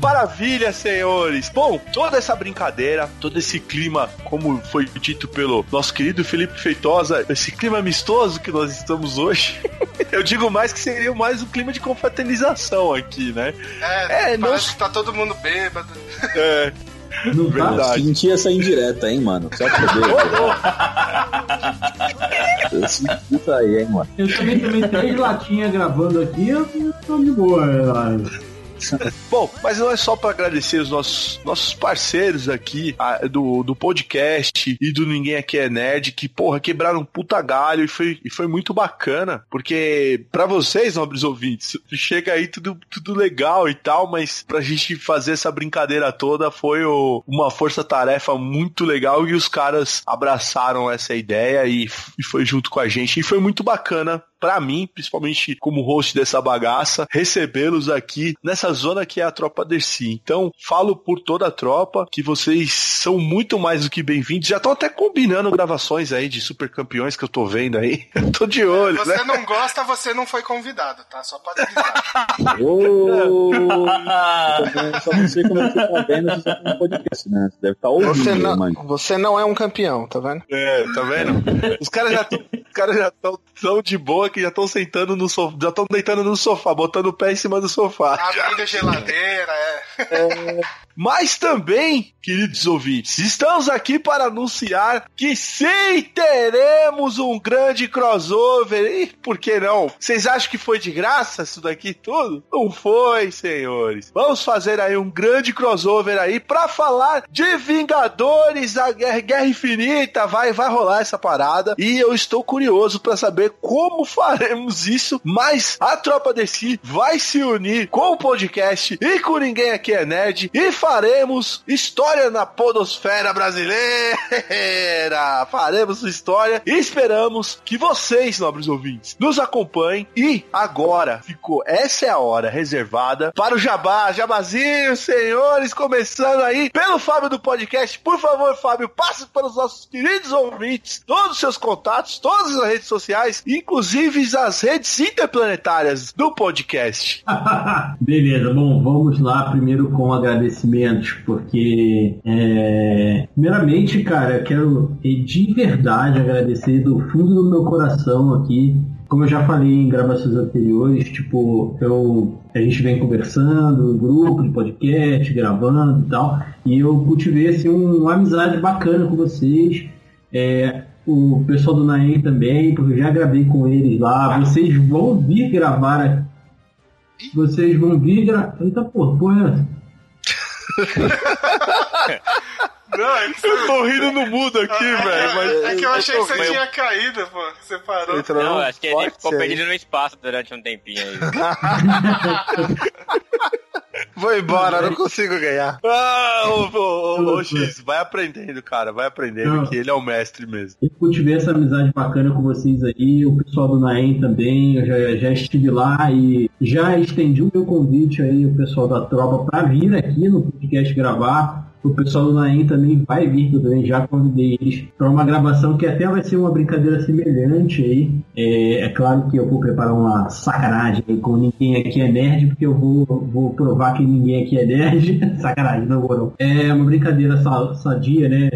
Maravilha, 0.00 0.72
senhores! 0.72 1.48
Bom, 1.48 1.76
toda 1.92 2.18
essa 2.18 2.34
brincadeira, 2.36 3.10
todo 3.20 3.36
esse 3.38 3.58
clima, 3.58 4.08
como 4.24 4.60
foi 4.70 4.84
dito 4.84 5.26
pelo 5.26 5.66
nosso 5.72 5.92
querido 5.92 6.24
Felipe 6.24 6.58
Feitosa, 6.58 7.26
esse 7.28 7.50
clima 7.50 7.78
amistoso 7.78 8.38
que 8.40 8.52
nós 8.52 8.70
estamos 8.70 9.18
hoje, 9.18 9.60
eu 10.12 10.22
digo 10.22 10.48
mais 10.50 10.72
que 10.72 10.78
seria 10.78 11.12
mais 11.14 11.42
um 11.42 11.46
clima 11.46 11.72
de 11.72 11.80
confraternização 11.80 12.94
aqui, 12.94 13.32
né? 13.32 13.52
É, 13.80 14.34
É, 14.34 14.38
parece 14.38 14.66
não- 14.66 14.72
que 14.72 14.78
tá 14.78 14.88
todo 14.88 15.12
mundo 15.12 15.34
bêbado. 15.34 15.88
É, 16.36 16.72
Não 17.34 17.50
tá? 17.50 17.70
verdade. 17.70 18.02
Senti 18.04 18.30
essa 18.30 18.50
indireta, 18.50 19.10
hein, 19.10 19.20
mano? 19.20 19.50
Só 19.56 19.68
pra 19.68 19.86
poder. 19.86 20.14
Eu 22.72 22.88
senti 22.88 23.16
isso 23.30 23.52
aí, 23.52 23.78
hein, 23.80 23.88
mano? 23.90 24.08
Eu 24.18 24.36
também 24.36 24.58
tomei 24.60 24.82
três 24.82 25.16
latinhas 25.18 25.72
gravando 25.72 26.20
aqui, 26.22 26.48
eu 26.48 26.66
tô 27.06 27.18
de 27.18 27.30
boa. 27.32 27.64
eu- 27.66 28.47
Bom, 29.30 29.52
mas 29.62 29.78
não 29.78 29.90
é 29.90 29.96
só 29.96 30.16
para 30.16 30.30
agradecer 30.30 30.80
os 30.80 30.90
nossos, 30.90 31.40
nossos 31.44 31.74
parceiros 31.74 32.48
aqui 32.48 32.94
a- 32.98 33.26
do, 33.26 33.62
do 33.62 33.74
podcast 33.74 34.76
e 34.80 34.92
do 34.92 35.06
Ninguém 35.06 35.36
Aqui 35.36 35.58
é 35.58 35.68
Nerd, 35.68 36.12
que, 36.12 36.28
porra, 36.28 36.60
quebraram 36.60 37.00
um 37.00 37.04
puta 37.04 37.40
galho 37.42 37.84
e 37.84 37.88
foi, 37.88 38.18
e 38.24 38.30
foi 38.30 38.46
muito 38.46 38.72
bacana, 38.72 39.44
porque 39.50 40.24
para 40.30 40.46
vocês, 40.46 40.96
nobres 40.96 41.24
ouvintes, 41.24 41.76
chega 41.92 42.32
aí 42.32 42.46
tudo, 42.46 42.78
tudo 42.90 43.14
legal 43.14 43.68
e 43.68 43.74
tal, 43.74 44.10
mas 44.10 44.44
pra 44.46 44.60
gente 44.60 44.96
fazer 44.96 45.32
essa 45.32 45.50
brincadeira 45.50 46.12
toda 46.12 46.50
foi 46.50 46.84
o- 46.84 47.22
uma 47.26 47.50
força-tarefa 47.50 48.34
muito 48.36 48.84
legal 48.84 49.26
e 49.26 49.34
os 49.34 49.48
caras 49.48 50.02
abraçaram 50.06 50.90
essa 50.90 51.14
ideia 51.14 51.66
e, 51.66 51.88
e 52.18 52.22
foi 52.22 52.44
junto 52.44 52.70
com 52.70 52.80
a 52.80 52.88
gente 52.88 53.20
e 53.20 53.22
foi 53.22 53.38
muito 53.40 53.62
bacana 53.62 54.22
pra 54.40 54.60
mim, 54.60 54.88
principalmente 54.92 55.56
como 55.56 55.82
host 55.82 56.14
dessa 56.14 56.40
bagaça, 56.40 57.06
recebê-los 57.10 57.88
aqui 57.88 58.34
nessa 58.42 58.72
zona 58.72 59.04
que 59.06 59.20
é 59.20 59.24
a 59.24 59.30
Tropa 59.30 59.64
Dercy. 59.64 60.12
Então, 60.22 60.50
falo 60.64 60.96
por 60.96 61.20
toda 61.20 61.46
a 61.46 61.50
tropa 61.50 62.06
que 62.10 62.22
vocês 62.22 62.72
são 62.72 63.18
muito 63.18 63.58
mais 63.58 63.84
do 63.84 63.90
que 63.90 64.02
bem-vindos. 64.02 64.48
Já 64.48 64.56
estão 64.58 64.72
até 64.72 64.88
combinando 64.88 65.50
gravações 65.50 66.12
aí 66.12 66.28
de 66.28 66.40
super 66.40 66.68
campeões 66.68 67.16
que 67.16 67.24
eu 67.24 67.28
tô 67.28 67.46
vendo 67.46 67.78
aí. 67.78 68.06
Eu 68.14 68.30
tô 68.32 68.46
de 68.46 68.64
olho, 68.64 68.98
Você 68.98 69.16
né? 69.16 69.24
não 69.24 69.44
gosta, 69.44 69.82
você 69.84 70.12
não 70.14 70.26
foi 70.26 70.42
convidado, 70.42 71.02
tá? 71.10 71.22
Só 71.24 71.38
pra 71.38 71.52
avisar. 71.64 72.26
Só 75.02 75.12
não 75.12 75.28
sei 75.28 75.42
como 75.44 75.60
é 75.60 75.68
que 75.68 75.74
você 75.74 75.86
tá 75.88 76.04
vendo 76.08 76.30
se 76.30 76.36
você 76.36 76.54
tá 76.54 76.60
no 76.64 76.78
podcast, 76.78 77.28
né? 77.30 77.48
Você 77.50 77.56
deve 77.62 77.74
estar 77.74 77.88
ouvindo, 77.88 78.14
Você 78.14 78.34
não, 78.34 78.56
mano. 78.56 78.84
você 78.86 79.18
não 79.18 79.38
é 79.38 79.44
um 79.44 79.54
campeão, 79.54 80.06
tá 80.06 80.18
vendo? 80.20 80.42
É, 80.50 80.84
tá 80.94 81.02
vendo? 81.02 81.42
Os 81.80 81.88
caras 81.88 82.12
já 82.96 83.08
estão 83.08 83.38
tão 83.60 83.82
de 83.82 83.96
boa 83.98 84.27
que 84.30 84.40
já 84.40 84.48
estão 84.48 84.66
sentando 84.66 85.16
no 85.16 85.28
sofá, 85.28 85.56
já 85.62 85.68
estão 85.68 85.86
deitando 85.90 86.24
no 86.24 86.36
sofá, 86.36 86.74
botando 86.74 87.06
o 87.06 87.12
pé 87.12 87.32
em 87.32 87.36
cima 87.36 87.60
do 87.60 87.68
sofá. 87.68 88.14
Abrindo 88.14 88.66
geladeira, 88.66 89.52
é. 89.52 90.60
Mas 91.00 91.38
também, 91.38 92.12
queridos 92.20 92.66
ouvintes, 92.66 93.20
estamos 93.20 93.68
aqui 93.68 94.00
para 94.00 94.24
anunciar 94.24 95.08
que 95.16 95.36
sim, 95.36 96.02
teremos 96.12 97.20
um 97.20 97.38
grande 97.38 97.86
crossover. 97.86 98.84
E 98.84 99.06
por 99.06 99.38
que 99.38 99.60
não? 99.60 99.92
Vocês 99.96 100.26
acham 100.26 100.50
que 100.50 100.58
foi 100.58 100.80
de 100.80 100.90
graça 100.90 101.44
isso 101.44 101.60
daqui 101.60 101.94
tudo? 101.94 102.42
Não 102.52 102.68
foi, 102.68 103.30
senhores. 103.30 104.10
Vamos 104.12 104.42
fazer 104.42 104.80
aí 104.80 104.96
um 104.96 105.08
grande 105.08 105.52
crossover 105.52 106.18
aí 106.18 106.40
para 106.40 106.66
falar 106.66 107.22
de 107.30 107.56
Vingadores, 107.58 108.76
a 108.76 108.90
Guerra, 108.90 109.20
Guerra 109.20 109.46
Infinita. 109.46 110.26
Vai, 110.26 110.52
vai 110.52 110.68
rolar 110.68 111.00
essa 111.00 111.16
parada. 111.16 111.76
E 111.78 111.96
eu 112.00 112.12
estou 112.12 112.42
curioso 112.42 112.98
para 112.98 113.16
saber 113.16 113.50
como 113.60 114.04
faremos 114.04 114.88
isso. 114.88 115.20
Mas 115.22 115.76
a 115.78 115.96
Tropa 115.96 116.34
DC 116.34 116.80
vai 116.82 117.20
se 117.20 117.40
unir 117.40 117.86
com 117.86 118.14
o 118.14 118.16
podcast 118.16 118.98
e 119.00 119.20
com 119.20 119.38
Ninguém 119.38 119.70
Aqui 119.70 119.92
é 119.92 120.04
Nerd 120.04 120.50
e 120.52 120.72
faremos 120.88 121.62
história 121.68 122.30
na 122.30 122.46
podosfera 122.46 123.34
brasileira. 123.34 123.76
Faremos 125.50 126.02
história 126.02 126.62
e 126.64 126.78
esperamos 126.78 127.60
que 127.62 127.76
vocês, 127.76 128.38
nobres 128.38 128.68
ouvintes, 128.68 129.14
nos 129.20 129.38
acompanhem. 129.38 130.06
E 130.16 130.46
agora 130.50 131.20
ficou, 131.22 131.62
essa 131.66 132.06
é 132.06 132.08
a 132.08 132.18
hora 132.18 132.48
reservada 132.48 133.32
para 133.34 133.54
o 133.54 133.58
Jabá, 133.58 134.10
Jabazinho, 134.12 134.96
senhores, 134.96 135.74
começando 135.74 136.40
aí 136.42 136.70
pelo 136.70 136.98
Fábio 136.98 137.28
do 137.28 137.38
podcast. 137.38 137.98
Por 137.98 138.18
favor, 138.18 138.56
Fábio, 138.56 138.88
passe 138.88 139.26
para 139.26 139.46
os 139.46 139.56
nossos 139.56 139.84
queridos 139.84 140.32
ouvintes 140.32 141.02
todos 141.06 141.32
os 141.32 141.38
seus 141.38 141.58
contatos, 141.58 142.18
todas 142.18 142.56
as 142.56 142.66
redes 142.66 142.86
sociais, 142.86 143.42
inclusive 143.46 144.26
as 144.38 144.62
redes 144.62 144.98
interplanetárias 144.98 146.14
do 146.14 146.34
podcast. 146.34 147.22
Beleza, 148.00 148.54
bom, 148.54 148.82
vamos 148.82 149.20
lá 149.20 149.50
primeiro 149.50 149.90
com 149.90 150.14
agradecimentos, 150.84 151.12
porque 151.24 152.16
é, 152.24 153.28
primeiramente, 153.34 154.02
cara, 154.02 154.40
quero 154.40 154.92
de 155.02 155.52
verdade 155.54 156.20
agradecer 156.20 156.80
do 156.80 157.00
fundo 157.10 157.34
do 157.34 157.50
meu 157.50 157.64
coração 157.64 158.34
aqui. 158.34 158.76
Como 159.08 159.24
eu 159.24 159.28
já 159.28 159.44
falei 159.46 159.72
em 159.72 159.88
gravações 159.88 160.34
anteriores, 160.36 161.08
tipo, 161.08 161.76
eu, 161.80 162.38
a 162.54 162.58
gente 162.60 162.82
vem 162.82 162.98
conversando, 162.98 163.96
grupo 163.96 164.42
de 164.42 164.50
podcast, 164.50 165.32
gravando 165.32 166.00
e 166.06 166.10
tal, 166.10 166.42
e 166.66 166.78
eu 166.78 166.98
cultivei 167.04 167.48
assim, 167.48 167.70
um- 167.70 168.02
uma 168.02 168.14
amizade 168.14 168.58
bacana 168.60 169.06
com 169.06 169.16
vocês. 169.16 169.86
É, 170.30 170.82
o 171.06 171.42
pessoal 171.46 171.74
do 171.74 171.84
Naem 171.84 172.20
também, 172.20 172.74
porque 172.74 172.92
eu 172.92 172.98
já 172.98 173.10
gravei 173.10 173.46
com 173.46 173.66
eles 173.66 173.98
lá. 173.98 174.38
Vocês 174.40 174.76
vão 174.76 175.18
vir 175.18 175.50
gravar 175.50 176.26
vocês 177.34 177.78
vão 177.78 177.98
vir 177.98 178.26
gra... 178.26 178.54
Eita 178.60 178.84
porra, 178.84 179.18
porra? 179.18 179.68
Não, 182.96 183.16
é 183.16 183.26
Eu 183.42 183.66
tô 183.66 183.82
rindo 183.84 184.12
no 184.12 184.26
mudo 184.26 184.60
aqui, 184.60 184.84
velho. 184.84 185.34
mas 185.34 185.64
É 185.64 185.76
que 185.76 185.84
eu 185.84 185.92
achei 185.92 186.14
que 186.14 186.20
tô 186.20 186.26
você 186.26 186.46
tinha 186.46 186.66
caído, 186.68 187.26
pô. 187.26 187.52
Você 187.60 187.78
parou. 187.80 188.22
Não, 188.34 188.58
acho 188.58 188.80
que 188.80 188.86
ele 188.86 189.10
ficou 189.10 189.30
perdido 189.32 189.66
no 189.66 189.74
espaço 189.74 190.16
durante 190.16 190.54
um 190.54 190.62
tempinho 190.62 191.02
aí. 191.02 191.18
Vou 194.18 194.36
embora, 194.36 194.82
não 194.82 194.94
consigo 194.94 195.38
ganhar. 195.38 195.78
Ah, 195.84 196.42
ô, 196.48 196.76
ô, 196.76 197.20
ô, 197.20 197.34
ô, 197.36 197.44
X, 197.44 197.80
vai 197.84 197.98
aprendendo, 197.98 198.62
cara, 198.62 198.92
vai 198.92 199.06
aprendendo 199.06 199.54
Não. 199.54 199.66
que 199.66 199.76
ele 199.76 199.90
é 199.90 199.92
o 199.92 200.00
mestre 200.00 200.46
mesmo. 200.46 200.76
Eu 200.82 200.90
cultivei 200.98 201.34
essa 201.34 201.52
amizade 201.52 201.92
bacana 201.94 202.30
com 202.34 202.42
vocês 202.42 202.82
aí, 202.82 203.24
o 203.24 203.36
pessoal 203.36 203.68
do 203.68 203.78
Naem 203.78 204.20
também, 204.20 204.76
eu 204.76 204.86
já, 204.86 205.16
já 205.16 205.32
estive 205.32 205.70
lá 205.70 206.10
e 206.10 206.50
já 206.60 206.98
estendi 206.98 207.42
o 207.42 207.50
meu 207.52 207.64
convite 207.64 208.20
aí, 208.22 208.44
o 208.44 208.56
pessoal 208.56 208.88
da 208.88 209.02
tropa, 209.02 209.50
para 209.50 209.68
vir 209.68 209.94
aqui 209.94 210.28
no 210.28 210.42
podcast 210.42 210.94
gravar. 210.94 211.67
O 211.82 211.90
pessoal 211.90 212.26
do 212.26 212.34
Naem 212.34 212.66
também 212.66 213.04
vai 213.06 213.28
vir, 213.28 213.52
também 213.52 213.84
já 213.84 214.06
convidei 214.06 214.58
eles 214.60 214.84
para 214.96 215.08
uma 215.08 215.24
gravação 215.24 215.76
que 215.76 215.86
até 215.86 216.06
vai 216.06 216.22
ser 216.22 216.36
uma 216.36 216.50
brincadeira 216.50 217.00
semelhante 217.02 217.82
aí. 217.82 218.10
É, 218.36 218.84
é 218.86 218.88
claro 218.90 219.30
que 219.30 219.36
eu 219.36 219.48
vou 219.48 219.60
preparar 219.60 219.94
uma 219.94 220.28
sacanagem 220.28 221.04
aí 221.08 221.16
com 221.18 221.36
ninguém 221.36 221.76
aqui 221.76 222.00
é 222.00 222.10
nerd, 222.10 222.46
porque 222.48 222.66
eu 222.66 222.74
vou, 222.74 223.06
vou 223.06 223.54
provar 223.54 223.94
que 223.94 224.04
ninguém 224.04 224.44
aqui 224.44 224.58
é 224.58 224.66
nerd. 224.66 225.20
sacanagem, 225.40 225.86
não 225.86 226.00
vou 226.00 226.16
não. 226.16 226.32
É 226.38 226.72
uma 226.72 226.84
brincadeira 226.84 227.42
sadia, 227.74 228.28
né? 228.28 228.50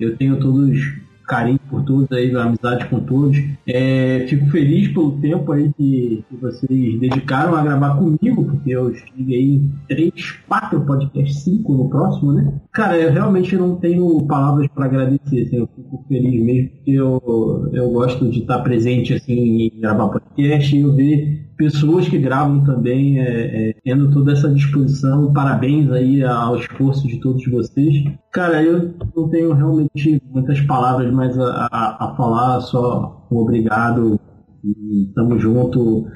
Eu 0.00 0.16
tenho 0.16 0.38
todos 0.40 1.02
carinho 1.26 1.60
por 1.72 1.82
todos 1.84 2.12
aí, 2.12 2.36
amizade 2.36 2.86
com 2.86 3.00
todos. 3.00 3.42
É, 3.66 4.26
fico 4.28 4.46
feliz 4.50 4.88
pelo 4.88 5.12
tempo 5.12 5.50
aí 5.52 5.72
que, 5.72 6.22
que, 6.28 6.36
vocês 6.36 7.00
dedicaram 7.00 7.56
a 7.56 7.62
gravar 7.62 7.96
comigo, 7.96 8.44
porque 8.44 8.70
eu 8.70 8.90
estive 8.90 9.34
aí 9.34 9.54
em 9.54 9.72
três, 9.88 10.32
quatro 10.46 10.82
podcasts, 10.82 11.42
cinco 11.42 11.74
no 11.74 11.88
próximo, 11.88 12.32
né? 12.34 12.52
Cara, 12.72 12.98
eu 12.98 13.10
realmente 13.10 13.56
não 13.56 13.76
tenho 13.76 14.20
palavras 14.26 14.68
para 14.68 14.84
agradecer, 14.84 15.46
assim, 15.46 15.56
eu 15.56 15.68
fico 15.74 16.04
feliz 16.06 16.42
mesmo, 16.42 16.68
porque 16.68 16.90
eu, 16.90 17.70
eu 17.72 17.90
gosto 17.90 18.30
de 18.30 18.40
estar 18.40 18.58
presente 18.58 19.14
assim, 19.14 19.66
em 19.66 19.80
gravar 19.80 20.08
podcast 20.08 20.76
e 20.76 20.80
eu 20.80 20.94
ver 20.94 21.42
pessoas 21.62 22.08
que 22.08 22.18
gravam 22.18 22.64
também, 22.64 23.20
é, 23.20 23.70
é, 23.70 23.74
tendo 23.84 24.10
toda 24.10 24.32
essa 24.32 24.50
disposição. 24.50 25.32
Parabéns 25.32 25.90
aí 25.92 26.24
ao 26.24 26.56
esforço 26.56 27.06
de 27.06 27.18
todos 27.18 27.44
vocês. 27.46 28.04
Cara, 28.32 28.62
eu 28.62 28.94
não 29.14 29.28
tenho 29.28 29.52
realmente 29.52 30.20
muitas 30.30 30.60
palavras 30.62 31.12
mais 31.12 31.38
a, 31.38 31.61
a, 31.70 32.04
a 32.04 32.16
falar, 32.16 32.60
só 32.60 33.26
um 33.30 33.36
obrigado 33.38 34.18
e 34.64 35.10
tamo 35.14 35.38
junto. 35.38 36.06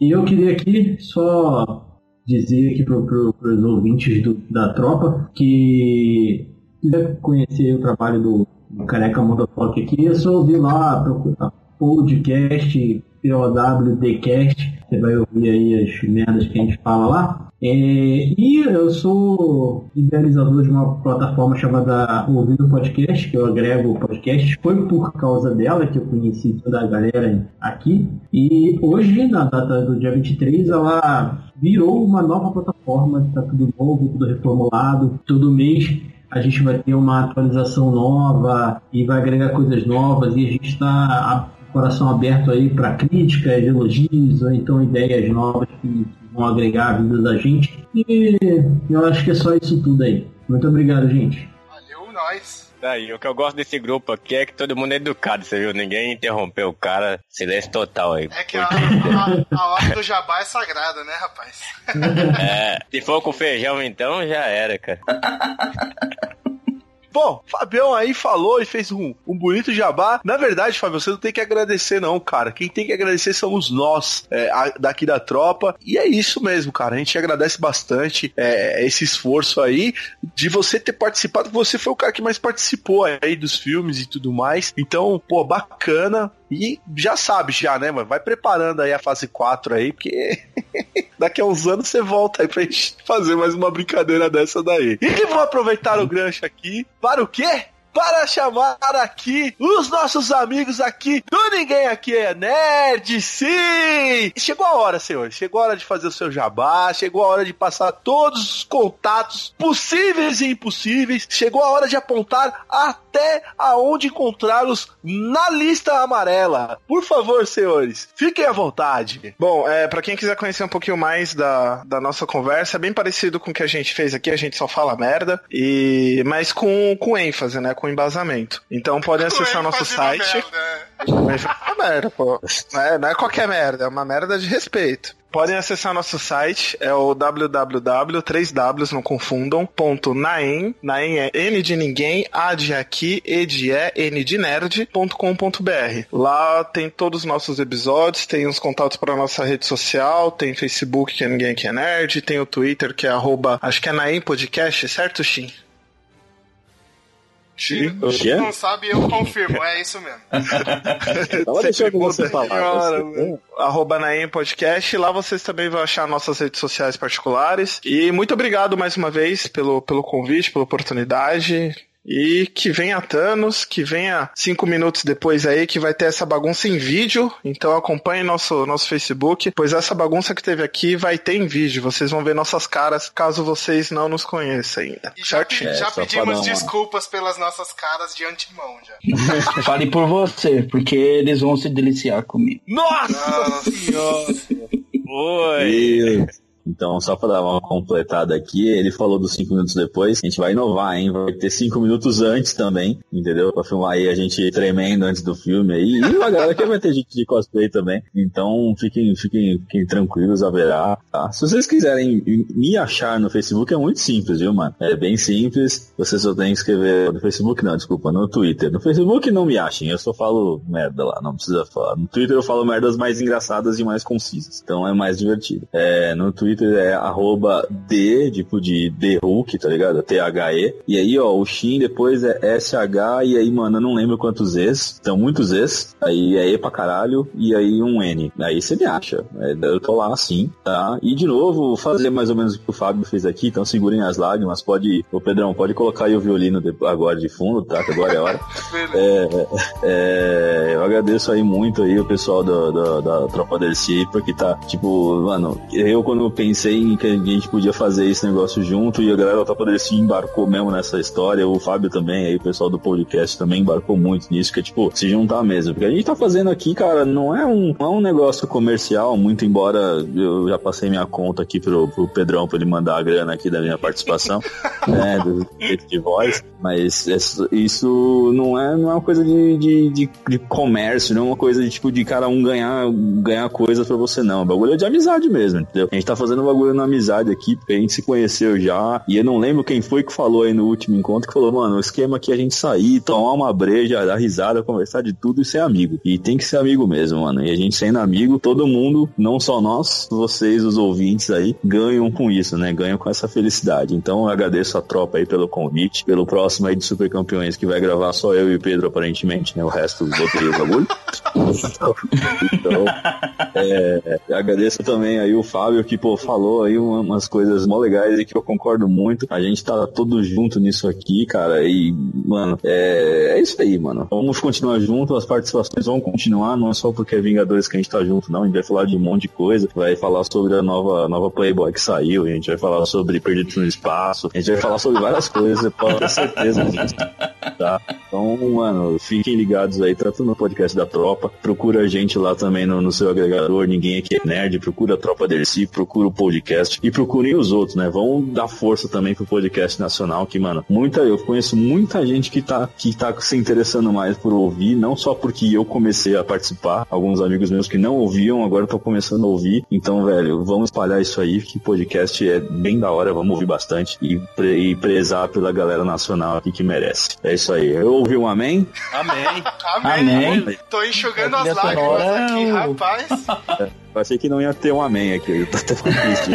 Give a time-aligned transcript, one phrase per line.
[0.00, 6.48] E eu queria aqui só dizer aqui para pro, os ouvintes do, da tropa que
[6.80, 13.02] quiser conhecer o trabalho do, do Careca Motofoque aqui, é só ouvir lá, procurar podcast
[13.22, 17.48] POWDcast, você vai ouvir aí as merdas que a gente fala lá.
[17.62, 24.58] É, e eu sou idealizador de uma plataforma chamada Ouvindo Podcast, que eu agrego podcast.
[24.62, 28.06] Foi por causa dela que eu conheci toda a galera aqui.
[28.30, 34.08] E hoje, na data do dia 23, ela virou uma nova plataforma, está tudo novo,
[34.10, 35.18] tudo reformulado.
[35.26, 40.46] Todo mês a gente vai ter uma atualização nova e vai agregar coisas novas e
[40.46, 46.46] a gente está coração aberto aí para críticas, elogios, ou então ideias novas que vão
[46.46, 47.84] agregar a vida da gente.
[47.94, 48.38] E
[48.88, 50.26] eu acho que é só isso tudo aí.
[50.48, 51.48] Muito obrigado, gente.
[51.68, 52.72] Valeu, nós.
[52.80, 55.58] Daí, o que eu gosto desse grupo aqui é que todo mundo é educado, você
[55.58, 55.72] viu?
[55.72, 58.28] Ninguém interrompeu o cara, silêncio total aí.
[58.30, 61.60] É que a, a, a hora do jabá é sagrada, né, rapaz?
[62.38, 65.00] É, se for com feijão então, já era, cara.
[67.14, 70.20] Bom, Fabião aí falou e fez um, um bonito jabá.
[70.24, 72.50] Na verdade, Fabião, você não tem que agradecer, não, cara.
[72.50, 75.76] Quem tem que agradecer somos nós, é, a, daqui da tropa.
[75.80, 76.96] E é isso mesmo, cara.
[76.96, 79.94] A gente agradece bastante é, esse esforço aí
[80.34, 81.50] de você ter participado.
[81.50, 84.74] Você foi o cara que mais participou aí dos filmes e tudo mais.
[84.76, 86.32] Então, pô, bacana.
[86.54, 88.08] E já sabe, já, né, mano?
[88.08, 90.38] Vai preparando aí a fase 4 aí, porque
[91.18, 94.98] daqui a uns anos você volta aí pra gente fazer mais uma brincadeira dessa daí.
[95.00, 97.66] E vou aproveitar o gancho aqui para o quê?
[97.94, 104.32] Para chamar aqui os nossos amigos aqui do Ninguém Aqui é Nerd, sim!
[104.36, 105.30] Chegou a hora, senhor.
[105.30, 108.64] Chegou a hora de fazer o seu jabá, chegou a hora de passar todos os
[108.64, 116.78] contatos possíveis e impossíveis, chegou a hora de apontar até aonde encontrá-los na lista amarela.
[116.88, 119.34] Por favor, senhores, fiquem à vontade.
[119.38, 122.92] Bom, é, para quem quiser conhecer um pouquinho mais da, da nossa conversa, é bem
[122.92, 126.52] parecido com o que a gente fez aqui, a gente só fala merda, e mas
[126.52, 127.72] com, com ênfase, né?
[127.83, 128.62] com embasamento.
[128.70, 130.44] Então podem acessar nosso site.
[131.24, 132.40] Mas é merda, pô.
[132.72, 135.14] Não é, não é qualquer merda, é uma merda de respeito.
[135.34, 141.74] Podem acessar nosso site, é o www.3ws, não confundam, ponto naem, naem é N de
[141.74, 146.06] ninguém, A de aqui, E de é, N de nerd.com.br.
[146.12, 151.12] Lá tem todos os nossos episódios, tem os contatos para nossa rede social, tem Facebook,
[151.12, 153.92] que é ninguém que é nerd, tem o Twitter, que é arroba, acho que é
[153.92, 155.52] naem podcast, certo, Shin?
[157.56, 157.88] Se
[158.36, 160.20] não sabe, eu confirmo, é isso mesmo.
[161.44, 163.02] Tava deixando você falar.
[163.02, 163.38] Você...
[163.58, 167.80] Arroba Naem Podcast, lá vocês também vão achar nossas redes sociais particulares.
[167.84, 171.74] E muito obrigado mais uma vez pelo, pelo convite, pela oportunidade.
[172.06, 176.68] E que venha Thanos, que venha cinco minutos depois aí, que vai ter essa bagunça
[176.68, 177.32] em vídeo.
[177.44, 181.82] Então acompanhe nosso, nosso Facebook, pois essa bagunça que teve aqui vai ter em vídeo.
[181.82, 185.12] Vocês vão ver nossas caras, caso vocês não nos conheçam ainda.
[185.16, 189.62] E já, é, já pedimos desculpas pelas nossas caras de antemão já.
[189.62, 192.60] Fale por você, porque eles vão se deliciar comigo.
[192.66, 194.34] Nossa, Nossa senhora!
[195.06, 196.26] Oi!
[196.66, 200.20] Então, só para dar uma completada aqui, ele falou dos cinco minutos depois.
[200.22, 201.10] A gente vai inovar, hein?
[201.10, 203.52] Vai ter cinco minutos antes também, entendeu?
[203.52, 206.00] Pra filmar aí a gente tremendo antes do filme aí.
[206.00, 208.02] E a galera que vai ter gente de cosplay também.
[208.14, 210.98] Então, fiquem, fiquem, fiquem tranquilos, haverá.
[211.10, 211.30] Tá?
[211.32, 214.74] Se vocês quiserem me achar no Facebook, é muito simples, viu, mano?
[214.80, 215.92] É bem simples.
[215.98, 218.70] Você só tem que escrever no Facebook, não, desculpa, no Twitter.
[218.70, 221.96] No Facebook não me achem, eu só falo merda lá, não precisa falar.
[221.96, 224.60] No Twitter eu falo merdas mais engraçadas e mais concisas.
[224.62, 225.68] Então é mais divertido.
[225.72, 230.02] É, no Twitter Twitter é arroba D, tipo de The Hulk, tá ligado?
[230.02, 230.74] T-H-E.
[230.86, 234.56] E aí, ó, o Shin depois é S-H, e aí, mano, eu não lembro quantos
[234.56, 234.98] Es.
[235.00, 235.94] Então, muitos Es.
[236.00, 238.32] Aí é E pra caralho, e aí um N.
[238.40, 239.24] Aí você me acha.
[239.40, 240.98] É, eu tô lá assim, tá?
[241.02, 244.02] E de novo, fazer mais ou menos o que o Fábio fez aqui, então segurem
[244.02, 244.62] as lágrimas.
[244.62, 247.82] Pode, ô Pedrão, pode colocar aí o violino agora de fundo, tá?
[247.84, 248.40] Que agora é hora.
[248.94, 249.28] é,
[249.82, 254.54] é, eu agradeço aí muito aí o pessoal da, da, da Tropa DLC, porque tá,
[254.68, 259.10] tipo, mano, eu quando pensei em que a gente podia fazer esse negócio junto e
[259.10, 262.68] a galera da Tropa DLC embarcou mesmo nessa história, o Fábio também, aí o pessoal
[262.68, 265.72] do podcast também embarcou muito nisso, que é tipo, se juntar mesmo.
[265.72, 269.16] Porque a gente tá fazendo aqui, cara, não é um, não é um negócio comercial,
[269.16, 273.02] muito embora eu já passei minha conta aqui pro, pro Pedrão pra ele mandar a
[273.02, 274.40] grana aqui da minha participação,
[274.86, 277.06] né, do jeito de voz, mas
[277.52, 281.36] isso não é, não é uma coisa de, de, de, de comércio, não é uma
[281.36, 282.84] coisa de tipo de cara um ganhar,
[283.22, 284.42] ganhar coisa pra você, não.
[284.42, 285.88] O bagulho é de amizade mesmo, entendeu?
[285.90, 289.02] A gente tá fazendo um bagulho na amizade aqui, porque a gente se conheceu já,
[289.08, 291.76] e eu não lembro quem foi que falou aí no último encontro, que falou, mano,
[291.76, 295.42] o esquema aqui é a gente sair, tomar uma breja, dar risada, conversar de tudo
[295.42, 295.98] e ser amigo.
[296.04, 297.44] E tem que ser amigo mesmo, mano.
[297.44, 302.10] E a gente sendo amigo, todo mundo, não só nós, vocês, os ouvintes aí, ganham
[302.10, 302.72] com isso, né?
[302.72, 303.94] Ganham com essa felicidade.
[303.94, 307.66] Então eu agradeço a tropa aí pelo convite, pelo próximo aí de Super Campeões, que
[307.66, 309.64] vai gravar só eu e o Pedro, aparentemente, né?
[309.64, 310.86] O resto botei o bagulho.
[311.34, 311.94] Então,
[312.52, 312.84] então
[313.54, 318.24] é, agradeço também aí o Fábio, que, pô, falou aí umas coisas mó legais e
[318.24, 319.26] que eu concordo muito.
[319.30, 321.94] A gente tá todo junto nisso aqui, cara, e,
[322.24, 324.06] mano, é, é isso aí, mano.
[324.10, 327.80] Vamos continuar junto, as participações vão continuar, não é só porque é Vingadores que a
[327.80, 328.42] gente tá junto, não.
[328.42, 331.30] A gente vai falar de um monte de coisa, vai falar sobre a nova, nova
[331.30, 334.78] Playboy que saiu, a gente vai falar sobre Perdidos no Espaço, a gente vai falar
[334.78, 336.64] sobre várias coisas, pode ter certeza
[337.58, 337.80] tá?
[338.06, 342.66] Então, mano, fiquem ligados aí, tanto no podcast da Tropa, procura a gente lá também
[342.66, 346.78] no, no seu agregador, ninguém aqui é nerd, procura a Tropa Dercy, procura o podcast
[346.82, 347.90] e procurem os outros, né?
[347.90, 352.40] Vão dar força também pro podcast nacional, que, mano, muita, eu conheço muita gente que
[352.40, 356.86] tá, que tá se interessando mais por ouvir, não só porque eu comecei a participar,
[356.90, 359.64] alguns amigos meus que não ouviam, agora estão começando a ouvir.
[359.70, 363.98] Então, velho, vamos espalhar isso aí, que podcast é bem da hora, vamos ouvir bastante
[364.00, 367.16] e, pre, e prezar pela galera nacional aqui que merece.
[367.22, 367.70] É isso aí.
[367.70, 368.66] Eu ouvi um amém?
[368.92, 369.24] Amém.
[369.82, 370.42] amém.
[370.42, 370.58] amém.
[370.70, 373.06] Tô enxugando as lágrimas aqui, rapaz.
[373.94, 375.56] Eu achei que não ia ter um amém aqui, eu tô
[375.94, 376.30] triste.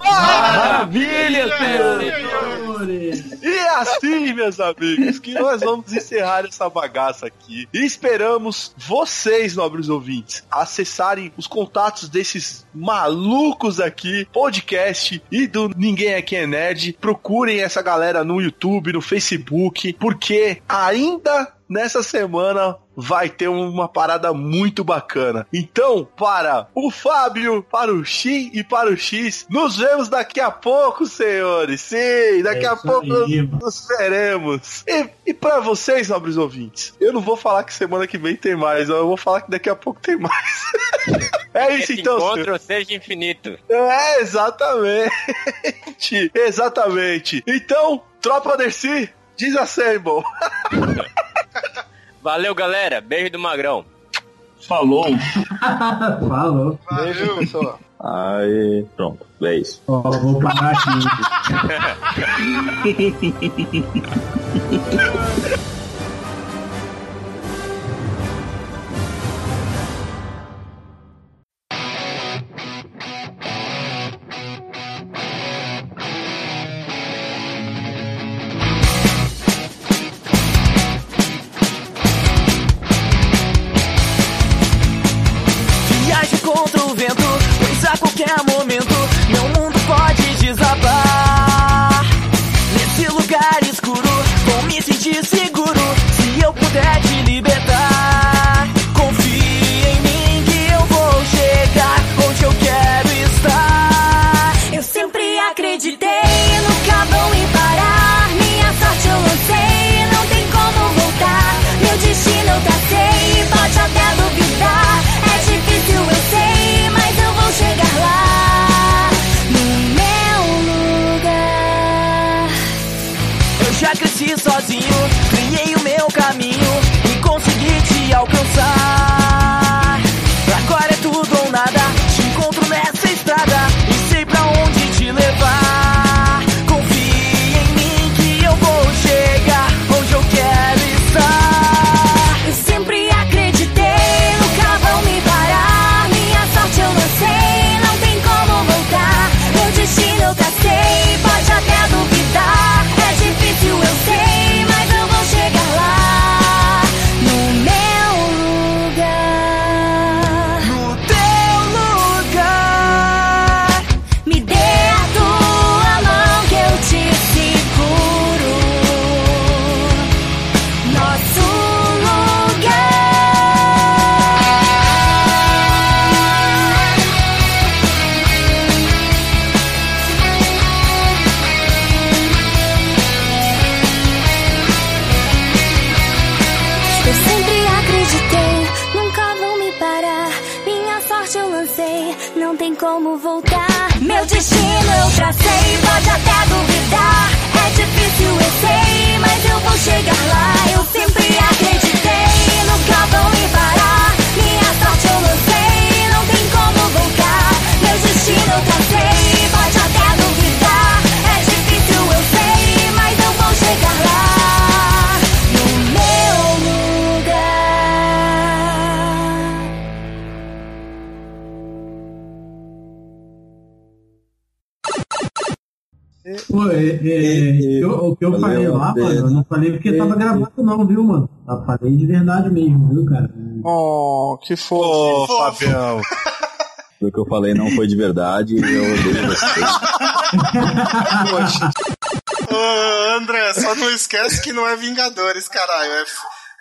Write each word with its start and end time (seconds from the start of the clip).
Maravilha, 0.00 1.48
senhores! 1.58 3.33
Assim, 3.74 4.32
meus 4.32 4.60
amigos, 4.60 5.18
que 5.18 5.34
nós 5.34 5.60
vamos 5.60 5.92
encerrar 5.92 6.44
essa 6.44 6.68
bagaça 6.68 7.26
aqui. 7.26 7.68
E 7.72 7.84
esperamos 7.84 8.74
vocês, 8.76 9.56
nobres 9.56 9.88
ouvintes, 9.88 10.44
acessarem 10.50 11.32
os 11.36 11.46
contatos 11.46 12.08
desses 12.08 12.66
malucos 12.74 13.80
aqui, 13.80 14.26
podcast 14.32 15.22
e 15.30 15.46
do 15.46 15.68
Ninguém 15.76 16.14
Aqui 16.14 16.36
é 16.36 16.46
Nerd. 16.46 16.96
Procurem 17.00 17.60
essa 17.60 17.82
galera 17.82 18.24
no 18.24 18.40
YouTube, 18.40 18.92
no 18.92 19.00
Facebook, 19.00 19.92
porque 19.94 20.62
ainda 20.68 21.52
nessa 21.68 22.02
semana 22.02 22.76
vai 22.96 23.28
ter 23.28 23.48
uma 23.48 23.88
parada 23.88 24.32
muito 24.32 24.84
bacana. 24.84 25.46
Então, 25.52 26.06
para 26.16 26.68
o 26.74 26.90
Fábio, 26.90 27.62
para 27.62 27.92
o 27.92 28.04
Xi 28.04 28.50
e 28.52 28.62
para 28.62 28.90
o 28.90 28.96
X, 28.96 29.46
nos 29.48 29.76
vemos 29.76 30.08
daqui 30.08 30.40
a 30.40 30.50
pouco, 30.50 31.06
senhores. 31.06 31.80
Sim, 31.80 32.42
daqui 32.42 32.64
é 32.64 32.68
a 32.68 32.76
pouco 32.76 33.24
aí, 33.24 33.42
nos 33.42 33.86
veremos. 33.86 34.84
E, 34.86 35.08
e 35.26 35.34
para 35.34 35.60
vocês, 35.60 36.08
nobres 36.08 36.36
ouvintes, 36.36 36.94
eu 37.00 37.12
não 37.12 37.20
vou 37.20 37.36
falar 37.36 37.64
que 37.64 37.74
semana 37.74 38.06
que 38.06 38.18
vem 38.18 38.36
tem 38.36 38.56
mais, 38.56 38.88
eu 38.88 39.06
vou 39.06 39.16
falar 39.16 39.42
que 39.42 39.50
daqui 39.50 39.68
a 39.68 39.76
pouco 39.76 40.00
tem 40.00 40.16
mais. 40.16 40.62
é 41.52 41.74
isso 41.74 41.92
Esse 41.92 42.00
então. 42.00 42.16
encontro 42.16 42.44
senhor. 42.44 42.60
seja 42.60 42.94
infinito. 42.94 43.58
É, 43.68 44.20
exatamente. 44.20 45.10
exatamente. 46.34 47.42
Então, 47.46 48.02
tropa 48.20 48.56
Dercy, 48.56 49.10
disassemble. 49.36 50.22
Valeu, 52.24 52.54
galera. 52.54 53.02
Beijo 53.02 53.30
do 53.32 53.38
Magrão. 53.38 53.84
Falou. 54.66 55.04
Falou. 56.26 56.78
Valeu, 56.90 57.36
pessoal. 57.36 57.78
Aí, 58.00 58.86
pronto. 58.96 59.26
É 59.42 59.56
isso. 59.56 59.82
Ó, 59.86 60.00
vou 60.00 60.40
parar 60.40 60.70
aqui. 60.70 60.88
Pedro. 228.94 229.14
mano, 229.14 229.26
eu 229.26 229.30
não 229.30 229.44
falei 229.44 229.72
porque 229.72 229.92
tava 229.92 230.16
gravado 230.16 230.52
não, 230.58 230.86
viu, 230.86 231.04
mano? 231.04 231.28
Eu 231.48 231.64
falei 231.64 231.96
de 231.96 232.06
verdade 232.06 232.50
mesmo, 232.50 232.88
viu, 232.88 233.04
cara? 233.06 233.30
Oh, 233.64 234.38
que 234.42 234.56
fofo. 234.56 235.32
Ô, 235.32 235.38
Fabião. 235.38 236.00
O 237.00 237.12
que 237.12 237.18
eu 237.18 237.26
falei 237.26 237.52
não 237.52 237.70
foi 237.72 237.86
de 237.86 237.96
verdade 237.96 238.54
e 238.54 238.58
eu 238.60 238.82
odeio 238.82 239.26
vocês. 239.26 239.68
Ô, 242.50 243.16
André, 243.18 243.52
só 243.52 243.74
não 243.74 243.90
esquece 243.90 244.40
que 244.40 244.54
não 244.54 244.66
é 244.66 244.74
Vingadores, 244.74 245.46
caralho. 245.46 245.92
É, 245.92 246.04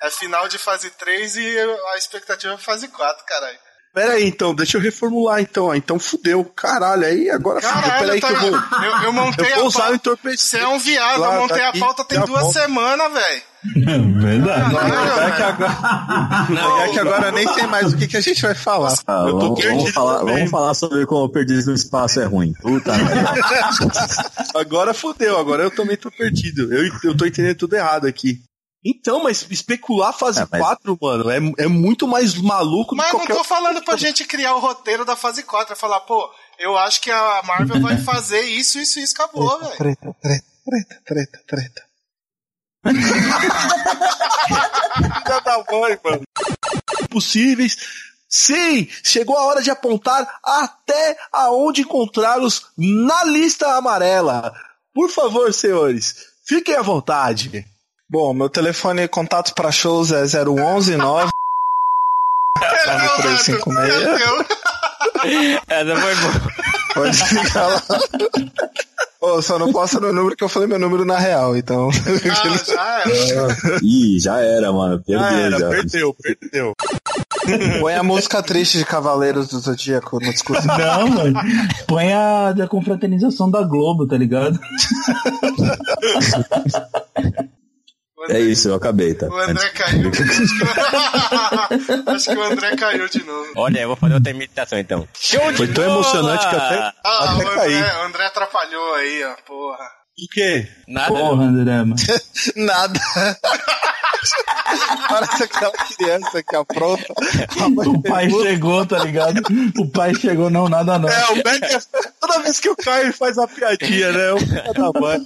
é 0.08 0.10
final 0.10 0.50
de 0.50 0.58
fase 0.58 0.90
3 0.90 1.36
e 1.38 1.58
a 1.94 1.98
expectativa 1.98 2.54
é 2.54 2.58
fase 2.58 2.90
4, 2.90 3.24
caralho. 3.26 3.58
Pera 3.94 4.14
aí, 4.14 4.26
então, 4.26 4.56
deixa 4.56 4.78
eu 4.78 4.82
reformular 4.82 5.40
então. 5.40 5.66
ó. 5.66 5.76
Então 5.76 6.00
fudeu. 6.00 6.44
Caralho, 6.44 7.06
aí 7.06 7.30
agora 7.30 7.62
fudeu. 7.62 7.82
Pera 7.82 7.92
Caralho, 7.94 8.12
aí 8.12 8.20
tá, 8.22 8.28
que 8.28 8.34
eu 8.34 8.40
vou. 8.40 8.50
eu, 8.84 9.04
eu 9.04 9.14
montei 9.14 9.52
eu 9.52 9.56
vou 9.56 9.64
a 9.64 9.68
usar 9.68 9.78
o 9.78 9.82
pauta. 9.82 9.96
entorpecente. 9.96 10.42
Você 10.42 10.58
é 10.58 10.68
um 10.68 10.80
viado, 10.80 11.20
Lá, 11.20 11.36
eu 11.36 11.42
montei 11.42 11.60
tá 11.60 11.70
a 11.70 11.80
pauta 11.80 12.04
tem 12.04 12.20
já 12.20 12.26
duas 12.26 12.52
semanas, 12.52 13.14
velho. 13.14 13.42
Verdade. 14.20 14.76
É 14.76 15.32
que 15.32 15.44
agora, 15.44 16.84
é 16.84 16.90
que 16.90 17.00
agora 17.00 17.32
nem 17.32 17.48
sei 17.48 17.68
mais 17.68 17.94
o 17.94 17.98
que, 17.98 18.08
que 18.08 18.18
a 18.18 18.22
gente 18.22 18.42
vai 18.42 18.56
falar. 18.56 18.98
Ah, 19.08 19.26
eu 19.28 19.34
tô 19.34 19.40
vamos, 19.40 19.60
perdido 19.60 19.78
vamos 19.78 19.92
falar, 19.94 20.20
também. 20.20 20.36
vamos 20.36 20.52
falar 20.52 20.74
sobre 20.74 21.06
como 21.06 21.30
perdido 21.30 21.68
no 21.68 21.74
espaço 21.74 22.20
é 22.20 22.26
ruim. 22.26 22.54
Puta. 22.62 22.92
Agora 24.56 24.94
fudeu, 24.94 25.38
agora 25.38 25.64
eu 25.64 25.72
também 25.72 25.98
tô 25.98 26.12
perdido. 26.12 26.74
Eu, 26.74 26.92
eu 27.04 27.16
tô 27.16 27.26
entendendo 27.26 27.56
tudo 27.58 27.76
errado 27.76 28.06
aqui. 28.06 28.42
Então, 28.86 29.24
mas 29.24 29.46
especular 29.50 30.12
fase 30.14 30.42
É, 30.42 30.48
mas- 30.52 30.62
4, 30.62 30.98
mano, 31.02 31.30
é, 31.30 31.38
é 31.64 31.68
muito 31.68 32.06
mais 32.08 32.34
maluco 32.36 32.96
Mas 32.96 33.08
do 33.08 33.12
que 33.12 33.18
não 33.18 33.26
qualquer 33.26 33.36
tô 33.38 33.44
falando 33.44 33.82
pra 33.84 33.96
gente 33.96 34.26
criar 34.26 34.56
o 34.56 34.60
roteiro 34.60 35.06
da 35.06 35.16
fase 35.16 35.44
4. 35.44 35.72
É 35.74 35.76
falar, 35.76 36.02
pô, 36.02 36.30
eu 36.60 36.78
acho 36.78 37.00
que 37.02 37.10
a 37.10 37.42
Marvel 37.44 37.80
vai 37.82 37.98
fazer 38.04 38.42
isso, 38.42 38.78
isso, 38.80 39.00
isso, 39.00 39.14
acabou, 39.14 39.58
velho. 39.60 39.78
Treta, 39.78 40.16
treta, 40.22 40.46
treta, 40.66 41.02
treta, 41.06 41.40
treta. 41.48 41.84
Filha 45.24 45.40
da 45.42 45.58
mãe, 45.72 46.00
mano. 46.04 46.22
Possíveis. 47.10 47.78
Sim, 48.28 48.88
chegou 49.04 49.38
a 49.38 49.44
hora 49.44 49.62
de 49.62 49.70
apontar 49.70 50.28
até 50.44 51.18
aonde 51.32 51.82
encontrá-los 51.82 52.66
na 52.78 53.24
lista 53.26 53.76
amarela. 53.78 54.54
Por 54.94 55.10
favor, 55.10 55.54
senhores, 55.54 56.16
fiquem 56.46 56.76
à 56.76 56.82
vontade. 56.82 57.66
Bom, 58.14 58.32
meu 58.32 58.48
telefone 58.48 59.08
contato 59.08 59.56
para 59.56 59.72
shows 59.72 60.12
é 60.12 60.22
011 60.22 60.96
9 60.98 61.32
9356. 62.86 64.46
Essa 65.68 65.96
foi 65.96 66.16
boa. 66.18 66.34
Pode 66.94 67.18
ficar 67.18 67.68
lá. 67.70 67.82
Ô, 69.20 69.42
só 69.42 69.58
não 69.58 69.74
posta 69.74 70.00
meu 70.00 70.14
número 70.14 70.36
que 70.36 70.44
eu 70.44 70.50
falei 70.50 70.68
meu 70.68 70.78
número 70.78 71.04
na 71.04 71.18
real, 71.18 71.58
então. 71.58 71.90
Ah, 72.78 73.02
já 73.08 73.48
é. 73.72 73.80
Ih, 73.82 74.20
já 74.20 74.40
era, 74.42 74.72
mano. 74.72 75.02
Perdeu 75.02 75.20
Já 75.20 75.32
era, 75.34 75.58
já. 75.58 75.70
perdeu, 75.70 76.16
perdeu. 76.22 76.76
Põe 77.80 77.96
a 77.96 78.04
música 78.04 78.44
triste 78.44 78.78
de 78.78 78.86
Cavaleiros 78.86 79.48
do 79.48 79.60
Zodíaco 79.60 80.20
no 80.24 80.32
discurso. 80.32 80.68
Não, 80.68 81.08
mano. 81.08 81.40
Põe 81.88 82.14
a 82.14 82.52
da 82.52 82.68
confraternização 82.68 83.50
da 83.50 83.64
Globo, 83.64 84.08
tá 84.08 84.16
ligado? 84.16 84.60
É 88.30 88.40
isso, 88.40 88.70
eu 88.70 88.76
acabei, 88.76 89.14
tá? 89.14 89.28
O 89.28 89.36
André 89.38 89.70
caiu. 89.70 90.12
Acho 92.08 92.30
que 92.32 92.38
o 92.38 92.44
André 92.44 92.76
caiu 92.76 93.08
de 93.10 93.24
novo. 93.24 93.48
Olha, 93.56 93.80
eu 93.82 93.88
vou 93.88 93.98
fazer 93.98 94.14
outra 94.16 94.32
imitação 94.32 94.80
então. 94.80 95.08
Show 95.20 95.52
de 95.52 95.58
Foi 95.58 95.68
tão 95.68 95.84
bola! 95.86 95.96
emocionante 95.98 96.48
que 96.50 96.56
até, 96.56 96.76
Ah, 97.04 97.34
até 97.36 97.46
o 97.46 97.56
caí. 97.56 97.74
André, 97.76 97.94
o 97.98 98.06
André 98.06 98.26
atrapalhou 98.26 98.94
aí, 98.96 99.24
ó, 99.26 99.36
porra. 99.46 99.86
O 100.18 100.28
quê? 100.32 100.68
Nada. 100.88 101.08
Porra, 101.10 101.44
André, 101.44 101.78
mano. 101.80 101.96
Nada. 102.56 103.00
Parece 105.10 105.44
aquela 105.44 105.72
criança 105.72 106.42
que 106.44 106.56
apronta. 106.56 107.14
O 107.86 108.02
pai 108.02 108.30
chegou, 108.30 108.86
tá 108.86 109.00
ligado? 109.04 109.42
O 109.78 109.90
pai 109.90 110.16
chegou, 110.16 110.50
não, 110.50 110.70
nada 110.70 110.98
não. 110.98 111.10
É, 111.10 111.32
o 111.32 111.36
Beck, 111.44 111.78
toda 112.22 112.40
vez 112.40 112.60
que 112.60 112.70
eu 112.70 112.76
caio, 112.76 113.06
ele 113.06 113.12
faz 113.14 113.38
uma 113.38 113.48
piadinha, 113.48 114.12
né? 114.14 114.32
O 114.32 114.40
filho 114.40 114.74
da 114.74 115.00
mãe. 115.00 115.20